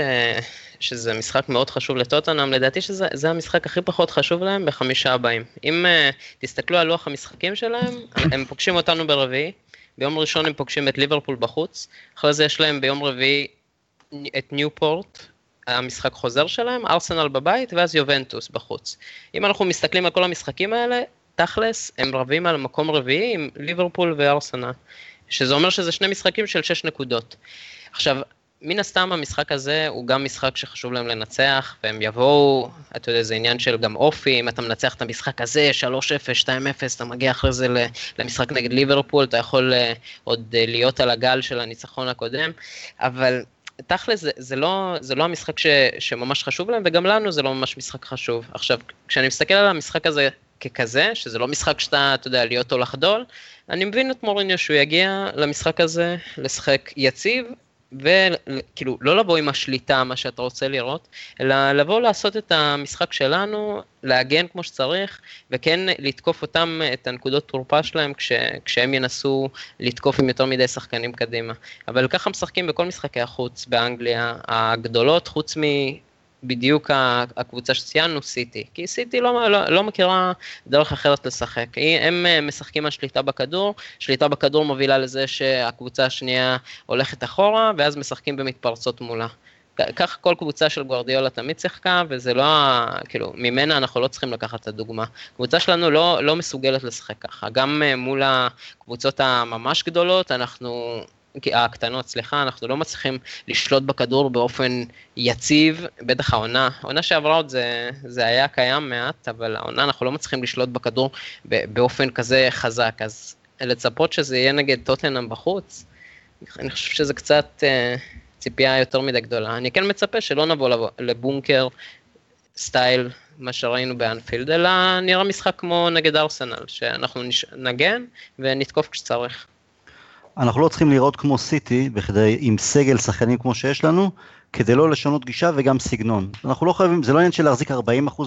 שזה 0.82 1.14
משחק 1.14 1.50
מאוד 1.50 1.70
חשוב 1.70 1.98
לטוטנאם, 1.98 2.54
לדעתי 2.54 2.82
שזה 2.82 3.30
המשחק 3.30 3.66
הכי 3.66 3.82
פחות 3.82 4.12
חשוב 4.12 4.44
להם 4.44 4.66
בחמישה 4.66 5.14
הבאים. 5.14 5.44
אם 5.64 5.86
uh, 5.86 6.16
תסתכלו 6.40 6.78
על 6.78 6.88
לוח 6.88 7.08
המשחקים 7.08 7.56
שלהם, 7.56 7.94
הם 8.34 8.46
פוגשים 8.46 8.76
אותנו 8.76 9.08
ברביעי, 9.08 9.52
ביום 9.98 10.20
ראשון 10.20 10.46
הם 10.46 10.54
פוגשים 10.54 10.88
את 10.88 10.98
ליברפול 10.98 11.36
בחוץ, 11.40 11.88
אחרי 12.18 12.34
זה 12.34 12.46
יש 12.46 12.60
להם 12.60 12.82
ביום 12.82 13.04
רביעי 13.04 13.48
את 14.38 14.54
ניופורט, 14.54 15.20
המשחק 15.68 16.14
חוזר 16.14 16.48
שלהם, 16.48 16.88
ארסנל 16.88 17.28
בבית, 17.28 17.74
ואז 17.74 17.96
יובנטוס 17.96 18.50
בחוץ. 18.50 18.98
אם 19.36 19.46
אנחנו 19.46 19.66
מסתכלים 19.66 20.06
על 20.06 20.12
כל 20.12 20.24
המשחקים 20.24 20.74
האלה, 20.74 21.02
תכלס, 21.36 21.92
הם 21.98 22.16
רבים 22.16 22.46
על 22.46 22.58
מקום 22.58 22.92
רביעי 22.92 23.34
עם 23.34 23.50
ליברפול 23.56 24.16
וארסנל, 24.18 24.72
שזה 25.30 25.54
אומר 25.54 25.70
שזה 25.70 25.92
שני 25.92 26.08
משחקים 26.08 26.48
של 26.48 26.64
שש 26.64 26.84
נקודות. 26.84 27.36
עכשיו, 27.92 28.18
מן 28.62 28.80
הסתם 28.80 29.12
המשחק 29.12 29.52
הזה 29.52 29.88
הוא 29.88 30.08
גם 30.08 30.24
משחק 30.24 30.58
שחשוב 30.58 30.94
להם 30.94 31.08
לנצח, 31.08 31.76
והם 31.84 32.02
יבואו, 32.02 32.70
אתה 32.96 33.12
יודע, 33.12 33.24
זה 33.24 33.36
עניין 33.36 33.60
של 33.60 33.78
גם 33.78 33.96
אופי, 33.96 34.40
אם 34.40 34.50
אתה 34.50 34.62
מנצח 34.62 34.94
את 34.94 35.02
המשחק 35.02 35.42
הזה, 35.42 35.72
3-0, 35.82 36.44
2-0, 36.44 36.50
אתה 36.96 37.06
מגיע 37.06 37.32
אחרי 37.32 37.54
זה 37.54 37.68
למשחק 38.20 38.52
נגד 38.52 38.74
ליברפול, 38.74 39.24
אתה 39.24 39.38
יכול 39.38 39.74
אה, 39.74 39.94
עוד 40.24 40.56
אה, 40.58 40.66
להיות 40.68 41.00
על 41.00 41.10
הגל 41.10 41.42
של 41.42 41.60
הניצחון 41.60 42.08
הקודם, 42.08 42.52
אבל 43.00 43.44
תכל'ס 43.88 44.22
זה, 44.22 44.32
זה, 44.38 44.56
לא, 44.56 44.96
זה 45.00 45.16
לא 45.16 45.24
המשחק 45.24 45.60
ש, 45.60 45.68
שממש 46.00 46.44
חשוב 46.44 46.72
להם, 46.72 46.84
וגם 46.86 47.06
לנו 47.06 47.32
זה 47.32 47.42
לא 47.42 47.54
ממש 47.54 47.78
משחק 47.78 48.06
חשוב. 48.06 48.46
עכשיו, 48.54 48.80
כשאני 49.08 49.28
מסתכל 49.28 49.54
על 49.54 49.68
המשחק 49.68 50.08
הזה 50.08 50.30
ככזה, 50.60 51.12
שזה 51.14 51.40
לא 51.40 51.48
משחק 51.48 51.80
שאתה, 51.80 52.12
אתה 52.14 52.28
יודע, 52.28 52.46
להיות 52.46 52.72
או 52.72 52.78
לחדול, 52.78 53.26
אני 53.70 53.86
מבין 53.86 54.12
את 54.12 54.24
מוריניו 54.24 54.58
שהוא 54.58 54.76
יגיע 54.76 55.30
למשחק 55.36 55.82
הזה 55.82 56.18
לשחק 56.38 56.94
יציב, 56.98 57.46
וכאילו, 58.00 58.98
לא 59.02 59.18
לבוא 59.18 59.38
עם 59.38 59.50
השליטה, 59.50 60.04
מה 60.04 60.16
שאתה 60.16 60.42
רוצה 60.42 60.68
לראות, 60.68 61.08
אלא 61.42 61.72
לבוא 61.72 62.02
לעשות 62.02 62.38
את 62.38 62.52
המשחק 62.52 63.14
שלנו, 63.14 63.82
להגן 64.04 64.48
כמו 64.48 64.64
שצריך, 64.64 65.22
וכן 65.52 65.80
לתקוף 66.00 66.42
אותם, 66.42 66.82
את 66.94 67.08
הנקודות 67.08 67.48
תורפה 67.48 67.84
שלהם, 67.84 68.14
כש, 68.14 68.32
כשהם 68.66 68.94
ינסו 68.94 69.50
לתקוף 69.80 70.20
עם 70.20 70.28
יותר 70.28 70.46
מדי 70.46 70.68
שחקנים 70.68 71.14
קדימה. 71.14 71.54
אבל 71.88 72.08
ככה 72.08 72.30
משחקים 72.30 72.68
בכל 72.68 72.86
משחקי 72.86 73.22
החוץ 73.22 73.66
באנגליה, 73.66 74.36
הגדולות, 74.48 75.28
חוץ 75.28 75.58
מ... 75.58 75.62
בדיוק 76.44 76.92
הקבוצה 77.38 77.74
שציינו, 77.74 78.22
סיטי. 78.22 78.66
כי 78.74 78.88
סיטי 78.88 79.22
לא, 79.22 79.50
לא, 79.50 79.66
לא 79.66 79.84
מכירה 79.84 80.32
דרך 80.68 80.92
אחרת 80.92 81.26
לשחק. 81.26 81.68
הם 82.02 82.26
אה, 82.26 82.42
משחקים 82.42 82.86
על 82.86 82.92
שליטה 82.92 83.22
בכדור, 83.22 83.76
שליטה 84.00 84.28
בכדור 84.28 84.66
מובילה 84.66 84.98
לזה 84.98 85.28
שהקבוצה 85.28 86.06
השנייה 86.06 86.58
הולכת 86.86 87.24
אחורה, 87.24 87.72
ואז 87.78 87.98
משחקים 87.98 88.36
במתפרצות 88.36 89.02
מולה. 89.02 89.28
כך 89.96 90.18
כל 90.22 90.36
קבוצה 90.38 90.70
של 90.70 90.84
גוארדיולה 90.84 91.30
תמיד 91.30 91.60
שיחקה, 91.60 92.04
וזה 92.10 92.34
לא, 92.34 92.44
כאילו, 93.10 93.34
ממנה 93.36 93.78
אנחנו 93.78 94.02
לא 94.02 94.08
צריכים 94.08 94.34
לקחת 94.34 94.62
את 94.62 94.68
הדוגמה. 94.68 95.06
הקבוצה 95.34 95.60
שלנו 95.60 95.92
לא, 95.92 96.24
לא 96.24 96.36
מסוגלת 96.36 96.84
לשחק 96.84 97.16
ככה. 97.20 97.50
גם 97.50 97.84
אה, 97.86 97.96
מול 97.96 98.22
הקבוצות 98.26 99.20
הממש 99.20 99.84
גדולות, 99.84 100.32
אנחנו 100.32 101.02
הקטנות, 101.54 102.08
סליחה, 102.08 102.42
אנחנו 102.42 102.68
לא 102.68 102.78
מצליחים 102.78 103.18
לשלוט 103.48 103.84
בכדור 103.84 104.30
באופן 104.30 104.84
יציב, 105.18 105.86
בטח 106.02 106.34
העונה, 106.34 106.70
העונה 106.82 107.02
שעברה 107.02 107.36
עוד 107.36 107.50
זה, 107.50 107.90
זה 108.04 108.26
היה 108.26 108.48
קיים 108.48 108.90
מעט, 108.90 109.28
אבל 109.28 109.56
העונה 109.56 109.84
אנחנו 109.84 110.06
לא 110.06 110.12
מצליחים 110.12 110.44
לשלוט 110.44 110.70
בכדור 110.70 111.12
באופן 111.46 112.10
כזה 112.10 112.48
חזק, 112.50 112.96
אז 113.00 113.36
לצפות 113.62 114.14
שזה 114.14 114.38
יהיה 114.38 114.52
נגד 114.52 114.78
טוטנאם 114.84 115.30
בחוץ, 115.30 115.86
אני 116.60 116.70
חושב 116.70 116.92
שזה 116.92 117.14
קצת 117.14 117.64
אה, 117.64 117.96
ציפייה 118.40 118.80
יותר 118.80 119.02
מדי 119.02 119.22
גדולה. 119.22 119.58
אני 119.58 119.72
כן 119.72 119.90
מצפה 119.90 120.22
שלא 120.22 120.46
נבוא 120.46 120.90
לבונקר 121.00 121.68
סטייל 122.58 123.10
מה 123.38 123.54
שראינו 123.54 123.98
באנפילד, 123.98 124.50
אלא 124.50 125.00
נראה 125.00 125.24
משחק 125.24 125.54
כמו 125.58 125.90
נגד 125.90 126.16
ארסנל, 126.16 126.64
שאנחנו 126.68 127.22
נגן 127.56 128.06
ונתקוף 128.40 128.90
כשצריך. 128.90 129.48
אנחנו 130.38 130.62
לא 130.62 130.68
צריכים 130.68 130.90
לראות 130.90 131.16
כמו 131.16 131.38
סיטי, 131.38 131.90
בכדי, 131.90 132.38
עם 132.40 132.58
סגל 132.58 132.98
שחקנים 132.98 133.38
כמו 133.38 133.56
שיש 133.56 133.84
לנו, 133.84 134.12
כדי 134.54 134.76
לא 134.76 134.90
לשנות 134.90 135.26
גישה 135.26 135.52
וגם 135.56 135.80
סגנון. 135.80 136.30
אנחנו 136.46 136.66
לא 136.66 136.74
חייבים, 136.74 137.04
זה 137.04 137.14
לא 137.14 137.18
עניין 137.18 137.32
של 137.32 137.46
להחזיק 137.46 137.72
40% 137.72 137.76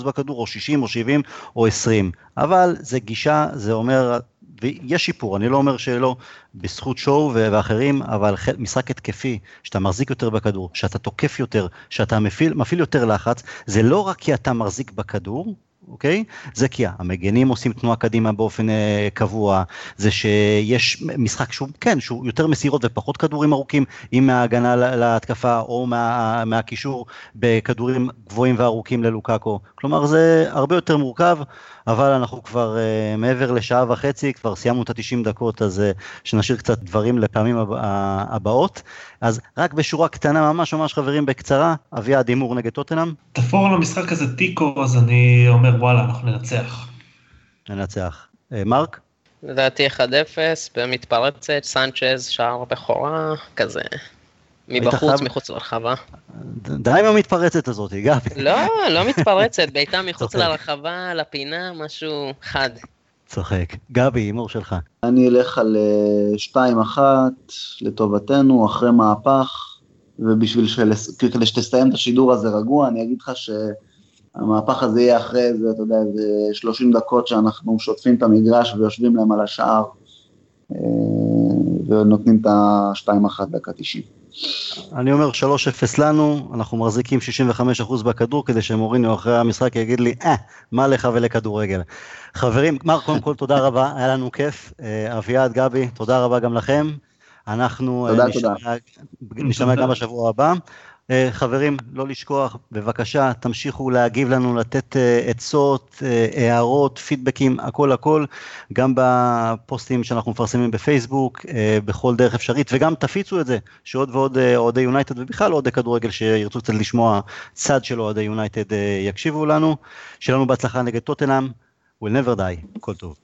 בכדור, 0.05 0.41
או 0.41 0.47
60, 0.47 0.83
או 0.83 0.89
70, 0.89 1.23
או 1.57 1.67
20, 1.67 2.13
אבל 2.37 2.77
זה 2.81 2.99
גישה, 2.99 3.47
זה 3.53 3.73
אומר, 3.73 4.19
ויש 4.63 5.05
שיפור, 5.05 5.37
אני 5.37 5.49
לא 5.49 5.57
אומר 5.57 5.77
שלא, 5.77 6.17
בזכות 6.55 6.99
שואו 6.99 7.31
ואחרים, 7.35 8.03
אבל 8.03 8.35
משחק 8.59 8.91
התקפי, 8.91 9.39
שאתה 9.63 9.79
מחזיק 9.79 10.11
יותר 10.11 10.31
בכדור, 10.31 10.71
שאתה 10.75 10.99
תוקף 10.99 11.41
יותר, 11.41 11.67
שאתה 11.91 12.19
מפעיל, 12.19 12.55
מפעיל 12.55 12.81
יותר 12.81 13.05
לחץ, 13.05 13.43
זה 13.67 13.83
לא 13.83 13.99
רק 14.01 14.17
כי 14.17 14.35
אתה 14.35 14.53
מחזיק 14.53 14.93
בכדור, 14.93 15.55
אוקיי? 15.89 16.25
זה 16.55 16.69
כי 16.69 16.85
המגנים 16.99 17.49
עושים 17.49 17.73
תנועה 17.73 17.97
קדימה 17.97 18.33
באופן 18.33 18.71
אה, 18.71 19.09
קבוע, 19.15 19.63
זה 19.97 20.11
שיש 20.11 21.03
משחק 21.19 21.53
שהוא, 21.53 21.69
כן, 21.81 22.01
שהוא 22.01 22.27
יותר 22.27 22.47
מסירות 22.47 22.85
ופחות 22.85 23.17
כדורים 23.17 23.53
ארוכים, 23.53 23.85
אם 24.13 24.27
מההגנה 24.27 24.77
להתקפה 24.77 25.61
או 25.61 25.87
מה, 25.87 26.45
מהקישור 26.45 27.07
בכדורים 27.37 28.09
גבוהים 28.29 28.55
וארוכים 28.59 29.03
ללוקאקו. 29.03 29.61
כלומר, 29.75 30.07
זה 30.07 30.47
הרבה 30.51 30.75
יותר 30.75 30.97
מורכב. 30.97 31.39
אבל 31.87 32.11
אנחנו 32.11 32.43
כבר 32.43 32.77
uh, 32.77 33.17
מעבר 33.17 33.53
לשעה 33.53 33.93
וחצי, 33.93 34.33
כבר 34.33 34.57
סיימנו 34.57 34.83
את 34.83 34.91
ה-90 34.91 35.25
דקות, 35.25 35.63
אז 35.63 35.83
uh, 35.97 36.01
שנשאיר 36.25 36.59
קצת 36.59 36.79
דברים 36.79 37.19
לפעמים 37.19 37.57
הבא, 37.57 37.81
הבאות. 38.29 38.83
אז 39.21 39.41
רק 39.59 39.73
בשורה 39.73 40.09
קטנה 40.09 40.53
ממש 40.53 40.75
ממש 40.75 40.95
חברים 40.95 41.27
בקצרה, 41.27 41.75
אביעד 41.99 42.29
הימור 42.29 42.55
נגד 42.55 42.71
טוטנאם. 42.71 43.13
תפור 43.33 43.67
על 43.67 43.75
המשחק 43.75 44.13
הזה 44.13 44.37
תיקו, 44.37 44.75
אז 44.85 44.97
אני 44.97 45.47
אומר 45.49 45.77
וואלה, 45.79 46.05
אנחנו 46.05 46.31
ננצח. 46.31 46.89
ננצח. 47.69 48.27
Uh, 48.53 48.57
מרק? 48.67 49.01
לדעתי 49.43 49.87
1-0, 49.87 50.01
במתפרצת, 50.77 51.61
סנצ'ז, 51.63 52.27
שער 52.27 52.65
בכורה, 52.65 53.35
כזה. 53.57 53.81
מבחוץ, 54.69 55.21
מחוץ 55.21 55.51
לרחבה. 55.51 55.95
די 56.63 56.91
עם 56.91 57.05
המתפרצת 57.05 57.69
הזאת, 57.69 57.93
גבי. 57.93 58.43
לא, 58.43 58.57
לא 58.91 59.09
מתפרצת, 59.09 59.69
בעיטה 59.73 60.03
מחוץ 60.03 60.35
לרחבה, 60.35 61.15
לפינה, 61.15 61.73
משהו 61.73 62.31
חד. 62.43 62.71
צוחק. 63.27 63.75
גבי, 63.93 64.21
הימור 64.21 64.49
שלך. 64.49 64.77
אני 65.03 65.29
אלך 65.29 65.59
על 65.59 65.77
2-1 66.55 66.59
אה, 66.99 67.27
לטובתנו, 67.81 68.67
אחרי 68.67 68.91
מהפך, 68.91 69.79
ובשביל 70.19 70.67
של... 70.67 70.93
כדי 71.19 71.47
שתסיים 71.47 71.89
את 71.89 71.95
השידור 71.95 72.33
הזה 72.33 72.49
רגוע, 72.49 72.89
אני 72.89 73.03
אגיד 73.03 73.19
לך 73.21 73.33
שהמהפך 73.35 74.83
הזה 74.83 75.01
יהיה 75.01 75.17
אחרי 75.17 75.43
איזה, 75.43 75.71
אתה 75.71 75.83
יודע, 75.83 75.97
איזה 76.09 76.23
30 76.53 76.93
דקות 76.93 77.27
שאנחנו 77.27 77.79
שוטפים 77.79 78.15
את 78.15 78.23
המגרש 78.23 78.75
ויושבים 78.75 79.17
להם 79.17 79.33
על 79.33 79.41
השער, 79.41 79.85
אה, 80.75 80.79
ונותנים 81.89 82.39
את 82.41 82.47
ה-2-1 82.47 83.45
דקה 83.51 83.73
90. 83.73 84.05
אני 84.97 85.13
אומר 85.13 85.31
3-0 85.31 85.35
לנו, 85.99 86.51
אנחנו 86.55 86.79
מחזיקים 86.79 87.19
65% 87.81 88.03
בכדור 88.05 88.45
כדי 88.47 88.63
שמוריניו 88.63 89.15
אחרי 89.15 89.39
המשחק 89.39 89.77
יגיד 89.77 90.01
לי, 90.01 90.15
אה, 90.25 90.35
מה 90.73 90.87
לך 90.87 91.09
ולכדורגל. 91.13 91.81
חברים, 92.35 92.79
מר, 92.85 93.01
קודם 93.01 93.21
כל 93.21 93.35
תודה 93.35 93.59
רבה, 93.59 93.93
היה 93.97 94.09
לנו 94.09 94.33
כיף. 94.33 94.73
אה, 94.83 95.19
אביעד, 95.19 95.53
גבי, 95.53 95.89
תודה 95.89 96.25
רבה 96.25 96.39
גם 96.39 96.55
לכם. 96.55 96.91
אנחנו 97.49 98.07
תודה, 98.11 98.25
תודה. 98.33 98.55
נשתמע 99.37 99.75
גם 99.75 99.91
בשבוע 99.91 100.29
הבא. 100.29 100.53
אה, 101.11 101.29
חברים, 101.33 101.77
לא 101.93 102.09
לשכוח, 102.09 102.57
בבקשה, 102.73 103.33
תמשיכו 103.41 103.91
להגיב 103.91 104.29
לנו, 104.29 104.55
לתת 104.55 104.97
אה, 104.97 105.19
עצות, 105.27 106.03
אה, 106.03 106.29
הערות, 106.37 106.99
פידבקים, 106.99 107.61
הכל 107.61 107.93
הכל, 107.93 108.25
גם 108.73 108.93
בפוסטים 108.97 110.05
שאנחנו 110.05 110.31
מפרסמים 110.31 110.71
בפייסבוק, 110.71 111.47
בכל 111.85 112.17
דרך 112.17 112.35
אפשרית, 112.35 112.71
וגם 112.73 112.95
תפיצו 112.95 113.41
את 113.41 113.47
זה, 113.47 113.59
שעוד 113.85 114.11
ועוד 114.11 114.39
אוהדי 114.57 114.81
יונייטד, 114.81 115.19
ובכלל 115.19 115.53
אוהדי 115.53 115.73
כדורגל 115.73 116.11
שירצו 116.11 116.61
קצת 116.61 116.75
לשמוע 116.75 117.21
צד 117.53 117.85
של 117.85 118.01
אוהדי 118.01 118.23
יונייטד 118.23 118.73
יקשיבו 119.09 119.47
לנו. 119.47 119.77
שיהיה 120.21 120.37
לנו 120.37 120.47
בהצלחה 120.47 120.83
נגד 120.83 121.01
טוטנאם, 121.01 121.49
will 122.05 122.09
never 122.09 122.37
die, 122.37 122.81
כל 122.81 122.95
טוב. 122.95 123.17